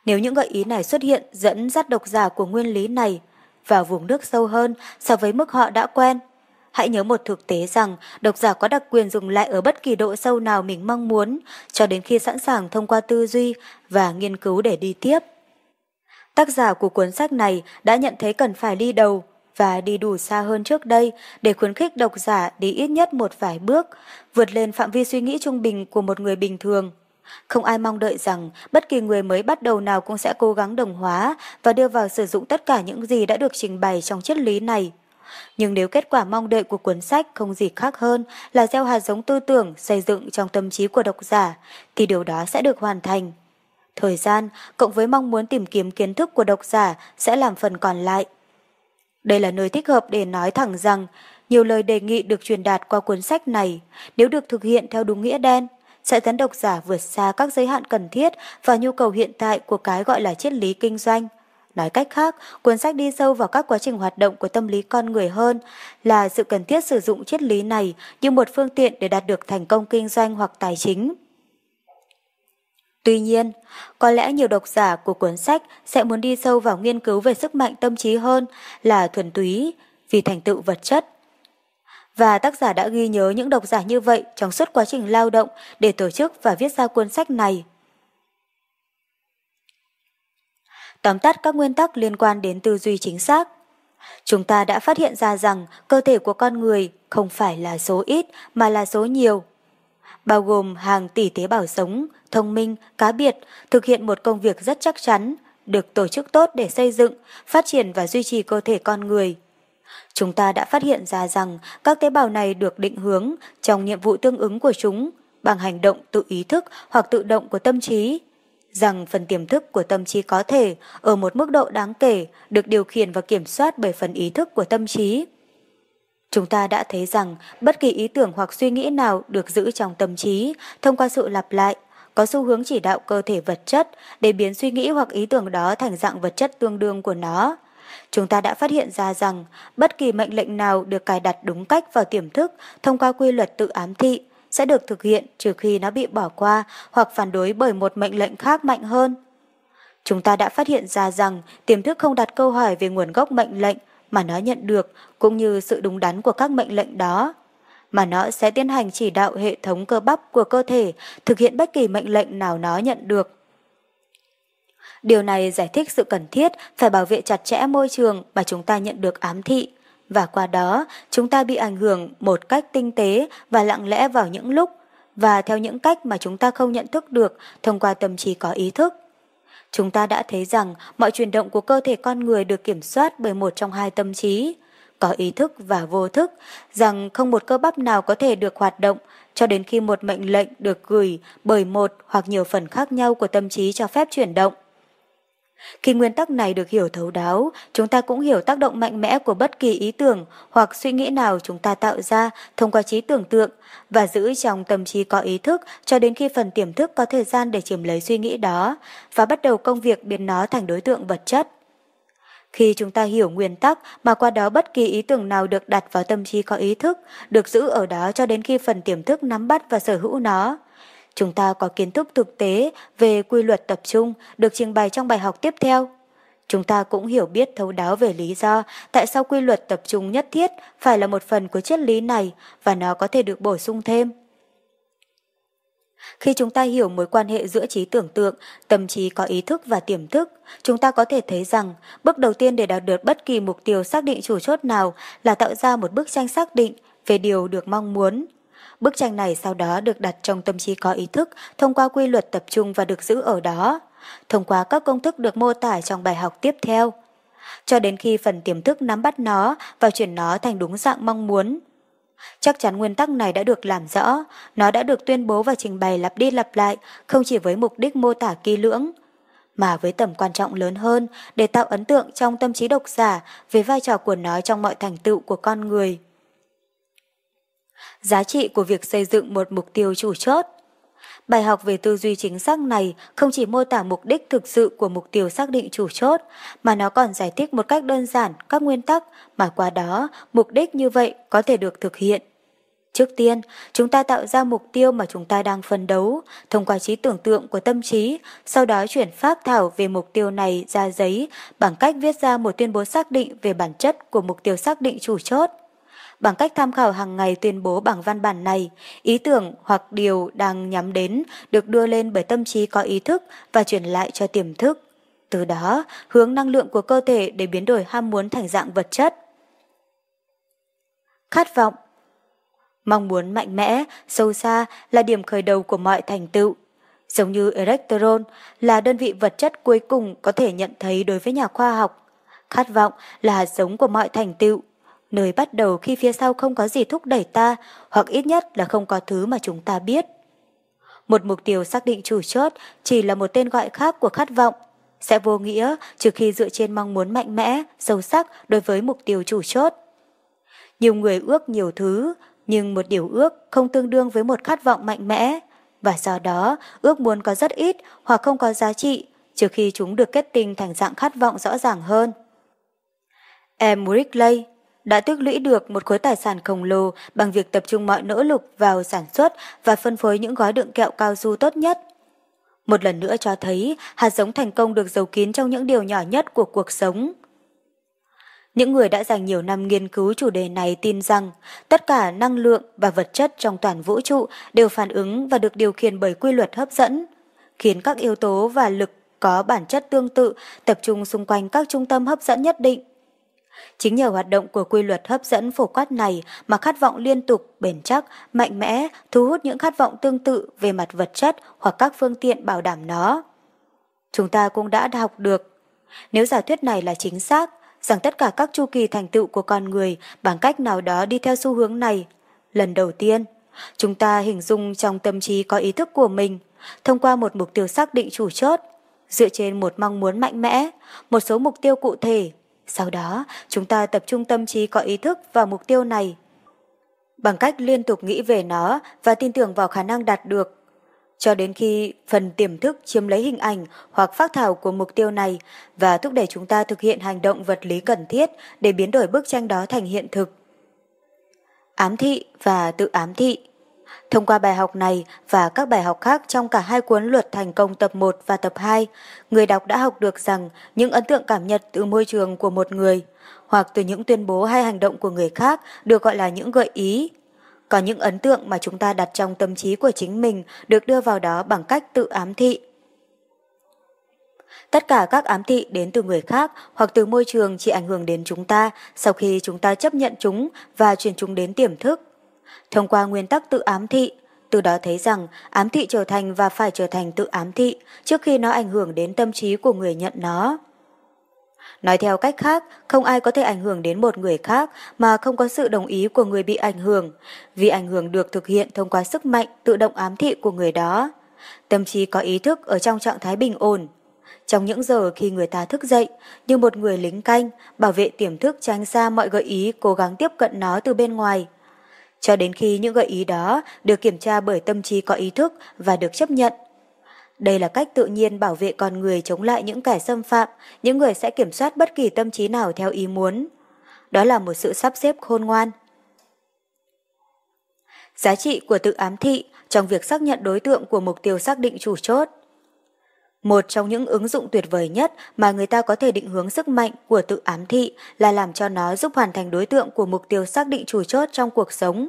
[0.04, 3.20] Nếu những gợi ý này xuất hiện dẫn dắt độc giả của nguyên lý này
[3.66, 6.18] vào vùng nước sâu hơn so với mức họ đã quen,
[6.72, 9.82] hãy nhớ một thực tế rằng độc giả có đặc quyền dùng lại ở bất
[9.82, 11.38] kỳ độ sâu nào mình mong muốn
[11.72, 13.54] cho đến khi sẵn sàng thông qua tư duy
[13.90, 15.18] và nghiên cứu để đi tiếp.
[16.36, 19.24] Tác giả của cuốn sách này đã nhận thấy cần phải đi đầu
[19.56, 21.12] và đi đủ xa hơn trước đây
[21.42, 23.86] để khuyến khích độc giả đi ít nhất một vài bước,
[24.34, 26.90] vượt lên phạm vi suy nghĩ trung bình của một người bình thường.
[27.48, 30.52] Không ai mong đợi rằng bất kỳ người mới bắt đầu nào cũng sẽ cố
[30.52, 33.80] gắng đồng hóa và đưa vào sử dụng tất cả những gì đã được trình
[33.80, 34.92] bày trong triết lý này.
[35.56, 38.84] Nhưng nếu kết quả mong đợi của cuốn sách không gì khác hơn là gieo
[38.84, 41.56] hạt giống tư tưởng xây dựng trong tâm trí của độc giả,
[41.96, 43.32] thì điều đó sẽ được hoàn thành.
[43.96, 47.54] Thời gian, cộng với mong muốn tìm kiếm kiến thức của độc giả sẽ làm
[47.54, 48.24] phần còn lại.
[49.24, 51.06] Đây là nơi thích hợp để nói thẳng rằng
[51.48, 53.80] nhiều lời đề nghị được truyền đạt qua cuốn sách này,
[54.16, 55.66] nếu được thực hiện theo đúng nghĩa đen,
[56.04, 58.32] sẽ dẫn độc giả vượt xa các giới hạn cần thiết
[58.64, 61.28] và nhu cầu hiện tại của cái gọi là triết lý kinh doanh,
[61.76, 64.68] Nói cách khác, cuốn sách đi sâu vào các quá trình hoạt động của tâm
[64.68, 65.58] lý con người hơn
[66.04, 69.26] là sự cần thiết sử dụng triết lý này như một phương tiện để đạt
[69.26, 71.14] được thành công kinh doanh hoặc tài chính.
[73.06, 73.52] Tuy nhiên,
[73.98, 77.20] có lẽ nhiều độc giả của cuốn sách sẽ muốn đi sâu vào nghiên cứu
[77.20, 78.46] về sức mạnh tâm trí hơn
[78.82, 79.74] là thuần túy
[80.10, 81.06] vì thành tựu vật chất.
[82.16, 85.12] Và tác giả đã ghi nhớ những độc giả như vậy trong suốt quá trình
[85.12, 85.48] lao động
[85.80, 87.64] để tổ chức và viết ra cuốn sách này.
[91.02, 93.48] Tóm tắt các nguyên tắc liên quan đến tư duy chính xác.
[94.24, 97.78] Chúng ta đã phát hiện ra rằng cơ thể của con người không phải là
[97.78, 99.44] số ít mà là số nhiều.
[100.26, 103.36] Bao gồm hàng tỷ tế bào sống, thông minh, cá biệt,
[103.70, 105.34] thực hiện một công việc rất chắc chắn,
[105.66, 107.14] được tổ chức tốt để xây dựng,
[107.46, 109.36] phát triển và duy trì cơ thể con người.
[110.14, 113.84] Chúng ta đã phát hiện ra rằng các tế bào này được định hướng trong
[113.84, 115.10] nhiệm vụ tương ứng của chúng
[115.42, 118.20] bằng hành động tự ý thức hoặc tự động của tâm trí
[118.76, 122.26] rằng phần tiềm thức của tâm trí có thể, ở một mức độ đáng kể,
[122.50, 125.24] được điều khiển và kiểm soát bởi phần ý thức của tâm trí.
[126.36, 129.70] Chúng ta đã thấy rằng bất kỳ ý tưởng hoặc suy nghĩ nào được giữ
[129.70, 131.76] trong tâm trí thông qua sự lặp lại,
[132.14, 133.88] có xu hướng chỉ đạo cơ thể vật chất
[134.20, 137.14] để biến suy nghĩ hoặc ý tưởng đó thành dạng vật chất tương đương của
[137.14, 137.56] nó.
[138.10, 139.44] Chúng ta đã phát hiện ra rằng
[139.76, 143.12] bất kỳ mệnh lệnh nào được cài đặt đúng cách vào tiềm thức thông qua
[143.12, 144.20] quy luật tự ám thị
[144.50, 147.96] sẽ được thực hiện trừ khi nó bị bỏ qua hoặc phản đối bởi một
[147.96, 149.16] mệnh lệnh khác mạnh hơn.
[150.04, 153.12] Chúng ta đã phát hiện ra rằng tiềm thức không đặt câu hỏi về nguồn
[153.12, 153.76] gốc mệnh lệnh
[154.10, 157.34] mà nó nhận được cũng như sự đúng đắn của các mệnh lệnh đó,
[157.92, 160.92] mà nó sẽ tiến hành chỉ đạo hệ thống cơ bắp của cơ thể
[161.24, 163.32] thực hiện bất kỳ mệnh lệnh nào nó nhận được.
[165.02, 168.42] Điều này giải thích sự cần thiết phải bảo vệ chặt chẽ môi trường mà
[168.42, 169.68] chúng ta nhận được ám thị
[170.08, 174.08] và qua đó chúng ta bị ảnh hưởng một cách tinh tế và lặng lẽ
[174.08, 174.70] vào những lúc
[175.16, 178.34] và theo những cách mà chúng ta không nhận thức được thông qua tâm trí
[178.34, 178.94] có ý thức.
[179.76, 182.82] Chúng ta đã thấy rằng mọi chuyển động của cơ thể con người được kiểm
[182.82, 184.54] soát bởi một trong hai tâm trí,
[184.98, 186.30] có ý thức và vô thức,
[186.72, 188.98] rằng không một cơ bắp nào có thể được hoạt động
[189.34, 193.14] cho đến khi một mệnh lệnh được gửi bởi một hoặc nhiều phần khác nhau
[193.14, 194.54] của tâm trí cho phép chuyển động.
[195.82, 199.00] Khi nguyên tắc này được hiểu thấu đáo, chúng ta cũng hiểu tác động mạnh
[199.00, 202.70] mẽ của bất kỳ ý tưởng hoặc suy nghĩ nào chúng ta tạo ra thông
[202.70, 203.50] qua trí tưởng tượng
[203.90, 207.04] và giữ trong tâm trí có ý thức cho đến khi phần tiềm thức có
[207.04, 208.76] thời gian để chiếm lấy suy nghĩ đó
[209.14, 211.48] và bắt đầu công việc biến nó thành đối tượng vật chất.
[212.52, 215.68] Khi chúng ta hiểu nguyên tắc mà qua đó bất kỳ ý tưởng nào được
[215.68, 216.98] đặt vào tâm trí có ý thức,
[217.30, 220.18] được giữ ở đó cho đến khi phần tiềm thức nắm bắt và sở hữu
[220.18, 220.58] nó,
[221.16, 224.90] Chúng ta có kiến thức thực tế về quy luật tập trung được trình bày
[224.90, 225.90] trong bài học tiếp theo.
[226.48, 228.62] Chúng ta cũng hiểu biết thấu đáo về lý do
[228.92, 230.50] tại sao quy luật tập trung nhất thiết
[230.80, 233.82] phải là một phần của triết lý này và nó có thể được bổ sung
[233.82, 234.12] thêm.
[236.20, 238.34] Khi chúng ta hiểu mối quan hệ giữa trí tưởng tượng,
[238.68, 242.18] tâm trí có ý thức và tiềm thức, chúng ta có thể thấy rằng bước
[242.18, 244.94] đầu tiên để đạt được bất kỳ mục tiêu xác định chủ chốt nào
[245.24, 246.74] là tạo ra một bức tranh xác định
[247.06, 248.26] về điều được mong muốn.
[248.80, 251.88] Bức tranh này sau đó được đặt trong tâm trí có ý thức thông qua
[251.88, 253.80] quy luật tập trung và được giữ ở đó,
[254.28, 256.92] thông qua các công thức được mô tả trong bài học tiếp theo.
[257.66, 261.06] Cho đến khi phần tiềm thức nắm bắt nó và chuyển nó thành đúng dạng
[261.06, 261.58] mong muốn.
[262.40, 264.24] Chắc chắn nguyên tắc này đã được làm rõ,
[264.56, 267.56] nó đã được tuyên bố và trình bày lặp đi lặp lại, không chỉ với
[267.56, 268.90] mục đích mô tả kỹ lưỡng,
[269.56, 271.06] mà với tầm quan trọng lớn hơn
[271.36, 273.20] để tạo ấn tượng trong tâm trí độc giả
[273.50, 275.98] về vai trò của nó trong mọi thành tựu của con người.
[278.06, 280.46] Giá trị của việc xây dựng một mục tiêu chủ chốt
[281.28, 284.48] Bài học về tư duy chính xác này không chỉ mô tả mục đích thực
[284.48, 286.20] sự của mục tiêu xác định chủ chốt,
[286.62, 289.04] mà nó còn giải thích một cách đơn giản các nguyên tắc
[289.36, 292.22] mà qua đó mục đích như vậy có thể được thực hiện.
[292.92, 293.40] Trước tiên,
[293.72, 296.96] chúng ta tạo ra mục tiêu mà chúng ta đang phân đấu, thông qua trí
[296.96, 300.90] tưởng tượng của tâm trí, sau đó chuyển pháp thảo về mục tiêu này ra
[300.90, 301.28] giấy
[301.58, 304.56] bằng cách viết ra một tuyên bố xác định về bản chất của mục tiêu
[304.56, 305.50] xác định chủ chốt.
[306.20, 308.70] Bằng cách tham khảo hàng ngày tuyên bố bằng văn bản này,
[309.02, 313.00] ý tưởng hoặc điều đang nhắm đến được đưa lên bởi tâm trí có ý
[313.00, 314.82] thức và chuyển lại cho tiềm thức.
[315.30, 318.70] Từ đó, hướng năng lượng của cơ thể để biến đổi ham muốn thành dạng
[318.72, 319.14] vật chất.
[321.30, 321.74] Khát vọng
[322.84, 326.56] Mong muốn mạnh mẽ, sâu xa là điểm khởi đầu của mọi thành tựu.
[327.08, 328.24] Giống như electron
[328.60, 331.76] là đơn vị vật chất cuối cùng có thể nhận thấy đối với nhà khoa
[331.76, 332.08] học.
[332.50, 332.92] Khát vọng
[333.22, 334.62] là hạt giống của mọi thành tựu
[335.16, 337.56] nơi bắt đầu khi phía sau không có gì thúc đẩy ta,
[337.90, 340.06] hoặc ít nhất là không có thứ mà chúng ta biết.
[341.08, 342.52] Một mục tiêu xác định chủ chốt
[342.82, 344.54] chỉ là một tên gọi khác của khát vọng,
[345.00, 348.82] sẽ vô nghĩa trừ khi dựa trên mong muốn mạnh mẽ, sâu sắc đối với
[348.82, 349.74] mục tiêu chủ chốt.
[350.80, 352.14] Nhiều người ước nhiều thứ,
[352.46, 355.38] nhưng một điều ước không tương đương với một khát vọng mạnh mẽ,
[355.82, 359.70] và do đó ước muốn có rất ít hoặc không có giá trị, trừ khi
[359.70, 362.12] chúng được kết tinh thành dạng khát vọng rõ ràng hơn.
[363.56, 364.44] Em Rickley
[364.86, 368.02] đã tích lũy được một khối tài sản khổng lồ bằng việc tập trung mọi
[368.02, 369.34] nỗ lực vào sản xuất
[369.64, 371.78] và phân phối những gói đựng kẹo cao su tốt nhất.
[372.66, 375.82] Một lần nữa cho thấy hạt giống thành công được giấu kín trong những điều
[375.82, 377.12] nhỏ nhất của cuộc sống.
[378.54, 381.30] Những người đã dành nhiều năm nghiên cứu chủ đề này tin rằng
[381.68, 385.38] tất cả năng lượng và vật chất trong toàn vũ trụ đều phản ứng và
[385.38, 387.06] được điều khiển bởi quy luật hấp dẫn,
[387.58, 390.34] khiến các yếu tố và lực có bản chất tương tự
[390.64, 392.95] tập trung xung quanh các trung tâm hấp dẫn nhất định.
[393.78, 396.96] Chính nhờ hoạt động của quy luật hấp dẫn phổ quát này mà khát vọng
[396.96, 400.88] liên tục, bền chắc, mạnh mẽ thu hút những khát vọng tương tự về mặt
[400.92, 403.22] vật chất hoặc các phương tiện bảo đảm nó.
[404.12, 405.60] Chúng ta cũng đã học được.
[406.12, 407.50] Nếu giả thuyết này là chính xác,
[407.82, 411.06] rằng tất cả các chu kỳ thành tựu của con người bằng cách nào đó
[411.06, 412.06] đi theo xu hướng này.
[412.52, 413.24] Lần đầu tiên,
[413.76, 416.38] chúng ta hình dung trong tâm trí có ý thức của mình,
[416.84, 418.60] thông qua một mục tiêu xác định chủ chốt,
[419.08, 420.70] dựa trên một mong muốn mạnh mẽ,
[421.10, 422.30] một số mục tiêu cụ thể.
[422.66, 426.16] Sau đó, chúng ta tập trung tâm trí có ý thức vào mục tiêu này.
[427.16, 430.56] Bằng cách liên tục nghĩ về nó và tin tưởng vào khả năng đạt được,
[431.18, 434.94] cho đến khi phần tiềm thức chiếm lấy hình ảnh hoặc phát thảo của mục
[434.94, 435.38] tiêu này
[435.76, 438.90] và thúc đẩy chúng ta thực hiện hành động vật lý cần thiết để biến
[438.90, 440.32] đổi bức tranh đó thành hiện thực.
[441.74, 443.38] Ám thị và tự ám thị
[444.10, 447.32] Thông qua bài học này và các bài học khác trong cả hai cuốn luật
[447.32, 448.86] thành công tập 1 và tập 2,
[449.30, 452.50] người đọc đã học được rằng những ấn tượng cảm nhận từ môi trường của
[452.50, 453.04] một người
[453.46, 456.50] hoặc từ những tuyên bố hay hành động của người khác được gọi là những
[456.50, 457.10] gợi ý
[457.68, 460.86] có những ấn tượng mà chúng ta đặt trong tâm trí của chính mình được
[460.86, 462.60] đưa vào đó bằng cách tự ám thị.
[464.70, 467.86] Tất cả các ám thị đến từ người khác hoặc từ môi trường chỉ ảnh
[467.86, 471.54] hưởng đến chúng ta sau khi chúng ta chấp nhận chúng và truyền chúng đến
[471.54, 472.05] tiềm thức.
[472.70, 474.10] Thông qua nguyên tắc tự ám thị,
[474.50, 477.76] từ đó thấy rằng ám thị trở thành và phải trở thành tự ám thị
[478.04, 480.58] trước khi nó ảnh hưởng đến tâm trí của người nhận nó.
[481.82, 485.16] Nói theo cách khác, không ai có thể ảnh hưởng đến một người khác mà
[485.16, 487.12] không có sự đồng ý của người bị ảnh hưởng,
[487.56, 490.52] vì ảnh hưởng được thực hiện thông qua sức mạnh tự động ám thị của
[490.52, 491.10] người đó.
[491.68, 493.88] Tâm trí có ý thức ở trong trạng thái bình ổn.
[494.46, 496.08] Trong những giờ khi người ta thức dậy,
[496.46, 499.94] như một người lính canh, bảo vệ tiềm thức tránh xa mọi gợi ý cố
[499.94, 501.46] gắng tiếp cận nó từ bên ngoài.
[502.20, 505.30] Cho đến khi những gợi ý đó được kiểm tra bởi tâm trí có ý
[505.30, 506.52] thức và được chấp nhận,
[507.38, 510.48] đây là cách tự nhiên bảo vệ con người chống lại những kẻ xâm phạm,
[510.82, 513.48] những người sẽ kiểm soát bất kỳ tâm trí nào theo ý muốn.
[514.10, 515.70] Đó là một sự sắp xếp khôn ngoan.
[518.16, 521.38] Giá trị của tự ám thị trong việc xác nhận đối tượng của mục tiêu
[521.38, 522.28] xác định chủ chốt.
[523.46, 526.50] Một trong những ứng dụng tuyệt vời nhất mà người ta có thể định hướng
[526.50, 529.90] sức mạnh của tự ám thị là làm cho nó giúp hoàn thành đối tượng
[529.90, 532.08] của mục tiêu xác định chủ chốt trong cuộc sống.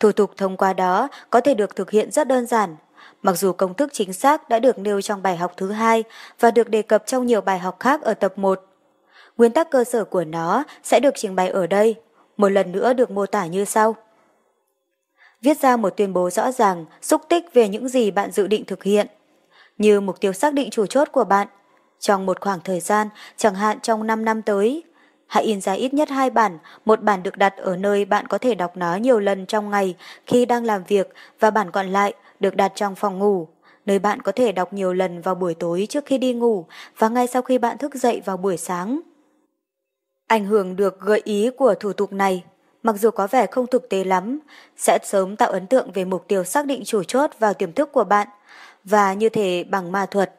[0.00, 2.76] Thủ tục thông qua đó có thể được thực hiện rất đơn giản,
[3.22, 6.04] Mặc dù công thức chính xác đã được nêu trong bài học thứ hai
[6.40, 8.60] và được đề cập trong nhiều bài học khác ở tập 1.
[9.36, 11.94] Nguyên tắc cơ sở của nó sẽ được trình bày ở đây,
[12.36, 13.96] một lần nữa được mô tả như sau.
[15.42, 18.64] Viết ra một tuyên bố rõ ràng, xúc tích về những gì bạn dự định
[18.64, 19.06] thực hiện,
[19.78, 21.48] như mục tiêu xác định chủ chốt của bạn.
[21.98, 24.82] Trong một khoảng thời gian, chẳng hạn trong 5 năm tới,
[25.26, 28.38] hãy in ra ít nhất hai bản, một bản được đặt ở nơi bạn có
[28.38, 29.96] thể đọc nó nhiều lần trong ngày
[30.26, 33.48] khi đang làm việc và bản còn lại được đặt trong phòng ngủ,
[33.86, 36.66] nơi bạn có thể đọc nhiều lần vào buổi tối trước khi đi ngủ
[36.98, 39.00] và ngay sau khi bạn thức dậy vào buổi sáng.
[40.26, 42.44] Ảnh hưởng được gợi ý của thủ tục này,
[42.82, 44.38] mặc dù có vẻ không thực tế lắm,
[44.76, 47.92] sẽ sớm tạo ấn tượng về mục tiêu xác định chủ chốt vào tiềm thức
[47.92, 48.28] của bạn
[48.86, 50.32] và như thể bằng ma thuật,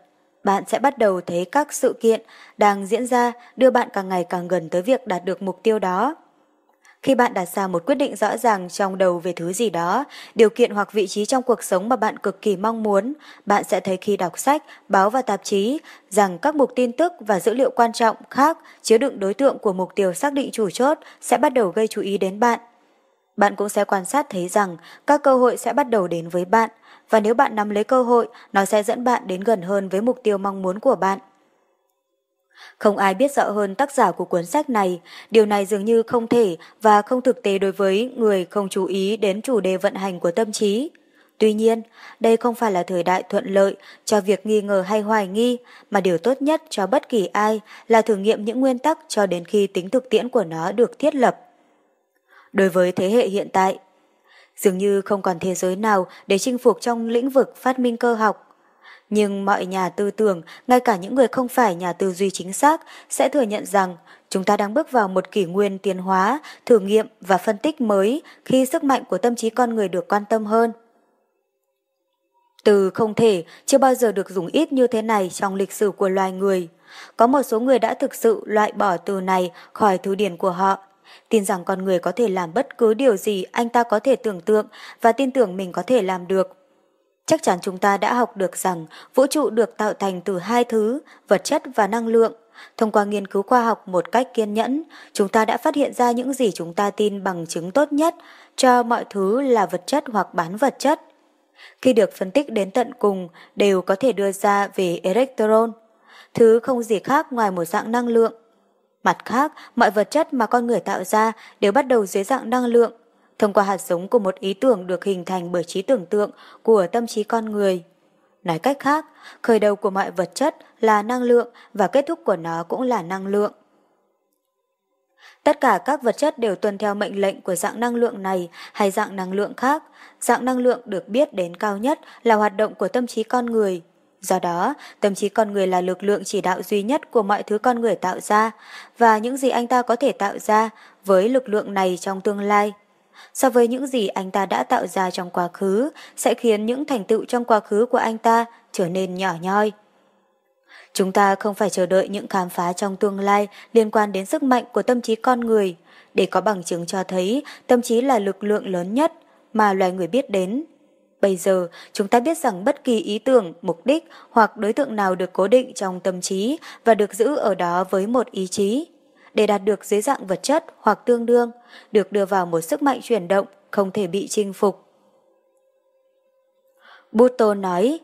[0.43, 2.21] bạn sẽ bắt đầu thấy các sự kiện
[2.57, 5.79] đang diễn ra đưa bạn càng ngày càng gần tới việc đạt được mục tiêu
[5.79, 6.15] đó.
[7.03, 10.03] Khi bạn đặt ra một quyết định rõ ràng trong đầu về thứ gì đó,
[10.35, 13.13] điều kiện hoặc vị trí trong cuộc sống mà bạn cực kỳ mong muốn,
[13.45, 17.13] bạn sẽ thấy khi đọc sách, báo và tạp chí rằng các mục tin tức
[17.19, 20.49] và dữ liệu quan trọng khác chứa đựng đối tượng của mục tiêu xác định
[20.51, 22.59] chủ chốt sẽ bắt đầu gây chú ý đến bạn.
[23.37, 24.77] Bạn cũng sẽ quan sát thấy rằng
[25.07, 26.69] các cơ hội sẽ bắt đầu đến với bạn,
[27.09, 30.01] và nếu bạn nắm lấy cơ hội, nó sẽ dẫn bạn đến gần hơn với
[30.01, 31.19] mục tiêu mong muốn của bạn.
[32.77, 35.01] Không ai biết rõ hơn tác giả của cuốn sách này,
[35.31, 38.85] điều này dường như không thể và không thực tế đối với người không chú
[38.85, 40.89] ý đến chủ đề vận hành của tâm trí.
[41.37, 41.81] Tuy nhiên,
[42.19, 43.75] đây không phải là thời đại thuận lợi
[44.05, 45.57] cho việc nghi ngờ hay hoài nghi,
[45.91, 49.25] mà điều tốt nhất cho bất kỳ ai là thử nghiệm những nguyên tắc cho
[49.25, 51.39] đến khi tính thực tiễn của nó được thiết lập.
[52.53, 53.79] Đối với thế hệ hiện tại,
[54.57, 57.97] dường như không còn thế giới nào để chinh phục trong lĩnh vực phát minh
[57.97, 58.47] cơ học,
[59.09, 62.53] nhưng mọi nhà tư tưởng, ngay cả những người không phải nhà tư duy chính
[62.53, 63.97] xác, sẽ thừa nhận rằng
[64.29, 67.81] chúng ta đang bước vào một kỷ nguyên tiến hóa, thử nghiệm và phân tích
[67.81, 70.71] mới khi sức mạnh của tâm trí con người được quan tâm hơn.
[72.63, 75.91] Từ không thể chưa bao giờ được dùng ít như thế này trong lịch sử
[75.91, 76.67] của loài người.
[77.17, 80.51] Có một số người đã thực sự loại bỏ từ này khỏi thư điển của
[80.51, 80.86] họ.
[81.29, 84.15] Tin rằng con người có thể làm bất cứ điều gì anh ta có thể
[84.15, 84.67] tưởng tượng
[85.01, 86.57] và tin tưởng mình có thể làm được.
[87.25, 88.85] Chắc chắn chúng ta đã học được rằng
[89.15, 92.33] vũ trụ được tạo thành từ hai thứ, vật chất và năng lượng.
[92.77, 95.93] Thông qua nghiên cứu khoa học một cách kiên nhẫn, chúng ta đã phát hiện
[95.93, 98.15] ra những gì chúng ta tin bằng chứng tốt nhất
[98.55, 101.01] cho mọi thứ là vật chất hoặc bán vật chất.
[101.81, 105.71] Khi được phân tích đến tận cùng, đều có thể đưa ra về electron,
[106.33, 108.33] thứ không gì khác ngoài một dạng năng lượng.
[109.07, 112.49] Mặt khác, mọi vật chất mà con người tạo ra đều bắt đầu dưới dạng
[112.49, 112.91] năng lượng,
[113.39, 116.31] thông qua hạt giống của một ý tưởng được hình thành bởi trí tưởng tượng
[116.63, 117.83] của tâm trí con người.
[118.43, 119.05] Nói cách khác,
[119.41, 122.81] khởi đầu của mọi vật chất là năng lượng và kết thúc của nó cũng
[122.81, 123.51] là năng lượng.
[125.43, 128.49] Tất cả các vật chất đều tuân theo mệnh lệnh của dạng năng lượng này
[128.73, 129.83] hay dạng năng lượng khác.
[130.19, 133.45] Dạng năng lượng được biết đến cao nhất là hoạt động của tâm trí con
[133.45, 133.81] người.
[134.27, 137.43] Do đó, tâm trí con người là lực lượng chỉ đạo duy nhất của mọi
[137.43, 138.51] thứ con người tạo ra
[138.97, 140.69] và những gì anh ta có thể tạo ra
[141.05, 142.73] với lực lượng này trong tương lai.
[143.33, 146.85] So với những gì anh ta đã tạo ra trong quá khứ sẽ khiến những
[146.85, 149.71] thành tựu trong quá khứ của anh ta trở nên nhỏ nhoi.
[150.93, 154.25] Chúng ta không phải chờ đợi những khám phá trong tương lai liên quan đến
[154.25, 155.75] sức mạnh của tâm trí con người
[156.13, 159.13] để có bằng chứng cho thấy tâm trí là lực lượng lớn nhất
[159.53, 160.63] mà loài người biết đến.
[161.21, 164.95] Bây giờ, chúng ta biết rằng bất kỳ ý tưởng, mục đích hoặc đối tượng
[164.95, 168.47] nào được cố định trong tâm trí và được giữ ở đó với một ý
[168.47, 168.87] chí.
[169.33, 171.51] Để đạt được dưới dạng vật chất hoặc tương đương,
[171.91, 174.83] được đưa vào một sức mạnh chuyển động, không thể bị chinh phục.
[177.11, 177.99] Buto nói,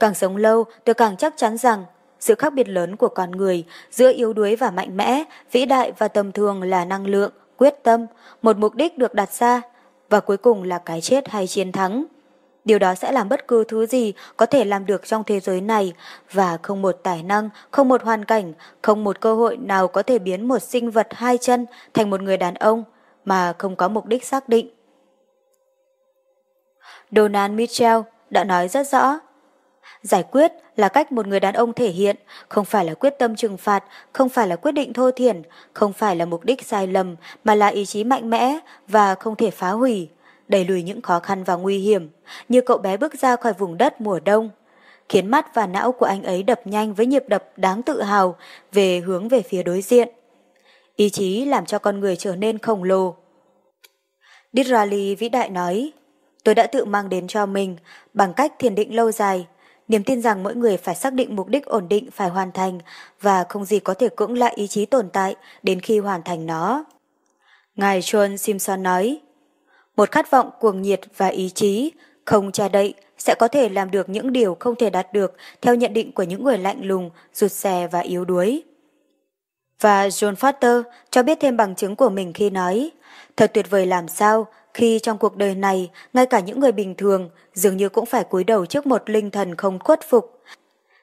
[0.00, 1.84] Càng sống lâu, tôi càng chắc chắn rằng
[2.20, 5.92] sự khác biệt lớn của con người giữa yếu đuối và mạnh mẽ, vĩ đại
[5.98, 8.06] và tầm thường là năng lượng, quyết tâm,
[8.42, 9.62] một mục đích được đặt ra,
[10.08, 12.04] và cuối cùng là cái chết hay chiến thắng.
[12.64, 15.60] Điều đó sẽ làm bất cứ thứ gì có thể làm được trong thế giới
[15.60, 15.92] này
[16.32, 18.52] và không một tài năng, không một hoàn cảnh,
[18.82, 22.22] không một cơ hội nào có thể biến một sinh vật hai chân thành một
[22.22, 22.84] người đàn ông
[23.24, 24.70] mà không có mục đích xác định.
[27.10, 29.18] Donald Mitchell đã nói rất rõ,
[30.02, 32.16] Giải quyết là cách một người đàn ông thể hiện,
[32.48, 35.42] không phải là quyết tâm trừng phạt, không phải là quyết định thô thiển,
[35.72, 38.58] không phải là mục đích sai lầm, mà là ý chí mạnh mẽ
[38.88, 40.08] và không thể phá hủy,
[40.48, 42.10] đẩy lùi những khó khăn và nguy hiểm,
[42.48, 44.50] như cậu bé bước ra khỏi vùng đất mùa đông,
[45.08, 48.36] khiến mắt và não của anh ấy đập nhanh với nhịp đập đáng tự hào
[48.72, 50.08] về hướng về phía đối diện.
[50.96, 53.16] Ý chí làm cho con người trở nên khổng lồ.
[54.52, 55.92] Disraeli vĩ đại nói,
[56.44, 57.76] tôi đã tự mang đến cho mình
[58.14, 59.46] bằng cách thiền định lâu dài,
[59.88, 62.78] niềm tin rằng mỗi người phải xác định mục đích ổn định phải hoàn thành
[63.20, 66.46] và không gì có thể cưỡng lại ý chí tồn tại đến khi hoàn thành
[66.46, 66.84] nó.
[67.76, 69.20] Ngài John Simpson nói,
[69.96, 71.92] một khát vọng cuồng nhiệt và ý chí,
[72.24, 75.74] không che đậy, sẽ có thể làm được những điều không thể đạt được theo
[75.74, 78.62] nhận định của những người lạnh lùng, rụt rè và yếu đuối.
[79.80, 82.90] Và John Foster cho biết thêm bằng chứng của mình khi nói,
[83.36, 84.46] thật tuyệt vời làm sao
[84.78, 88.24] khi trong cuộc đời này, ngay cả những người bình thường dường như cũng phải
[88.24, 90.40] cúi đầu trước một linh thần không khuất phục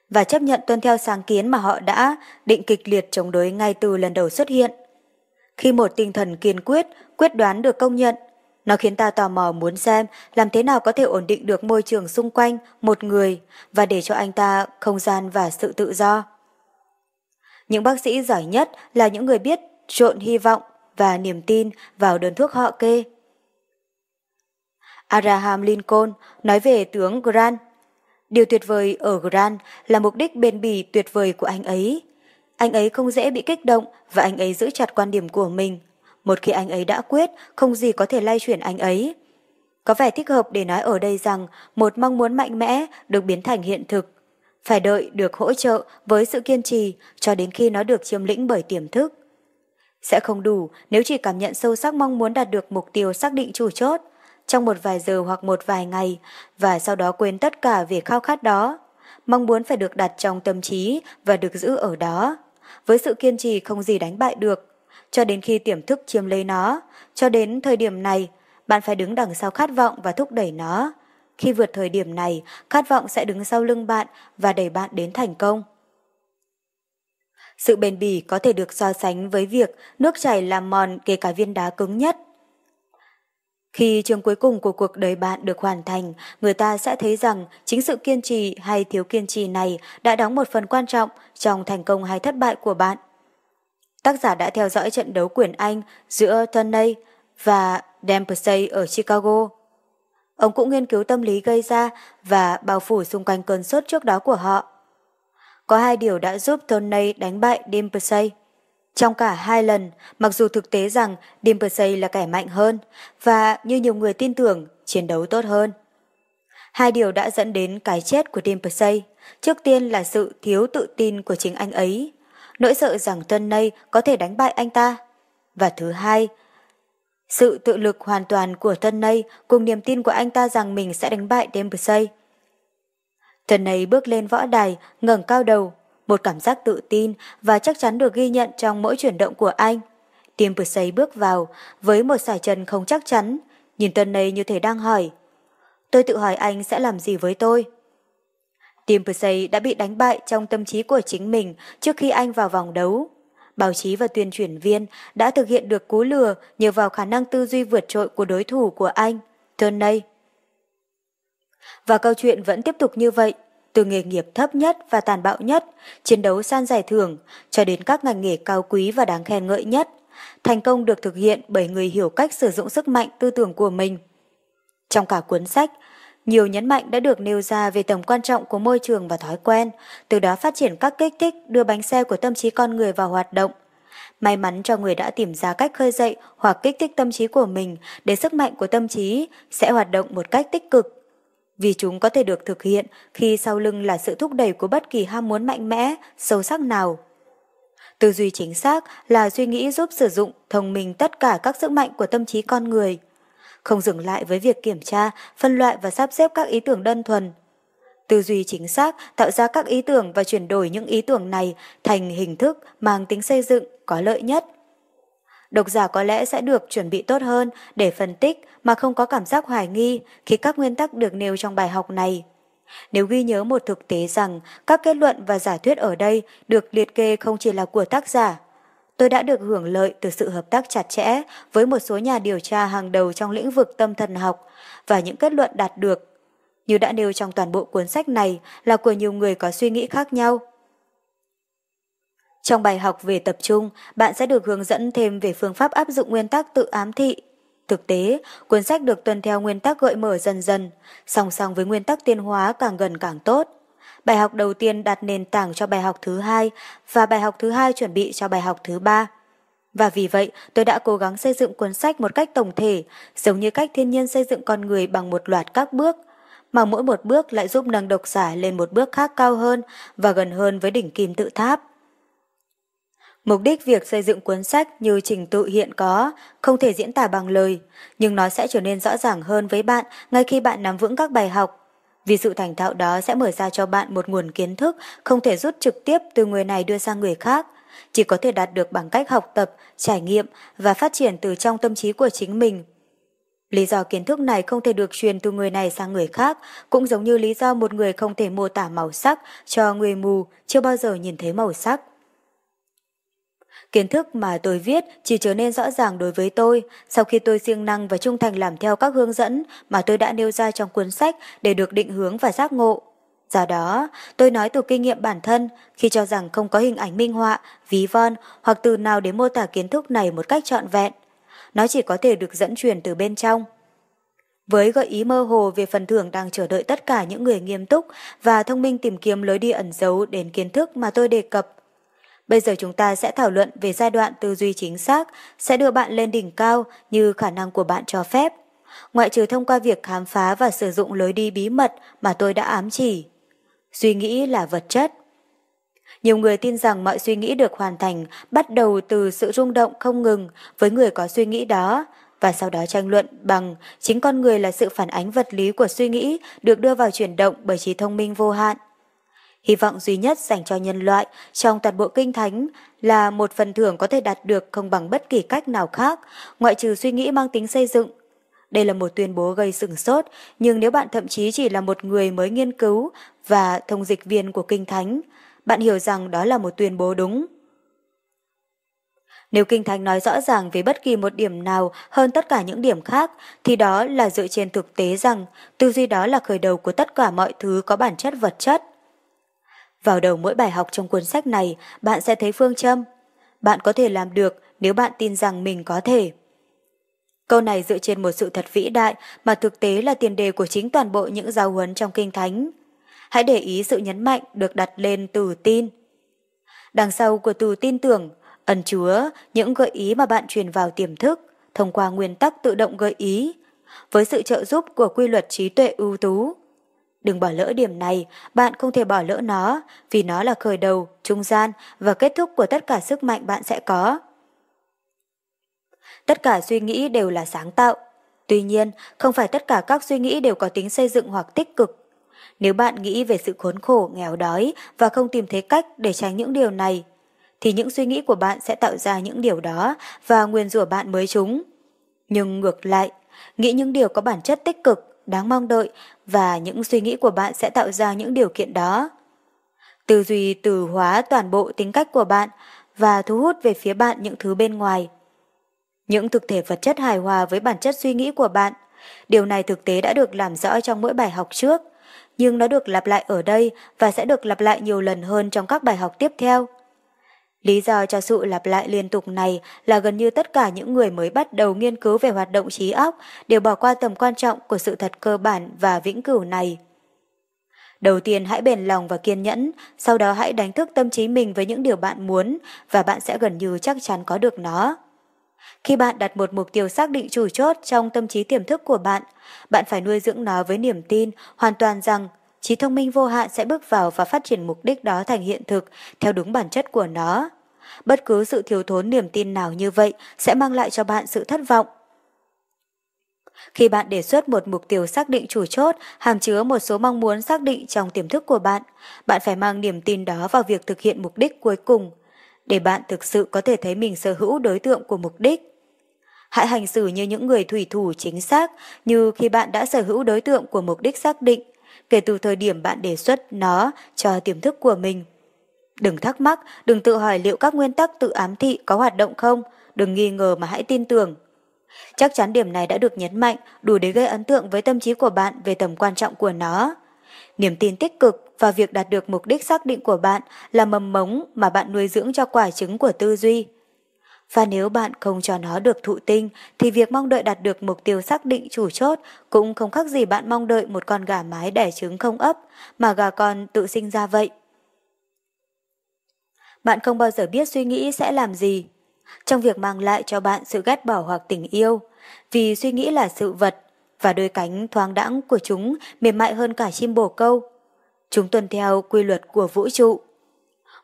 [0.10, 3.52] và chấp nhận tuân theo sáng kiến mà họ đã định kịch liệt chống đối
[3.52, 4.72] ngay từ lần đầu xuất hiện.
[5.58, 6.88] Khi một tinh thần kiên quyết,
[7.18, 8.16] quyết đoán được công nhận,
[8.66, 11.64] nó khiến ta tò mò muốn xem làm thế nào có thể ổn định được
[11.64, 13.42] môi trường xung quanh một người
[13.74, 16.24] và để cho anh ta không gian và sự tự do.
[17.70, 20.62] Những bác sĩ giỏi nhất là những người biết trộn hy vọng
[20.98, 23.04] và niềm tin vào đơn thuốc họ kê.
[25.08, 26.14] Abraham Lincoln
[26.44, 27.58] nói về tướng Grant.
[28.30, 32.02] Điều tuyệt vời ở Grant là mục đích bền bỉ tuyệt vời của anh ấy.
[32.58, 35.50] Anh ấy không dễ bị kích động và anh ấy giữ chặt quan điểm của
[35.50, 35.80] mình.
[36.24, 39.16] Một khi anh ấy đã quyết, không gì có thể lay chuyển anh ấy.
[39.84, 43.22] Có vẻ thích hợp để nói ở đây rằng một mong muốn mạnh mẽ được
[43.22, 44.12] biến thành hiện thực.
[44.64, 48.24] Phải đợi được hỗ trợ với sự kiên trì cho đến khi nó được chiếm
[48.24, 49.14] lĩnh bởi tiềm thức.
[50.02, 53.14] Sẽ không đủ nếu chỉ cảm nhận sâu sắc mong muốn đạt được mục tiêu
[53.14, 54.02] xác định chủ chốt,
[54.48, 56.20] trong một vài giờ hoặc một vài ngày
[56.58, 58.80] và sau đó quên tất cả về khao khát đó.
[59.26, 62.38] Mong muốn phải được đặt trong tâm trí và được giữ ở đó.
[62.86, 64.76] Với sự kiên trì không gì đánh bại được.
[65.12, 66.82] Cho đến khi tiềm thức chiếm lấy nó,
[67.14, 68.30] cho đến thời điểm này,
[68.68, 70.94] bạn phải đứng đằng sau khát vọng và thúc đẩy nó.
[71.38, 74.08] Khi vượt thời điểm này, khát vọng sẽ đứng sau lưng bạn
[74.38, 75.64] và đẩy bạn đến thành công.
[77.58, 81.16] Sự bền bỉ có thể được so sánh với việc nước chảy làm mòn kể
[81.16, 82.18] cả viên đá cứng nhất.
[83.76, 87.16] Khi chương cuối cùng của cuộc đời bạn được hoàn thành, người ta sẽ thấy
[87.16, 90.88] rằng chính sự kiên trì hay thiếu kiên trì này đã đóng một phần quan
[90.88, 92.98] trọng trong thành công hay thất bại của bạn.
[94.04, 96.96] Tác giả đã theo dõi trận đấu quyền Anh giữa Turney
[97.44, 99.50] và Dempsey ở Chicago.
[100.36, 101.90] Ông cũng nghiên cứu tâm lý gây ra
[102.24, 104.68] và bao phủ xung quanh cơn sốt trước đó của họ.
[105.68, 108.32] Có hai điều đã giúp Tony đánh bại Dempsey.
[108.96, 112.80] Trong cả hai lần, mặc dù thực tế rằng Dempsey là kẻ mạnh hơn
[113.24, 115.72] và như nhiều người tin tưởng, chiến đấu tốt hơn.
[116.74, 119.04] Hai điều đã dẫn đến cái chết của Dempsey.
[119.42, 122.14] Trước tiên là sự thiếu tự tin của chính anh ấy,
[122.60, 124.98] nỗi sợ rằng Tony có thể đánh bại anh ta.
[125.56, 126.28] Và thứ hai,
[127.30, 130.94] sự tự lực hoàn toàn của Tony cùng niềm tin của anh ta rằng mình
[130.94, 132.08] sẽ đánh bại Dimplesey
[133.48, 135.74] Tân Nây bước lên võ đài, ngẩng cao đầu,
[136.08, 139.36] một cảm giác tự tin và chắc chắn được ghi nhận trong mỗi chuyển động
[139.36, 139.80] của anh.
[140.38, 141.48] Dempsey bước vào
[141.82, 143.38] với một sải chân không chắc chắn,
[143.78, 145.12] nhìn Tony như thể đang hỏi.
[145.92, 147.66] Tôi tự hỏi anh sẽ làm gì với tôi?
[148.88, 152.50] Dempsey đã bị đánh bại trong tâm trí của chính mình trước khi anh vào
[152.50, 153.10] vòng đấu
[153.58, 157.06] báo chí và tuyên truyền viên đã thực hiện được cú lừa nhờ vào khả
[157.06, 159.20] năng tư duy vượt trội của đối thủ của anh,
[159.58, 160.02] Turney.
[161.86, 163.34] Và câu chuyện vẫn tiếp tục như vậy,
[163.76, 165.66] từ nghề nghiệp thấp nhất và tàn bạo nhất,
[166.04, 167.18] chiến đấu san giải thưởng,
[167.50, 169.90] cho đến các ngành nghề cao quý và đáng khen ngợi nhất.
[170.44, 173.54] Thành công được thực hiện bởi người hiểu cách sử dụng sức mạnh tư tưởng
[173.54, 173.98] của mình.
[174.90, 175.72] Trong cả cuốn sách,
[176.26, 179.18] nhiều nhấn mạnh đã được nêu ra về tầm quan trọng của môi trường và
[179.18, 179.72] thói quen,
[180.10, 182.94] từ đó phát triển các kích thích đưa bánh xe của tâm trí con người
[182.94, 183.52] vào hoạt động.
[184.22, 187.28] May mắn cho người đã tìm ra cách khơi dậy hoặc kích thích tâm trí
[187.28, 191.05] của mình để sức mạnh của tâm trí sẽ hoạt động một cách tích cực.
[191.58, 194.68] Vì chúng có thể được thực hiện khi sau lưng là sự thúc đẩy của
[194.68, 197.00] bất kỳ ham muốn mạnh mẽ, sâu sắc nào.
[198.00, 201.58] Tư duy chính xác là suy nghĩ giúp sử dụng thông minh tất cả các
[201.58, 203.00] sức mạnh của tâm trí con người–
[203.66, 206.84] không dừng lại với việc kiểm tra, phân loại và sắp xếp các ý tưởng
[206.84, 207.32] đơn thuần.
[208.08, 211.30] Tư duy chính xác tạo ra các ý tưởng và chuyển đổi những ý tưởng
[211.30, 214.46] này thành hình thức mang tính xây dựng có lợi nhất.
[215.52, 218.94] Độc giả có lẽ sẽ được chuẩn bị tốt hơn để phân tích mà không
[218.94, 222.24] có cảm giác hoài nghi khi các nguyên tắc được nêu trong bài học này.
[222.92, 226.22] Nếu ghi nhớ một thực tế rằng các kết luận và giả thuyết ở đây
[226.48, 228.40] được liệt kê không chỉ là của tác giả,
[228.98, 231.22] tôi đã được hưởng lợi từ sự hợp tác chặt chẽ
[231.54, 234.48] với một số nhà điều tra hàng đầu trong lĩnh vực tâm thần học
[234.88, 236.20] và những kết luận đạt được,
[236.68, 239.70] như đã nêu trong toàn bộ cuốn sách này là của nhiều người có suy
[239.70, 240.40] nghĩ khác nhau.
[242.46, 245.72] Trong bài học về tập trung, bạn sẽ được hướng dẫn thêm về phương pháp
[245.72, 247.16] áp dụng nguyên tắc tự ám thị.
[247.68, 250.72] Thực tế, cuốn sách được tuân theo nguyên tắc gợi mở dần dần,
[251.08, 253.50] song song với nguyên tắc tiên hóa càng gần càng tốt.
[254.06, 256.52] Bài học đầu tiên đặt nền tảng cho bài học thứ hai
[256.92, 259.08] và bài học thứ hai chuẩn bị cho bài học thứ ba.
[259.74, 262.84] Và vì vậy, tôi đã cố gắng xây dựng cuốn sách một cách tổng thể,
[263.16, 265.96] giống như cách thiên nhiên xây dựng con người bằng một loạt các bước,
[266.52, 269.62] mà mỗi một bước lại giúp nâng độc giả lên một bước khác cao hơn
[269.98, 271.62] và gần hơn với đỉnh kim tự tháp.
[273.26, 276.12] Mục đích việc xây dựng cuốn sách như trình tự hiện có,
[276.42, 277.60] không thể diễn tả bằng lời,
[278.00, 280.96] nhưng nó sẽ trở nên rõ ràng hơn với bạn ngay khi bạn nắm vững
[280.96, 281.66] các bài học
[282.06, 285.22] vì sự thành thạo đó sẽ mở ra cho bạn một nguồn kiến thức không
[285.22, 287.48] thể rút trực tiếp từ người này đưa sang người khác,
[287.92, 290.26] chỉ có thể đạt được bằng cách học tập, trải nghiệm
[290.58, 292.64] và phát triển từ trong tâm trí của chính mình.
[293.50, 296.38] Lý do kiến thức này không thể được truyền từ người này sang người khác,
[296.70, 299.96] cũng giống như lý do một người không thể mô tả màu sắc cho người
[299.96, 301.82] mù chưa bao giờ nhìn thấy màu sắc.
[303.76, 307.20] Kiến thức mà tôi viết chỉ trở nên rõ ràng đối với tôi sau khi
[307.20, 310.32] tôi siêng năng và trung thành làm theo các hướng dẫn mà tôi đã nêu
[310.32, 312.82] ra trong cuốn sách để được định hướng và giác ngộ.
[313.30, 316.76] Do đó, tôi nói từ kinh nghiệm bản thân khi cho rằng không có hình
[316.76, 317.40] ảnh minh họa,
[317.70, 320.94] ví von hoặc từ nào để mô tả kiến thức này một cách trọn vẹn.
[321.54, 323.44] Nó chỉ có thể được dẫn truyền từ bên trong.
[324.48, 327.40] Với gợi ý mơ hồ về phần thưởng đang chờ đợi tất cả những người
[327.40, 327.88] nghiêm túc
[328.24, 331.22] và thông minh tìm kiếm lối đi ẩn giấu đến kiến thức mà tôi đề
[331.22, 331.55] cập,
[332.28, 335.08] Bây giờ chúng ta sẽ thảo luận về giai đoạn tư duy chính xác
[335.40, 338.34] sẽ đưa bạn lên đỉnh cao như khả năng của bạn cho phép.
[338.94, 342.14] Ngoại trừ thông qua việc khám phá và sử dụng lối đi bí mật mà
[342.14, 343.06] tôi đã ám chỉ.
[343.72, 344.94] Suy nghĩ là vật chất.
[346.04, 349.54] Nhiều người tin rằng mọi suy nghĩ được hoàn thành bắt đầu từ sự rung
[349.54, 350.30] động không ngừng
[350.60, 351.86] với người có suy nghĩ đó
[352.20, 355.52] và sau đó tranh luận bằng chính con người là sự phản ánh vật lý
[355.52, 358.58] của suy nghĩ được đưa vào chuyển động bởi trí thông minh vô hạn.
[359.46, 362.48] Hy vọng duy nhất dành cho nhân loại trong toàn bộ kinh thánh
[362.82, 366.00] là một phần thưởng có thể đạt được không bằng bất kỳ cách nào khác,
[366.40, 367.90] ngoại trừ suy nghĩ mang tính xây dựng.
[368.52, 370.06] Đây là một tuyên bố gây sửng sốt,
[370.40, 372.92] nhưng nếu bạn thậm chí chỉ là một người mới nghiên cứu
[373.28, 375.02] và thông dịch viên của kinh thánh,
[375.46, 377.26] bạn hiểu rằng đó là một tuyên bố đúng.
[379.32, 382.42] Nếu Kinh Thánh nói rõ ràng về bất kỳ một điểm nào hơn tất cả
[382.42, 383.12] những điểm khác,
[383.44, 385.26] thì đó là dựa trên thực tế rằng
[385.58, 388.36] tư duy đó là khởi đầu của tất cả mọi thứ có bản chất vật
[388.40, 388.64] chất.
[389.86, 392.84] Vào đầu mỗi bài học trong cuốn sách này, bạn sẽ thấy phương châm.
[393.42, 396.12] Bạn có thể làm được nếu bạn tin rằng mình có thể.
[397.28, 398.96] Câu này dựa trên một sự thật vĩ đại
[399.26, 402.12] mà thực tế là tiền đề của chính toàn bộ những giáo huấn trong kinh
[402.12, 402.50] thánh.
[403.10, 405.70] Hãy để ý sự nhấn mạnh được đặt lên từ tin.
[406.74, 408.10] Đằng sau của từ tin tưởng,
[408.46, 411.20] ẩn chứa những gợi ý mà bạn truyền vào tiềm thức
[411.54, 413.34] thông qua nguyên tắc tự động gợi ý,
[413.92, 416.36] với sự trợ giúp của quy luật trí tuệ ưu tú.
[417.06, 419.62] Đừng bỏ lỡ điểm này, bạn không thể bỏ lỡ nó,
[419.92, 423.28] vì nó là khởi đầu, trung gian và kết thúc của tất cả sức mạnh
[423.28, 424.00] bạn sẽ có.
[426.06, 427.76] Tất cả suy nghĩ đều là sáng tạo.
[428.28, 431.36] Tuy nhiên, không phải tất cả các suy nghĩ đều có tính xây dựng hoặc
[431.36, 431.88] tích cực.
[432.40, 435.94] Nếu bạn nghĩ về sự khốn khổ, nghèo đói và không tìm thấy cách để
[435.94, 436.84] tránh những điều này,
[437.42, 439.76] thì những suy nghĩ của bạn sẽ tạo ra những điều đó
[440.08, 441.42] và nguyên rủa bạn mới chúng.
[442.10, 442.92] Nhưng ngược lại,
[443.38, 445.70] nghĩ những điều có bản chất tích cực, đáng mong đợi
[446.08, 448.90] và những suy nghĩ của bạn sẽ tạo ra những điều kiện đó.
[449.88, 452.30] Tư duy từ hóa toàn bộ tính cách của bạn
[452.78, 454.90] và thu hút về phía bạn những thứ bên ngoài.
[455.88, 458.54] Những thực thể vật chất hài hòa với bản chất suy nghĩ của bạn.
[459.10, 461.62] Điều này thực tế đã được làm rõ trong mỗi bài học trước,
[462.18, 465.30] nhưng nó được lặp lại ở đây và sẽ được lặp lại nhiều lần hơn
[465.30, 466.48] trong các bài học tiếp theo.
[467.46, 470.74] Lý do cho sự lặp lại liên tục này là gần như tất cả những
[470.74, 472.98] người mới bắt đầu nghiên cứu về hoạt động trí óc
[473.28, 476.58] đều bỏ qua tầm quan trọng của sự thật cơ bản và vĩnh cửu này.
[477.82, 481.08] Đầu tiên hãy bền lòng và kiên nhẫn, sau đó hãy đánh thức tâm trí
[481.08, 482.38] mình với những điều bạn muốn
[482.72, 484.78] và bạn sẽ gần như chắc chắn có được nó.
[485.64, 488.62] Khi bạn đặt một mục tiêu xác định chủ chốt trong tâm trí tiềm thức
[488.66, 489.04] của bạn,
[489.50, 492.08] bạn phải nuôi dưỡng nó với niềm tin hoàn toàn rằng
[492.42, 495.22] trí thông minh vô hạn sẽ bước vào và phát triển mục đích đó thành
[495.22, 495.66] hiện thực
[496.00, 497.30] theo đúng bản chất của nó.
[497.86, 501.08] Bất cứ sự thiếu thốn niềm tin nào như vậy sẽ mang lại cho bạn
[501.08, 501.68] sự thất vọng.
[503.54, 506.78] Khi bạn đề xuất một mục tiêu xác định chủ chốt, hàm chứa một số
[506.78, 508.62] mong muốn xác định trong tiềm thức của bạn,
[509.08, 511.92] bạn phải mang niềm tin đó vào việc thực hiện mục đích cuối cùng,
[512.46, 515.42] để bạn thực sự có thể thấy mình sở hữu đối tượng của mục đích.
[516.30, 518.52] Hãy hành xử như những người thủy thủ chính xác
[518.86, 521.44] như khi bạn đã sở hữu đối tượng của mục đích xác định,
[521.90, 525.04] kể từ thời điểm bạn đề xuất nó cho tiềm thức của mình.
[525.82, 528.98] Đừng thắc mắc, đừng tự hỏi liệu các nguyên tắc tự ám thị có hoạt
[528.98, 529.44] động không,
[529.76, 531.16] đừng nghi ngờ mà hãy tin tưởng.
[531.98, 534.80] Chắc chắn điểm này đã được nhấn mạnh đủ để gây ấn tượng với tâm
[534.80, 536.76] trí của bạn về tầm quan trọng của nó.
[537.38, 540.22] Niềm tin tích cực và việc đạt được mục đích xác định của bạn
[540.52, 543.48] là mầm mống mà bạn nuôi dưỡng cho quả trứng của tư duy.
[544.34, 546.30] Và nếu bạn không cho nó được thụ tinh,
[546.60, 549.00] thì việc mong đợi đạt được mục tiêu xác định chủ chốt
[549.30, 552.38] cũng không khác gì bạn mong đợi một con gà mái đẻ trứng không ấp,
[552.80, 554.30] mà gà con tự sinh ra vậy.
[556.66, 558.66] Bạn không bao giờ biết suy nghĩ sẽ làm gì.
[559.26, 561.82] Trong việc mang lại cho bạn sự ghét bỏ hoặc tình yêu,
[562.32, 563.58] vì suy nghĩ là sự vật,
[564.02, 567.44] và đôi cánh thoáng đãng của chúng mềm mại hơn cả chim bồ câu.
[568.10, 570.00] Chúng tuân theo quy luật của vũ trụ.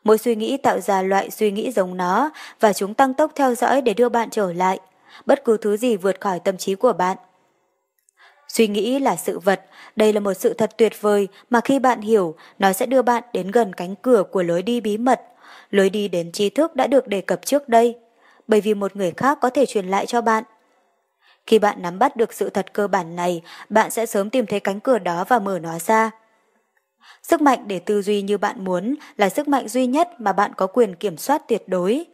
[0.03, 2.29] Mỗi suy nghĩ tạo ra loại suy nghĩ giống nó
[2.59, 4.79] và chúng tăng tốc theo dõi để đưa bạn trở lại,
[5.25, 7.17] bất cứ thứ gì vượt khỏi tâm trí của bạn.
[8.47, 9.61] Suy nghĩ là sự vật,
[9.95, 13.23] đây là một sự thật tuyệt vời mà khi bạn hiểu, nó sẽ đưa bạn
[13.33, 15.21] đến gần cánh cửa của lối đi bí mật,
[15.71, 17.95] lối đi đến tri thức đã được đề cập trước đây,
[18.47, 20.43] bởi vì một người khác có thể truyền lại cho bạn.
[21.47, 24.59] Khi bạn nắm bắt được sự thật cơ bản này, bạn sẽ sớm tìm thấy
[24.59, 26.11] cánh cửa đó và mở nó ra.
[27.23, 30.51] Sức mạnh để tư duy như bạn muốn là sức mạnh duy nhất mà bạn
[30.57, 32.05] có quyền kiểm soát tuyệt đối.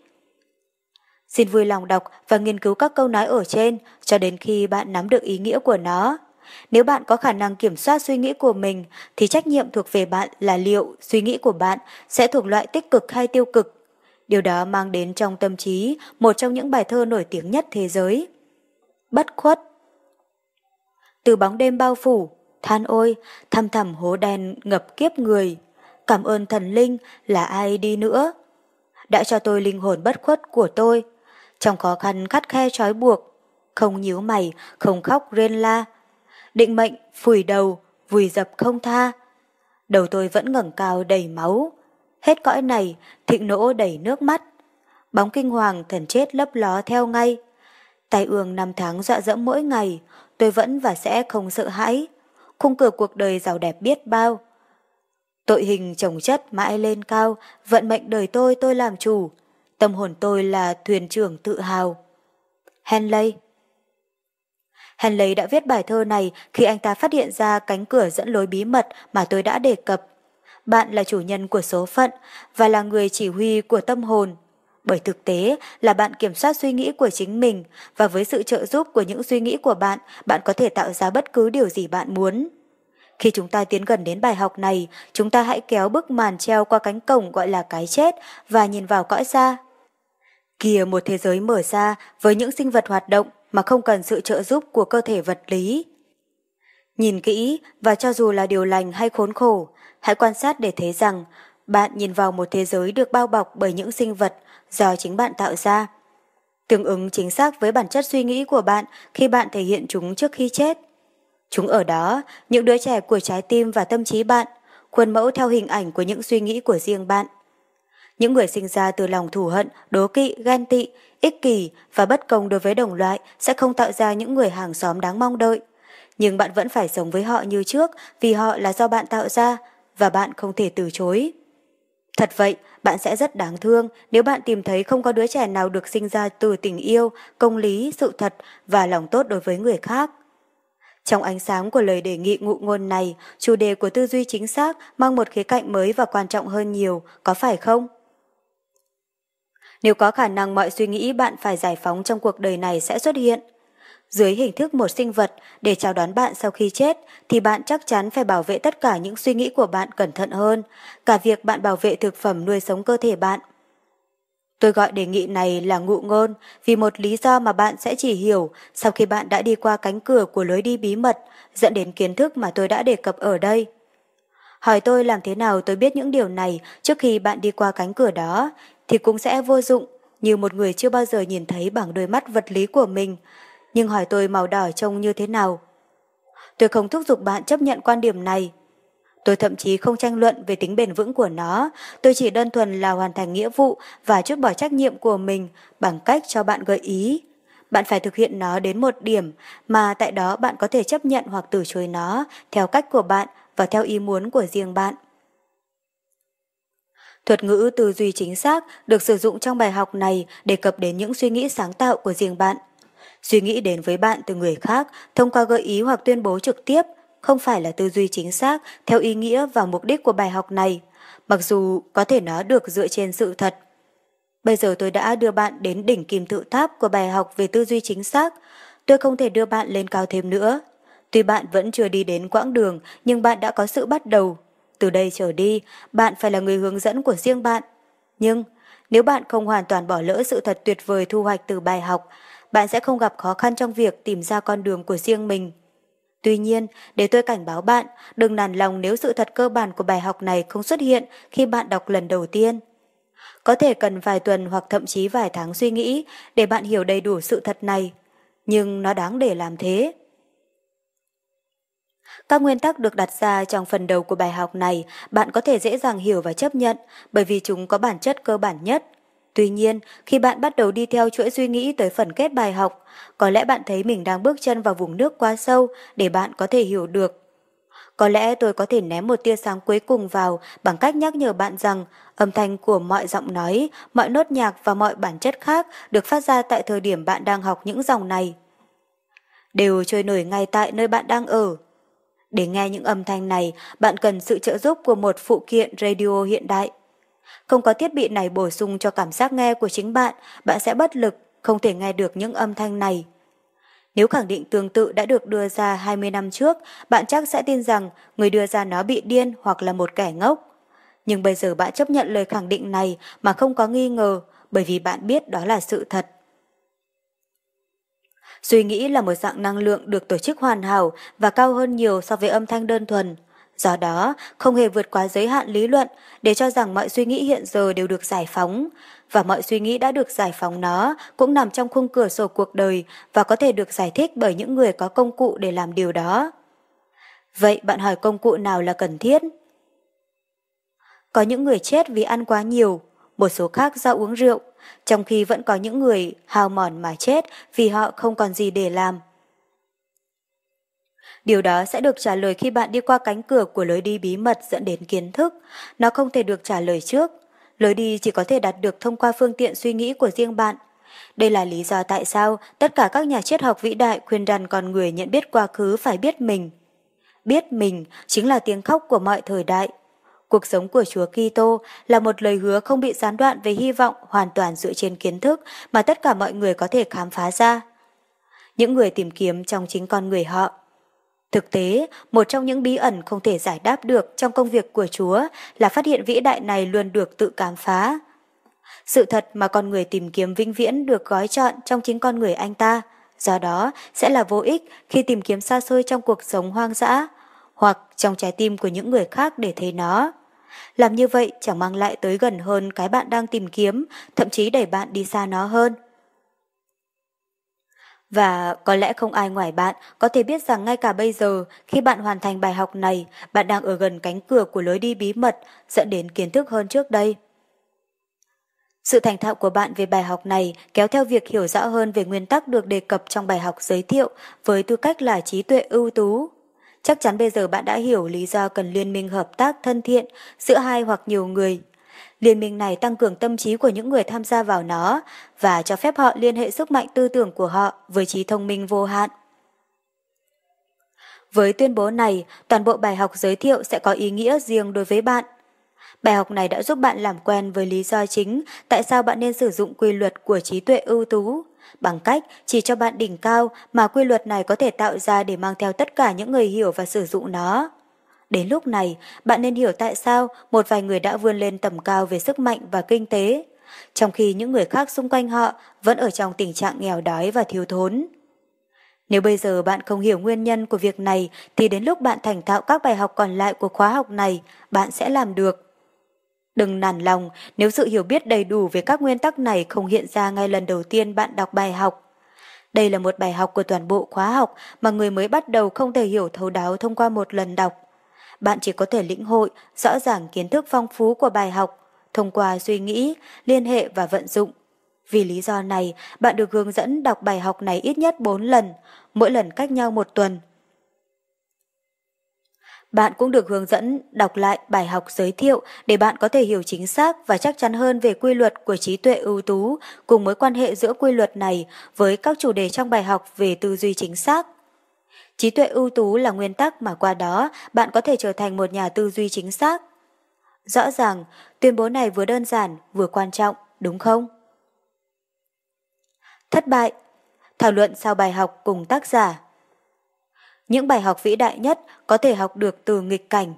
[1.28, 4.68] Xin vui lòng đọc và nghiên cứu các câu nói ở trên cho đến khi
[4.68, 6.18] bạn nắm được ý nghĩa của nó.
[6.72, 9.92] Nếu bạn có khả năng kiểm soát suy nghĩ của mình thì trách nhiệm thuộc
[9.92, 11.80] về bạn là liệu suy nghĩ của bạn
[12.10, 13.74] sẽ thuộc loại tích cực hay tiêu cực.
[14.28, 17.66] Điều đó mang đến trong tâm trí một trong những bài thơ nổi tiếng nhất
[17.72, 18.28] thế giới.
[19.12, 19.60] Bất khuất
[21.24, 22.30] Từ bóng đêm bao phủ,
[22.62, 23.16] than ôi,
[23.52, 25.58] thăm thẳm hố đen ngập kiếp người.
[26.08, 28.34] Cảm ơn thần linh là ai đi nữa.
[29.10, 31.04] Đã cho tôi linh hồn bất khuất của tôi.
[31.60, 33.34] Trong khó khăn khắt khe trói buộc,
[33.76, 35.86] không nhíu mày, không khóc rên la.
[36.58, 37.80] Định mệnh phủi đầu,
[38.10, 39.12] vùi dập không tha.
[39.90, 41.72] Đầu tôi vẫn ngẩng cao đầy máu.
[42.22, 42.96] Hết cõi này,
[43.28, 44.44] thịnh nỗ đầy nước mắt.
[45.12, 47.38] Bóng kinh hoàng thần chết lấp ló theo ngay.
[48.10, 50.02] Tài ương năm tháng dọa dẫm mỗi ngày,
[50.38, 52.08] tôi vẫn và sẽ không sợ hãi
[52.60, 54.40] khung cửa cuộc đời giàu đẹp biết bao.
[55.46, 59.32] Tội hình chồng chất mãi lên cao, vận mệnh đời tôi tôi làm chủ,
[59.78, 62.06] tâm hồn tôi là thuyền trưởng tự hào.
[62.84, 63.36] Henley
[64.98, 68.30] Henley đã viết bài thơ này khi anh ta phát hiện ra cánh cửa dẫn
[68.30, 70.08] lối bí mật mà tôi đã đề cập.
[70.66, 72.12] Bạn là chủ nhân của số phận
[72.56, 74.36] và là người chỉ huy của tâm hồn.
[74.84, 77.64] Bởi thực tế là bạn kiểm soát suy nghĩ của chính mình
[77.98, 80.94] và với sự trợ giúp của những suy nghĩ của bạn, bạn có thể tạo
[80.94, 82.48] ra bất cứ điều gì bạn muốn.
[83.20, 86.38] Khi chúng ta tiến gần đến bài học này, chúng ta hãy kéo bức màn
[86.38, 88.16] treo qua cánh cổng gọi là cái chết
[88.50, 89.58] và nhìn vào cõi xa.
[90.60, 94.04] Kìa một thế giới mở ra với những sinh vật hoạt động, mà không cần
[94.04, 95.86] sự trợ giúp của cơ thể vật lý.
[96.98, 99.70] Nhìn kỹ và cho dù là điều lành hay khốn khổ,
[100.00, 101.26] hãy quan sát để thấy rằng
[101.68, 104.36] bạn nhìn vào một thế giới được bao bọc bởi những sinh vật
[104.72, 105.88] do chính bạn tạo ra.
[106.68, 109.86] Tương ứng chính xác với bản chất suy nghĩ của bạn khi bạn thể hiện
[109.90, 110.78] chúng trước khi chết.
[111.50, 114.48] Chúng ở đó, những đứa trẻ của trái tim và tâm trí bạn,
[114.92, 117.26] khuôn mẫu theo hình ảnh của những suy nghĩ của riêng bạn.
[118.20, 120.88] Những người sinh ra từ lòng thù hận, đố kỵ, ghen tị,
[121.22, 124.50] ích kỷ và bất công đối với đồng loại sẽ không tạo ra những người
[124.50, 125.62] hàng xóm đáng mong đợi.
[126.18, 127.92] Nhưng bạn vẫn phải sống với họ như trước
[128.22, 129.58] vì họ là do bạn tạo ra
[129.98, 131.34] và bạn không thể từ chối.
[132.18, 135.48] Thật vậy, bạn sẽ rất đáng thương nếu bạn tìm thấy không có đứa trẻ
[135.48, 138.36] nào được sinh ra từ tình yêu, công lý, sự thật
[138.68, 140.12] và lòng tốt đối với người khác.
[141.04, 144.26] Trong ánh sáng của lời đề nghị ngụ ngôn này, chủ đề của tư duy
[144.26, 147.88] chính xác mang một khía cạnh mới và quan trọng hơn nhiều, có phải không?
[149.84, 152.80] Nếu có khả năng mọi suy nghĩ bạn phải giải phóng trong cuộc đời này
[152.80, 153.40] sẽ xuất hiện,
[154.10, 156.98] dưới hình thức một sinh vật để chào đón bạn sau khi chết,
[157.30, 160.12] thì bạn chắc chắn phải bảo vệ tất cả những suy nghĩ của bạn cẩn
[160.12, 160.64] thận hơn,
[161.06, 163.40] cả việc bạn bảo vệ thực phẩm nuôi sống cơ thể bạn.
[164.60, 166.34] Tôi gọi đề nghị này là ngụ ngôn
[166.66, 169.78] vì một lý do mà bạn sẽ chỉ hiểu sau khi bạn đã đi qua
[169.78, 171.18] cánh cửa của lối đi bí mật
[171.56, 173.66] dẫn đến kiến thức mà tôi đã đề cập ở đây.
[174.60, 177.72] Hỏi tôi làm thế nào tôi biết những điều này trước khi bạn đi qua
[177.72, 178.52] cánh cửa đó
[178.88, 179.86] thì cũng sẽ vô dụng
[180.22, 183.18] như một người chưa bao giờ nhìn thấy bằng đôi mắt vật lý của mình
[183.74, 185.60] nhưng hỏi tôi màu đỏ trông như thế nào.
[186.58, 188.52] Tôi không thúc giục bạn chấp nhận quan điểm này.
[189.26, 191.70] Tôi thậm chí không tranh luận về tính bền vững của nó,
[192.02, 195.18] tôi chỉ đơn thuần là hoàn thành nghĩa vụ và chút bỏ trách nhiệm của
[195.18, 195.48] mình
[195.80, 197.24] bằng cách cho bạn gợi ý.
[197.72, 199.32] Bạn phải thực hiện nó đến một điểm
[199.68, 203.02] mà tại đó bạn có thể chấp nhận hoặc từ chối nó theo cách của
[203.02, 204.96] bạn và theo ý muốn của riêng bạn.
[207.28, 210.80] Thuật ngữ tư duy chính xác được sử dụng trong bài học này đề cập
[210.80, 212.58] đến những suy nghĩ sáng tạo của riêng bạn.
[213.24, 216.40] Suy nghĩ đến với bạn từ người khác thông qua gợi ý hoặc tuyên bố
[216.40, 216.82] trực tiếp
[217.22, 220.30] không phải là tư duy chính xác theo ý nghĩa và mục đích của bài
[220.30, 220.82] học này,
[221.28, 223.56] mặc dù có thể nó được dựa trên sự thật.
[224.44, 227.48] Bây giờ tôi đã đưa bạn đến đỉnh kim tự tháp của bài học về
[227.48, 228.34] tư duy chính xác.
[228.86, 230.60] Tôi không thể đưa bạn lên cao thêm nữa.
[231.12, 234.38] Tuy bạn vẫn chưa đi đến quãng đường, nhưng bạn đã có sự bắt đầu.
[234.80, 235.62] Từ đây trở đi,
[235.94, 237.64] bạn phải là người hướng dẫn của riêng bạn.
[238.20, 238.44] Nhưng,
[238.90, 241.82] nếu bạn không hoàn toàn bỏ lỡ sự thật tuyệt vời thu hoạch từ bài
[241.82, 242.08] học,
[242.52, 245.52] bạn sẽ không gặp khó khăn trong việc tìm ra con đường của riêng mình.
[246.22, 247.86] Tuy nhiên, để tôi cảnh báo bạn,
[248.16, 251.06] đừng nản lòng nếu sự thật cơ bản của bài học này không xuất hiện
[251.32, 252.60] khi bạn đọc lần đầu tiên.
[253.44, 256.06] Có thể cần vài tuần hoặc thậm chí vài tháng suy nghĩ
[256.36, 257.94] để bạn hiểu đầy đủ sự thật này,
[258.46, 259.94] nhưng nó đáng để làm thế.
[262.30, 265.42] Các nguyên tắc được đặt ra trong phần đầu của bài học này bạn có
[265.42, 266.78] thể dễ dàng hiểu và chấp nhận
[267.12, 268.84] bởi vì chúng có bản chất cơ bản nhất
[269.38, 272.54] Tuy nhiên, khi bạn bắt đầu đi theo chuỗi suy nghĩ tới phần kết bài
[272.54, 272.86] học,
[273.18, 276.34] có lẽ bạn thấy mình đang bước chân vào vùng nước quá sâu để bạn
[276.38, 277.24] có thể hiểu được.
[277.98, 281.16] Có lẽ tôi có thể ném một tia sáng cuối cùng vào bằng cách nhắc
[281.16, 281.86] nhở bạn rằng
[282.16, 286.06] âm thanh của mọi giọng nói, mọi nốt nhạc và mọi bản chất khác được
[286.06, 288.36] phát ra tại thời điểm bạn đang học những dòng này.
[289.54, 291.58] Đều trôi nổi ngay tại nơi bạn đang ở.
[292.32, 295.74] Để nghe những âm thanh này, bạn cần sự trợ giúp của một phụ kiện
[295.82, 296.72] radio hiện đại.
[297.48, 300.60] Không có thiết bị này bổ sung cho cảm giác nghe của chính bạn, bạn
[300.60, 303.06] sẽ bất lực, không thể nghe được những âm thanh này.
[303.96, 306.58] Nếu khẳng định tương tự đã được đưa ra 20 năm trước,
[306.90, 310.12] bạn chắc sẽ tin rằng người đưa ra nó bị điên hoặc là một kẻ
[310.12, 310.44] ngốc.
[311.06, 314.22] Nhưng bây giờ bạn chấp nhận lời khẳng định này mà không có nghi ngờ,
[314.52, 316.08] bởi vì bạn biết đó là sự thật.
[318.44, 321.76] Suy nghĩ là một dạng năng lượng được tổ chức hoàn hảo và cao hơn
[321.76, 323.16] nhiều so với âm thanh đơn thuần.
[323.58, 325.88] Do đó, không hề vượt quá giới hạn lý luận
[326.22, 328.68] để cho rằng mọi suy nghĩ hiện giờ đều được giải phóng,
[329.12, 332.28] và mọi suy nghĩ đã được giải phóng nó cũng nằm trong khung cửa sổ
[332.28, 332.84] cuộc đời
[333.14, 335.92] và có thể được giải thích bởi những người có công cụ để làm điều
[335.92, 336.32] đó.
[337.38, 339.22] Vậy bạn hỏi công cụ nào là cần thiết?
[341.14, 342.82] Có những người chết vì ăn quá nhiều,
[343.18, 344.40] một số khác do uống rượu,
[344.86, 347.26] trong khi vẫn có những người hao mòn mà chết
[347.56, 349.00] vì họ không còn gì để làm.
[351.26, 353.98] Điều đó sẽ được trả lời khi bạn đi qua cánh cửa của lối đi
[353.98, 355.34] bí mật dẫn đến kiến thức.
[355.80, 357.12] Nó không thể được trả lời trước.
[357.58, 360.36] Lối đi chỉ có thể đạt được thông qua phương tiện suy nghĩ của riêng
[360.36, 360.56] bạn.
[361.18, 364.26] Đây là lý do tại sao tất cả các nhà triết học vĩ đại khuyên
[364.26, 366.50] rằng con người nhận biết quá khứ phải biết mình.
[367.26, 369.70] Biết mình chính là tiếng khóc của mọi thời đại.
[370.28, 373.72] Cuộc sống của Chúa Kitô là một lời hứa không bị gián đoạn về hy
[373.72, 377.10] vọng hoàn toàn dựa trên kiến thức mà tất cả mọi người có thể khám
[377.10, 377.62] phá ra.
[378.58, 380.54] Những người tìm kiếm trong chính con người họ
[381.32, 384.74] Thực tế, một trong những bí ẩn không thể giải đáp được trong công việc
[384.74, 385.22] của Chúa
[385.58, 388.00] là phát hiện vĩ đại này luôn được tự khám phá.
[388.86, 392.20] Sự thật mà con người tìm kiếm vĩnh viễn được gói chọn trong chính con
[392.20, 392.82] người anh ta
[393.20, 396.74] do đó sẽ là vô ích khi tìm kiếm xa xôi trong cuộc sống hoang
[396.74, 397.08] dã,
[397.58, 400.12] hoặc trong trái tim của những người khác để thấy nó.
[400.76, 403.86] Làm như vậy chẳng mang lại tới gần hơn cái bạn đang tìm kiếm,
[404.16, 405.74] thậm chí đẩy bạn đi xa nó hơn.
[408.10, 411.46] Và có lẽ không ai ngoài bạn có thể biết rằng ngay cả bây giờ,
[411.68, 414.80] khi bạn hoàn thành bài học này, bạn đang ở gần cánh cửa của lối
[414.80, 415.38] đi bí mật,
[415.70, 417.16] dẫn đến kiến thức hơn trước đây.
[418.84, 421.92] Sự thành thạo của bạn về bài học này kéo theo việc hiểu rõ hơn
[421.92, 424.10] về nguyên tắc được đề cập trong bài học giới thiệu
[424.46, 426.37] với tư cách là trí tuệ ưu tú.
[426.88, 429.82] Chắc chắn bây giờ bạn đã hiểu lý do cần liên minh hợp tác thân
[429.82, 430.06] thiện
[430.40, 431.62] giữa hai hoặc nhiều người.
[432.20, 435.02] Liên minh này tăng cường tâm trí của những người tham gia vào nó
[435.40, 438.48] và cho phép họ liên hệ sức mạnh tư tưởng của họ với trí thông
[438.48, 439.10] minh vô hạn.
[441.34, 444.74] Với tuyên bố này, toàn bộ bài học giới thiệu sẽ có ý nghĩa riêng
[444.74, 445.26] đối với bạn.
[446.04, 449.20] Bài học này đã giúp bạn làm quen với lý do chính tại sao bạn
[449.20, 451.44] nên sử dụng quy luật của trí tuệ ưu tú,
[451.82, 455.24] bằng cách chỉ cho bạn đỉnh cao mà quy luật này có thể tạo ra
[455.24, 457.70] để mang theo tất cả những người hiểu và sử dụng nó.
[458.30, 461.80] Đến lúc này, bạn nên hiểu tại sao một vài người đã vươn lên tầm
[461.80, 463.46] cao về sức mạnh và kinh tế,
[463.94, 465.54] trong khi những người khác xung quanh họ
[465.84, 468.08] vẫn ở trong tình trạng nghèo đói và thiếu thốn.
[469.10, 472.20] Nếu bây giờ bạn không hiểu nguyên nhân của việc này thì đến lúc bạn
[472.24, 474.42] thành thạo các bài học còn lại của khóa học này,
[474.72, 475.67] bạn sẽ làm được.
[476.58, 479.86] Đừng nản lòng nếu sự hiểu biết đầy đủ về các nguyên tắc này không
[479.86, 482.14] hiện ra ngay lần đầu tiên bạn đọc bài học.
[482.74, 485.70] Đây là một bài học của toàn bộ khóa học mà người mới bắt đầu
[485.70, 487.74] không thể hiểu thấu đáo thông qua một lần đọc.
[488.40, 491.90] Bạn chỉ có thể lĩnh hội rõ ràng kiến thức phong phú của bài học
[492.14, 493.14] thông qua suy nghĩ,
[493.46, 494.52] liên hệ và vận dụng.
[495.10, 498.42] Vì lý do này, bạn được hướng dẫn đọc bài học này ít nhất 4
[498.42, 498.74] lần,
[499.14, 500.40] mỗi lần cách nhau một tuần
[502.98, 506.42] bạn cũng được hướng dẫn đọc lại bài học giới thiệu để bạn có thể
[506.42, 509.80] hiểu chính xác và chắc chắn hơn về quy luật của trí tuệ ưu tú
[510.08, 513.34] cùng mối quan hệ giữa quy luật này với các chủ đề trong bài học
[513.38, 514.48] về tư duy chính xác.
[515.38, 518.58] Trí tuệ ưu tú là nguyên tắc mà qua đó bạn có thể trở thành
[518.58, 519.82] một nhà tư duy chính xác.
[520.66, 521.26] Rõ ràng,
[521.60, 524.28] tuyên bố này vừa đơn giản vừa quan trọng, đúng không?
[526.52, 526.92] Thất bại
[527.60, 529.40] Thảo luận sau bài học cùng tác giả
[530.68, 533.54] những bài học vĩ đại nhất có thể học được từ nghịch cảnh.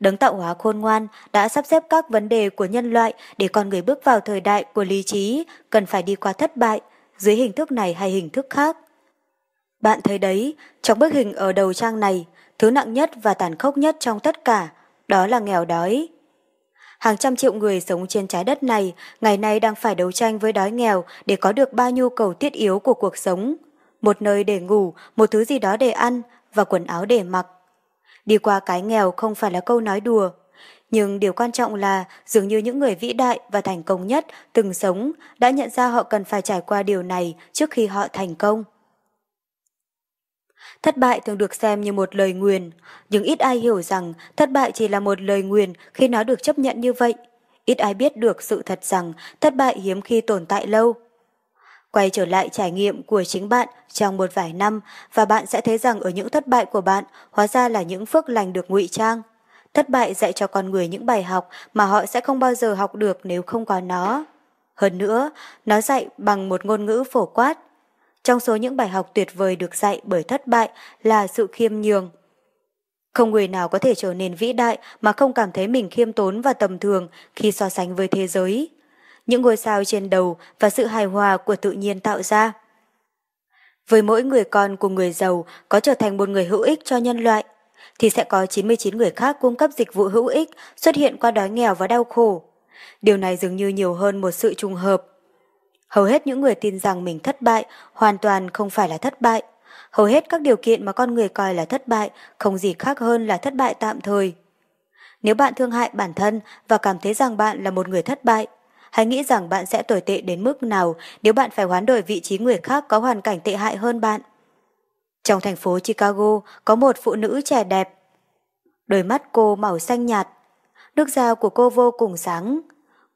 [0.00, 3.48] Đấng tạo hóa khôn ngoan đã sắp xếp các vấn đề của nhân loại để
[3.48, 6.80] con người bước vào thời đại của lý trí cần phải đi qua thất bại
[7.18, 8.76] dưới hình thức này hay hình thức khác.
[9.80, 12.26] Bạn thấy đấy, trong bức hình ở đầu trang này,
[12.58, 14.68] thứ nặng nhất và tàn khốc nhất trong tất cả,
[15.08, 16.08] đó là nghèo đói.
[16.98, 20.38] Hàng trăm triệu người sống trên trái đất này ngày nay đang phải đấu tranh
[20.38, 23.54] với đói nghèo để có được ba nhu cầu thiết yếu của cuộc sống–
[24.04, 26.22] một nơi để ngủ, một thứ gì đó để ăn
[26.54, 27.46] và quần áo để mặc.
[28.26, 30.30] Đi qua cái nghèo không phải là câu nói đùa,
[30.90, 34.26] nhưng điều quan trọng là dường như những người vĩ đại và thành công nhất
[34.52, 38.08] từng sống đã nhận ra họ cần phải trải qua điều này trước khi họ
[38.08, 38.64] thành công.
[40.82, 42.70] Thất bại thường được xem như một lời nguyền,
[43.10, 46.42] nhưng ít ai hiểu rằng thất bại chỉ là một lời nguyền khi nó được
[46.42, 47.14] chấp nhận như vậy.
[47.64, 50.94] Ít ai biết được sự thật rằng thất bại hiếm khi tồn tại lâu.
[51.94, 54.80] Quay trở lại trải nghiệm của chính bạn trong một vài năm
[55.14, 58.06] và bạn sẽ thấy rằng ở những thất bại của bạn hóa ra là những
[58.06, 59.22] phước lành được ngụy trang.
[59.74, 62.74] Thất bại dạy cho con người những bài học mà họ sẽ không bao giờ
[62.74, 64.24] học được nếu không có nó.
[64.74, 65.30] Hơn nữa,
[65.66, 67.58] nó dạy bằng một ngôn ngữ phổ quát.
[68.22, 70.70] Trong số những bài học tuyệt vời được dạy bởi thất bại
[71.02, 72.10] là sự khiêm nhường.
[73.12, 76.12] Không người nào có thể trở nên vĩ đại mà không cảm thấy mình khiêm
[76.12, 78.70] tốn và tầm thường khi so sánh với thế giới
[79.26, 82.52] những ngôi sao trên đầu và sự hài hòa của tự nhiên tạo ra.
[83.88, 86.96] Với mỗi người con của người giàu có trở thành một người hữu ích cho
[86.96, 87.44] nhân loại,
[87.98, 91.30] thì sẽ có 99 người khác cung cấp dịch vụ hữu ích xuất hiện qua
[91.30, 92.42] đói nghèo và đau khổ.
[93.02, 95.02] Điều này dường như nhiều hơn một sự trùng hợp.
[95.88, 99.20] Hầu hết những người tin rằng mình thất bại hoàn toàn không phải là thất
[99.20, 99.42] bại.
[99.90, 102.98] Hầu hết các điều kiện mà con người coi là thất bại không gì khác
[102.98, 104.34] hơn là thất bại tạm thời.
[105.22, 108.24] Nếu bạn thương hại bản thân và cảm thấy rằng bạn là một người thất
[108.24, 108.46] bại,
[108.94, 112.02] Hãy nghĩ rằng bạn sẽ tồi tệ đến mức nào nếu bạn phải hoán đổi
[112.02, 114.20] vị trí người khác có hoàn cảnh tệ hại hơn bạn.
[115.24, 117.94] Trong thành phố Chicago có một phụ nữ trẻ đẹp.
[118.86, 120.28] Đôi mắt cô màu xanh nhạt.
[120.96, 122.60] Nước da của cô vô cùng sáng.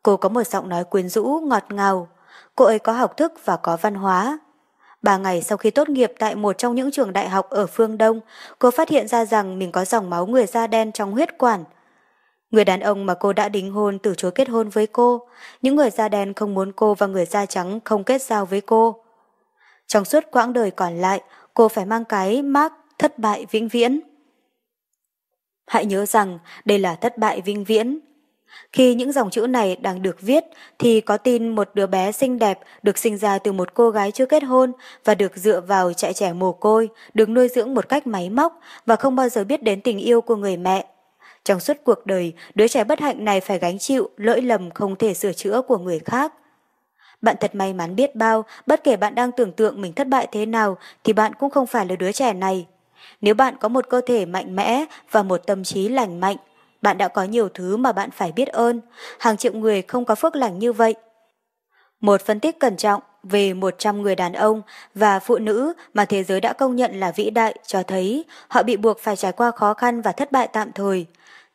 [0.03, 2.09] Cô có một giọng nói quyến rũ, ngọt ngào.
[2.55, 4.39] Cô ấy có học thức và có văn hóa.
[5.03, 7.99] Ba ngày sau khi tốt nghiệp tại một trong những trường đại học ở phương
[7.99, 8.21] Đông,
[8.59, 11.65] cô phát hiện ra rằng mình có dòng máu người da đen trong huyết quản–
[12.51, 15.29] Người đàn ông mà cô đã đính hôn từ chối kết hôn với cô,
[15.63, 18.61] những người da đen không muốn cô và người da trắng không kết giao với
[18.61, 19.03] cô.
[19.87, 21.21] Trong suốt quãng đời còn lại,
[21.55, 24.01] cô phải mang cái mác thất bại vĩnh viễn.
[25.67, 27.99] Hãy nhớ rằng đây là thất bại vĩnh viễn.
[28.73, 30.45] Khi những dòng chữ này đang được viết
[30.79, 34.13] thì có tin một đứa bé xinh đẹp được sinh ra từ một cô gái
[34.13, 34.73] chưa kết hôn
[35.05, 38.61] và được dựa vào trại trẻ mồ côi, được nuôi dưỡng một cách máy móc
[38.87, 40.87] và không bao giờ biết đến tình yêu của người mẹ.
[41.49, 44.97] Trong suốt cuộc đời, đứa trẻ bất hạnh này phải gánh chịu lỗi lầm không
[44.97, 46.33] thể sửa chữa của người khác.
[47.23, 50.29] Bạn thật may mắn biết bao, bất kể bạn đang tưởng tượng mình thất bại
[50.33, 52.67] thế nào thì bạn cũng không phải là đứa trẻ này.
[53.21, 56.37] Nếu bạn có một cơ thể mạnh mẽ và một tâm trí lành mạnh,
[56.83, 58.81] bạn đã có nhiều thứ mà bạn phải biết ơn.
[59.19, 60.95] Hàng triệu người không có phước lành như vậy.
[62.01, 64.63] Một phân tích cẩn trọng về 100 người đàn ông
[64.95, 68.63] và phụ nữ mà thế giới đã công nhận là vĩ đại cho thấy họ
[68.63, 71.07] bị buộc phải trải qua khó khăn và thất bại tạm thời.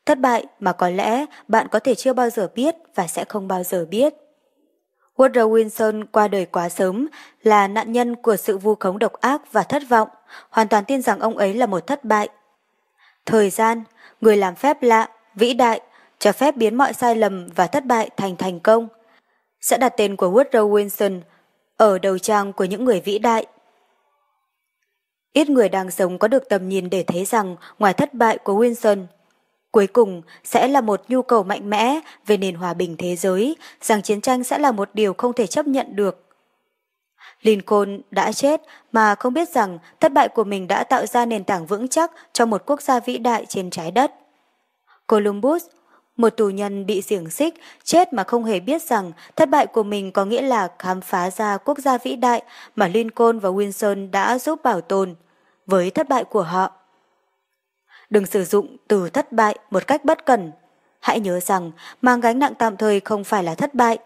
[0.05, 3.47] Thất bại mà có lẽ bạn có thể chưa bao giờ biết và sẽ không
[3.47, 4.13] bao giờ biết.
[5.15, 7.07] Woodrow Wilson qua đời quá sớm,
[7.43, 10.09] là nạn nhân của sự vu khống độc ác và thất vọng,
[10.49, 12.30] hoàn toàn tin rằng ông ấy là một thất bại.
[13.25, 13.84] Thời gian,
[14.21, 15.81] người làm phép lạ, vĩ đại,
[16.19, 18.88] cho phép biến mọi sai lầm và thất bại thành thành công.
[19.61, 21.21] Sẽ đặt tên của Woodrow Wilson
[21.77, 23.45] ở đầu trang của những người vĩ đại.
[25.34, 28.53] Ít người đang sống có được tầm nhìn để thấy rằng ngoài thất bại của
[28.53, 29.05] Wilson,
[29.73, 33.55] Cuối cùng sẽ là một nhu cầu mạnh mẽ về nền hòa bình thế giới,
[33.81, 36.23] rằng chiến tranh sẽ là một điều không thể chấp nhận được.
[37.41, 41.43] Lincoln đã chết mà không biết rằng thất bại của mình đã tạo ra nền
[41.43, 44.13] tảng vững chắc cho một quốc gia vĩ đại trên trái đất.
[45.07, 45.65] Columbus,
[46.17, 49.83] một tù nhân bị xiềng xích, chết mà không hề biết rằng thất bại của
[49.83, 52.43] mình có nghĩa là khám phá ra quốc gia vĩ đại
[52.75, 55.15] mà Lincoln và Wilson đã giúp bảo tồn,
[55.65, 56.82] với thất bại của họ.
[58.14, 60.52] Đừng sử dụng từ thất bại một cách bất cần.
[60.99, 61.72] Hãy nhớ rằng
[62.02, 63.98] mang gánh nặng tạm thời không phải là thất bại.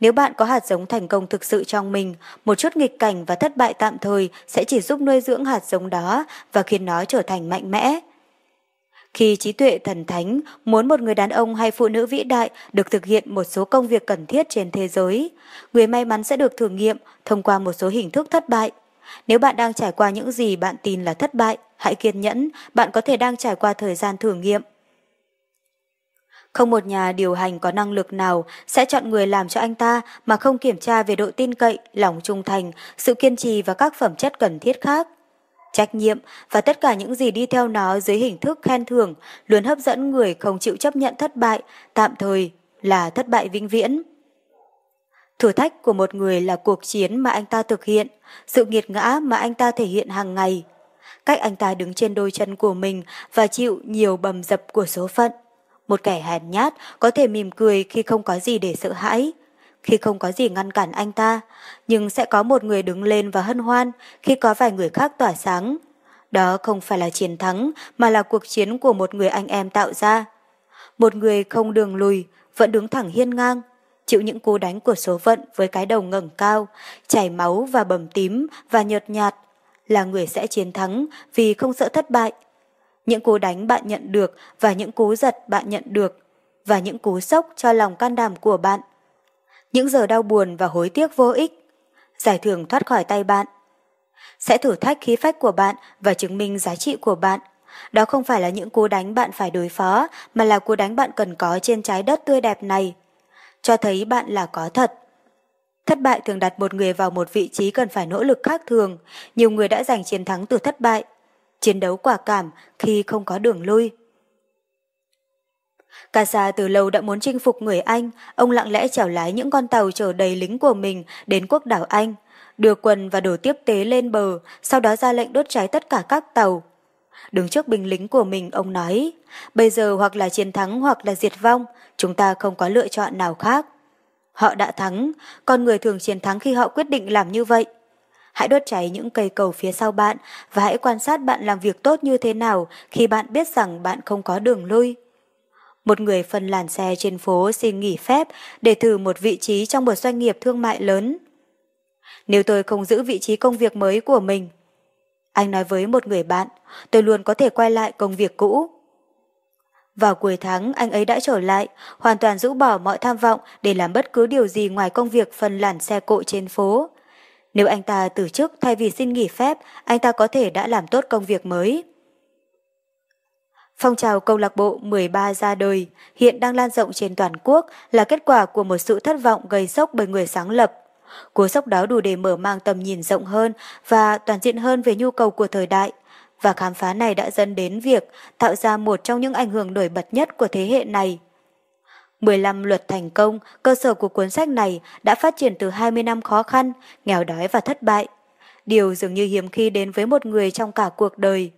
[0.00, 3.24] Nếu bạn có hạt giống thành công thực sự trong mình, một chút nghịch cảnh
[3.24, 6.84] và thất bại tạm thời sẽ chỉ giúp nuôi dưỡng hạt giống đó và khiến
[6.84, 8.00] nó trở thành mạnh mẽ.
[9.14, 12.50] Khi trí tuệ thần thánh muốn một người đàn ông hay phụ nữ vĩ đại
[12.72, 15.30] được thực hiện một số công việc cần thiết trên thế giới,
[15.72, 18.70] người may mắn sẽ được thử nghiệm thông qua một số hình thức thất bại.
[19.26, 22.48] Nếu bạn đang trải qua những gì bạn tin là thất bại, hãy kiên nhẫn,
[22.74, 24.62] bạn có thể đang trải qua thời gian thử nghiệm.
[26.52, 29.74] Không một nhà điều hành có năng lực nào sẽ chọn người làm cho anh
[29.74, 33.62] ta mà không kiểm tra về độ tin cậy, lòng trung thành, sự kiên trì
[33.62, 35.08] và các phẩm chất cần thiết khác.
[35.72, 36.18] Trách nhiệm
[36.50, 39.14] và tất cả những gì đi theo nó dưới hình thức khen thưởng
[39.46, 41.62] luôn hấp dẫn người không chịu chấp nhận thất bại,
[41.94, 42.52] tạm thời
[42.82, 44.02] là thất bại vĩnh viễn.
[45.44, 48.06] Thử thách của một người là cuộc chiến mà anh ta thực hiện,
[48.46, 50.64] sự nghiệt ngã mà anh ta thể hiện hàng ngày.
[51.26, 53.02] Cách anh ta đứng trên đôi chân của mình
[53.34, 55.32] và chịu nhiều bầm dập của số phận.
[55.88, 59.32] Một kẻ hèn nhát có thể mỉm cười khi không có gì để sợ hãi,
[59.82, 61.40] khi không có gì ngăn cản anh ta,
[61.88, 63.92] nhưng sẽ có một người đứng lên và hân hoan
[64.22, 65.76] khi có vài người khác tỏa sáng.
[66.30, 69.70] Đó không phải là chiến thắng mà là cuộc chiến của một người anh em
[69.70, 70.24] tạo ra.
[70.98, 72.26] Một người không đường lùi,
[72.56, 73.62] vẫn đứng thẳng hiên ngang,
[74.14, 76.68] chịu những cú đánh của số phận với cái đầu ngẩng cao,
[77.08, 79.34] chảy máu và bầm tím và nhợt nhạt,
[79.88, 82.32] là người sẽ chiến thắng vì không sợ thất bại.
[83.06, 86.18] Những cú đánh bạn nhận được và những cú giật bạn nhận được
[86.66, 88.80] và những cú sốc cho lòng can đảm của bạn.
[89.72, 91.68] Những giờ đau buồn và hối tiếc vô ích.
[92.18, 93.46] Giải thưởng thoát khỏi tay bạn.
[94.38, 97.40] Sẽ thử thách khí phách của bạn và chứng minh giá trị của bạn.
[97.92, 100.96] Đó không phải là những cú đánh bạn phải đối phó, mà là cú đánh
[100.96, 102.94] bạn cần có trên trái đất tươi đẹp này.
[103.64, 104.92] Cho thấy bạn là có thật.
[105.86, 108.62] Thất bại thường đặt một người vào một vị trí cần phải nỗ lực khác
[108.66, 108.98] thường.
[109.36, 111.04] Nhiều người đã giành chiến thắng từ thất bại.
[111.60, 113.90] Chiến đấu quả cảm khi không có đường lui.
[116.12, 119.50] Casa từ lâu đã muốn chinh phục người Anh, ông lặng lẽ chèo lái những
[119.50, 122.14] con tàu chở đầy lính của mình đến quốc đảo Anh,
[122.58, 125.90] đưa quân và đồ tiếp tế lên bờ, sau đó ra lệnh đốt cháy tất
[125.90, 126.62] cả các tàu.
[127.32, 129.12] Đứng trước binh lính của mình, ông nói,
[129.54, 131.64] bây giờ hoặc là chiến thắng hoặc là diệt vong,
[131.96, 133.66] chúng ta không có lựa chọn nào khác.
[134.32, 135.12] Họ đã thắng,
[135.44, 137.66] con người thường chiến thắng khi họ quyết định làm như vậy.
[138.32, 140.16] Hãy đốt cháy những cây cầu phía sau bạn
[140.52, 143.82] và hãy quan sát bạn làm việc tốt như thế nào khi bạn biết rằng
[143.82, 144.96] bạn không có đường lui.
[145.84, 148.28] Một người phân làn xe trên phố xin nghỉ phép
[148.62, 151.16] để thử một vị trí trong một doanh nghiệp thương mại lớn.
[152.26, 154.48] Nếu tôi không giữ vị trí công việc mới của mình,
[155.34, 156.48] anh nói với một người bạn,
[156.90, 158.70] tôi luôn có thể quay lại công việc cũ.
[159.96, 163.40] Vào cuối tháng, anh ấy đã trở lại, hoàn toàn rũ bỏ mọi tham vọng
[163.62, 166.90] để làm bất cứ điều gì ngoài công việc phân làn xe cộ trên phố.
[167.54, 170.66] Nếu anh ta từ chức thay vì xin nghỉ phép, anh ta có thể đã
[170.66, 171.84] làm tốt công việc mới.
[173.76, 175.86] Phong trào câu lạc bộ 13 ra đời,
[176.16, 179.42] hiện đang lan rộng trên toàn quốc là kết quả của một sự thất vọng
[179.48, 180.83] gây sốc bởi người sáng lập.
[181.34, 183.52] Cú sốc đó đủ để mở mang tầm nhìn rộng hơn
[183.88, 185.92] và toàn diện hơn về nhu cầu của thời đại–
[186.44, 189.74] và khám phá này đã dẫn đến việc tạo ra một trong những ảnh hưởng
[189.74, 191.18] nổi bật nhất của thế hệ này.
[192.20, 196.02] 15 luật thành công, cơ sở của cuốn sách này đã phát triển từ 20
[196.02, 196.72] năm khó khăn,
[197.04, 198.08] nghèo đói và thất bại.
[198.66, 201.50] Điều dường như hiếm khi đến với một người trong cả cuộc đời.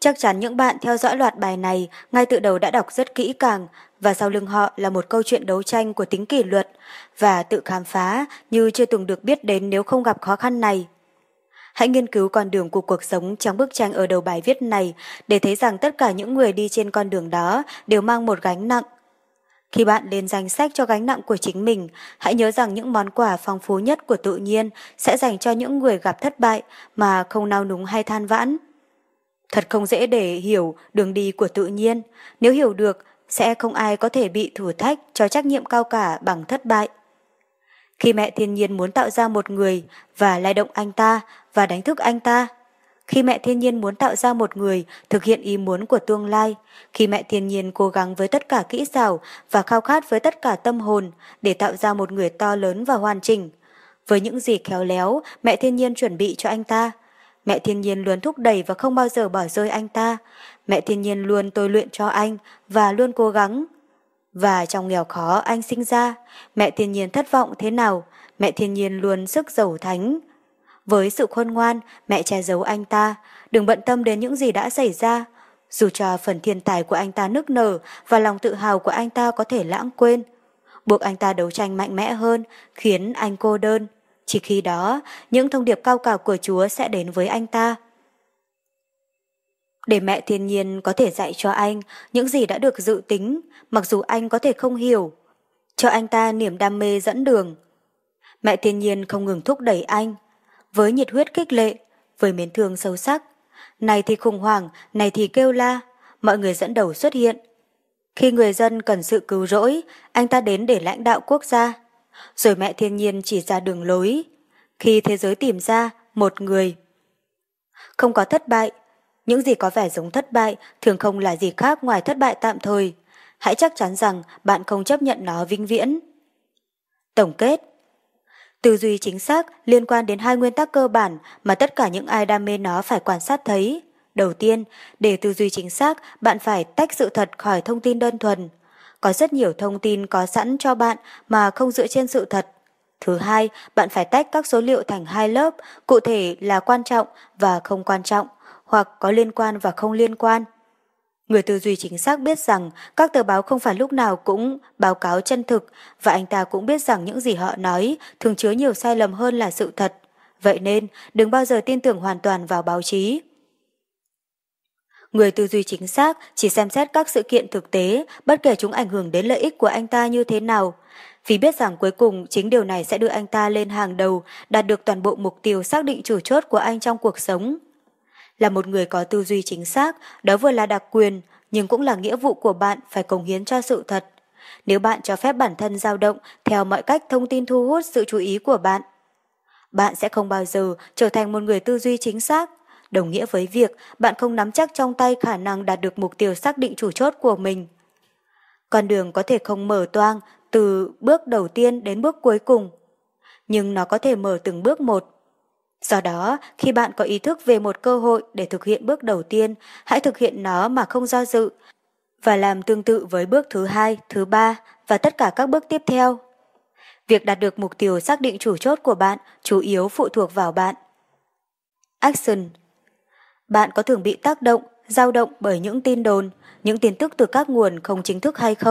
[0.00, 3.14] Chắc chắn những bạn theo dõi loạt bài này ngay từ đầu đã đọc rất
[3.14, 3.66] kỹ càng
[4.00, 6.68] và sau lưng họ là một câu chuyện đấu tranh của tính kỷ luật
[7.18, 10.60] và tự khám phá như chưa từng được biết đến nếu không gặp khó khăn
[10.60, 10.86] này.
[11.74, 14.62] Hãy nghiên cứu con đường của cuộc sống trong bức tranh ở đầu bài viết
[14.62, 14.94] này
[15.28, 18.42] để thấy rằng tất cả những người đi trên con đường đó đều mang một
[18.42, 18.84] gánh nặng.
[19.72, 21.88] Khi bạn lên danh sách cho gánh nặng của chính mình,
[22.18, 25.50] hãy nhớ rằng những món quà phong phú nhất của tự nhiên sẽ dành cho
[25.50, 26.62] những người gặp thất bại
[26.96, 28.56] mà không nao núng hay than vãn.
[29.52, 32.02] Thật không dễ để hiểu đường đi của tự nhiên.
[32.40, 35.84] Nếu hiểu được, sẽ không ai có thể bị thử thách cho trách nhiệm cao
[35.84, 36.88] cả bằng thất bại.
[37.98, 39.84] Khi mẹ thiên nhiên muốn tạo ra một người
[40.16, 41.20] và lay động anh ta
[41.54, 42.46] và đánh thức anh ta,
[43.06, 46.26] khi mẹ thiên nhiên muốn tạo ra một người thực hiện ý muốn của tương
[46.26, 46.54] lai,
[46.92, 50.20] khi mẹ thiên nhiên cố gắng với tất cả kỹ xảo và khao khát với
[50.20, 51.10] tất cả tâm hồn
[51.42, 53.50] để tạo ra một người to lớn và hoàn chỉnh,
[54.08, 56.90] với những gì khéo léo mẹ thiên nhiên chuẩn bị cho anh ta,
[57.48, 60.16] Mẹ thiên nhiên luôn thúc đẩy và không bao giờ bỏ rơi anh ta.
[60.66, 62.36] Mẹ thiên nhiên luôn tôi luyện cho anh
[62.68, 63.64] và luôn cố gắng.
[64.32, 66.14] Và trong nghèo khó anh sinh ra,
[66.56, 68.04] mẹ thiên nhiên thất vọng thế nào,
[68.38, 70.18] mẹ thiên nhiên luôn sức giàu thánh.
[70.86, 73.14] Với sự khôn ngoan, mẹ che giấu anh ta,
[73.50, 75.24] đừng bận tâm đến những gì đã xảy ra.
[75.70, 78.90] Dù cho phần thiên tài của anh ta nức nở và lòng tự hào của
[78.90, 80.22] anh ta có thể lãng quên,
[80.86, 82.44] buộc anh ta đấu tranh mạnh mẽ hơn,
[82.74, 83.86] khiến anh cô đơn.
[84.28, 85.00] Chỉ khi đó,
[85.30, 87.76] những thông điệp cao cả của Chúa sẽ đến với anh ta.
[89.86, 91.80] Để mẹ thiên nhiên có thể dạy cho anh
[92.12, 93.40] những gì đã được dự tính,
[93.70, 95.12] mặc dù anh có thể không hiểu.
[95.76, 97.56] Cho anh ta niềm đam mê dẫn đường.
[98.42, 100.14] Mẹ thiên nhiên không ngừng thúc đẩy anh,
[100.72, 101.74] với nhiệt huyết kích lệ,
[102.18, 103.22] với miến thương sâu sắc.
[103.80, 105.80] Này thì khủng hoảng, này thì kêu la,
[106.22, 107.36] mọi người dẫn đầu xuất hiện.
[108.16, 109.82] Khi người dân cần sự cứu rỗi,
[110.12, 111.87] anh ta đến để lãnh đạo quốc gia
[112.36, 114.22] rồi mẹ thiên nhiên chỉ ra đường lối.
[114.78, 116.76] Khi thế giới tìm ra một người.
[117.96, 118.70] Không có thất bại,
[119.26, 122.36] những gì có vẻ giống thất bại thường không là gì khác ngoài thất bại
[122.40, 122.94] tạm thời.
[123.38, 125.98] Hãy chắc chắn rằng bạn không chấp nhận nó vĩnh viễn.
[127.14, 127.60] Tổng kết
[128.62, 131.88] Tư duy chính xác liên quan đến hai nguyên tắc cơ bản mà tất cả
[131.88, 133.82] những ai đam mê nó phải quan sát thấy.
[134.14, 134.64] Đầu tiên,
[135.00, 138.48] để tư duy chính xác, bạn phải tách sự thật khỏi thông tin đơn thuần
[139.00, 140.96] có rất nhiều thông tin có sẵn cho bạn
[141.28, 142.46] mà không dựa trên sự thật.
[143.00, 145.54] Thứ hai, bạn phải tách các số liệu thành hai lớp,
[145.86, 147.06] cụ thể là quan trọng
[147.38, 148.26] và không quan trọng,
[148.64, 150.44] hoặc có liên quan và không liên quan.
[151.28, 154.58] Người tư duy chính xác biết rằng các tờ báo không phải lúc nào cũng
[154.78, 155.66] báo cáo chân thực
[156.02, 159.12] và anh ta cũng biết rằng những gì họ nói thường chứa nhiều sai lầm
[159.12, 159.94] hơn là sự thật.
[160.42, 163.20] Vậy nên, đừng bao giờ tin tưởng hoàn toàn vào báo chí.
[165.12, 168.54] Người tư duy chính xác chỉ xem xét các sự kiện thực tế, bất kể
[168.54, 170.74] chúng ảnh hưởng đến lợi ích của anh ta như thế nào.
[171.26, 174.22] Vì biết rằng cuối cùng chính điều này sẽ đưa anh ta lên hàng đầu,
[174.50, 177.58] đạt được toàn bộ mục tiêu xác định chủ chốt của anh trong cuộc sống.
[178.38, 181.20] Là một người có tư duy chính xác, đó vừa là đặc quyền,
[181.50, 184.04] nhưng cũng là nghĩa vụ của bạn phải cống hiến cho sự thật.
[184.66, 187.84] Nếu bạn cho phép bản thân dao động theo mọi cách thông tin thu hút
[187.84, 188.82] sự chú ý của bạn,
[189.72, 192.50] bạn sẽ không bao giờ trở thành một người tư duy chính xác
[192.90, 196.18] đồng nghĩa với việc bạn không nắm chắc trong tay khả năng đạt được mục
[196.18, 197.66] tiêu xác định chủ chốt của mình.
[198.70, 200.20] Con đường có thể không mở toang
[200.50, 202.70] từ bước đầu tiên đến bước cuối cùng,
[203.48, 205.14] nhưng nó có thể mở từng bước một.
[205.80, 209.02] Do đó, khi bạn có ý thức về một cơ hội để thực hiện bước
[209.02, 209.54] đầu tiên,
[209.84, 211.50] hãy thực hiện nó mà không do dự
[212.22, 215.64] và làm tương tự với bước thứ hai, thứ ba và tất cả các bước
[215.68, 216.18] tiếp theo.
[217.08, 220.34] Việc đạt được mục tiêu xác định chủ chốt của bạn chủ yếu phụ thuộc
[220.34, 220.74] vào bạn.
[221.98, 222.48] Action
[223.48, 226.30] bạn có thường bị tác động, dao động bởi những tin đồn,
[226.64, 228.68] những tin tức từ các nguồn không chính thức hay không?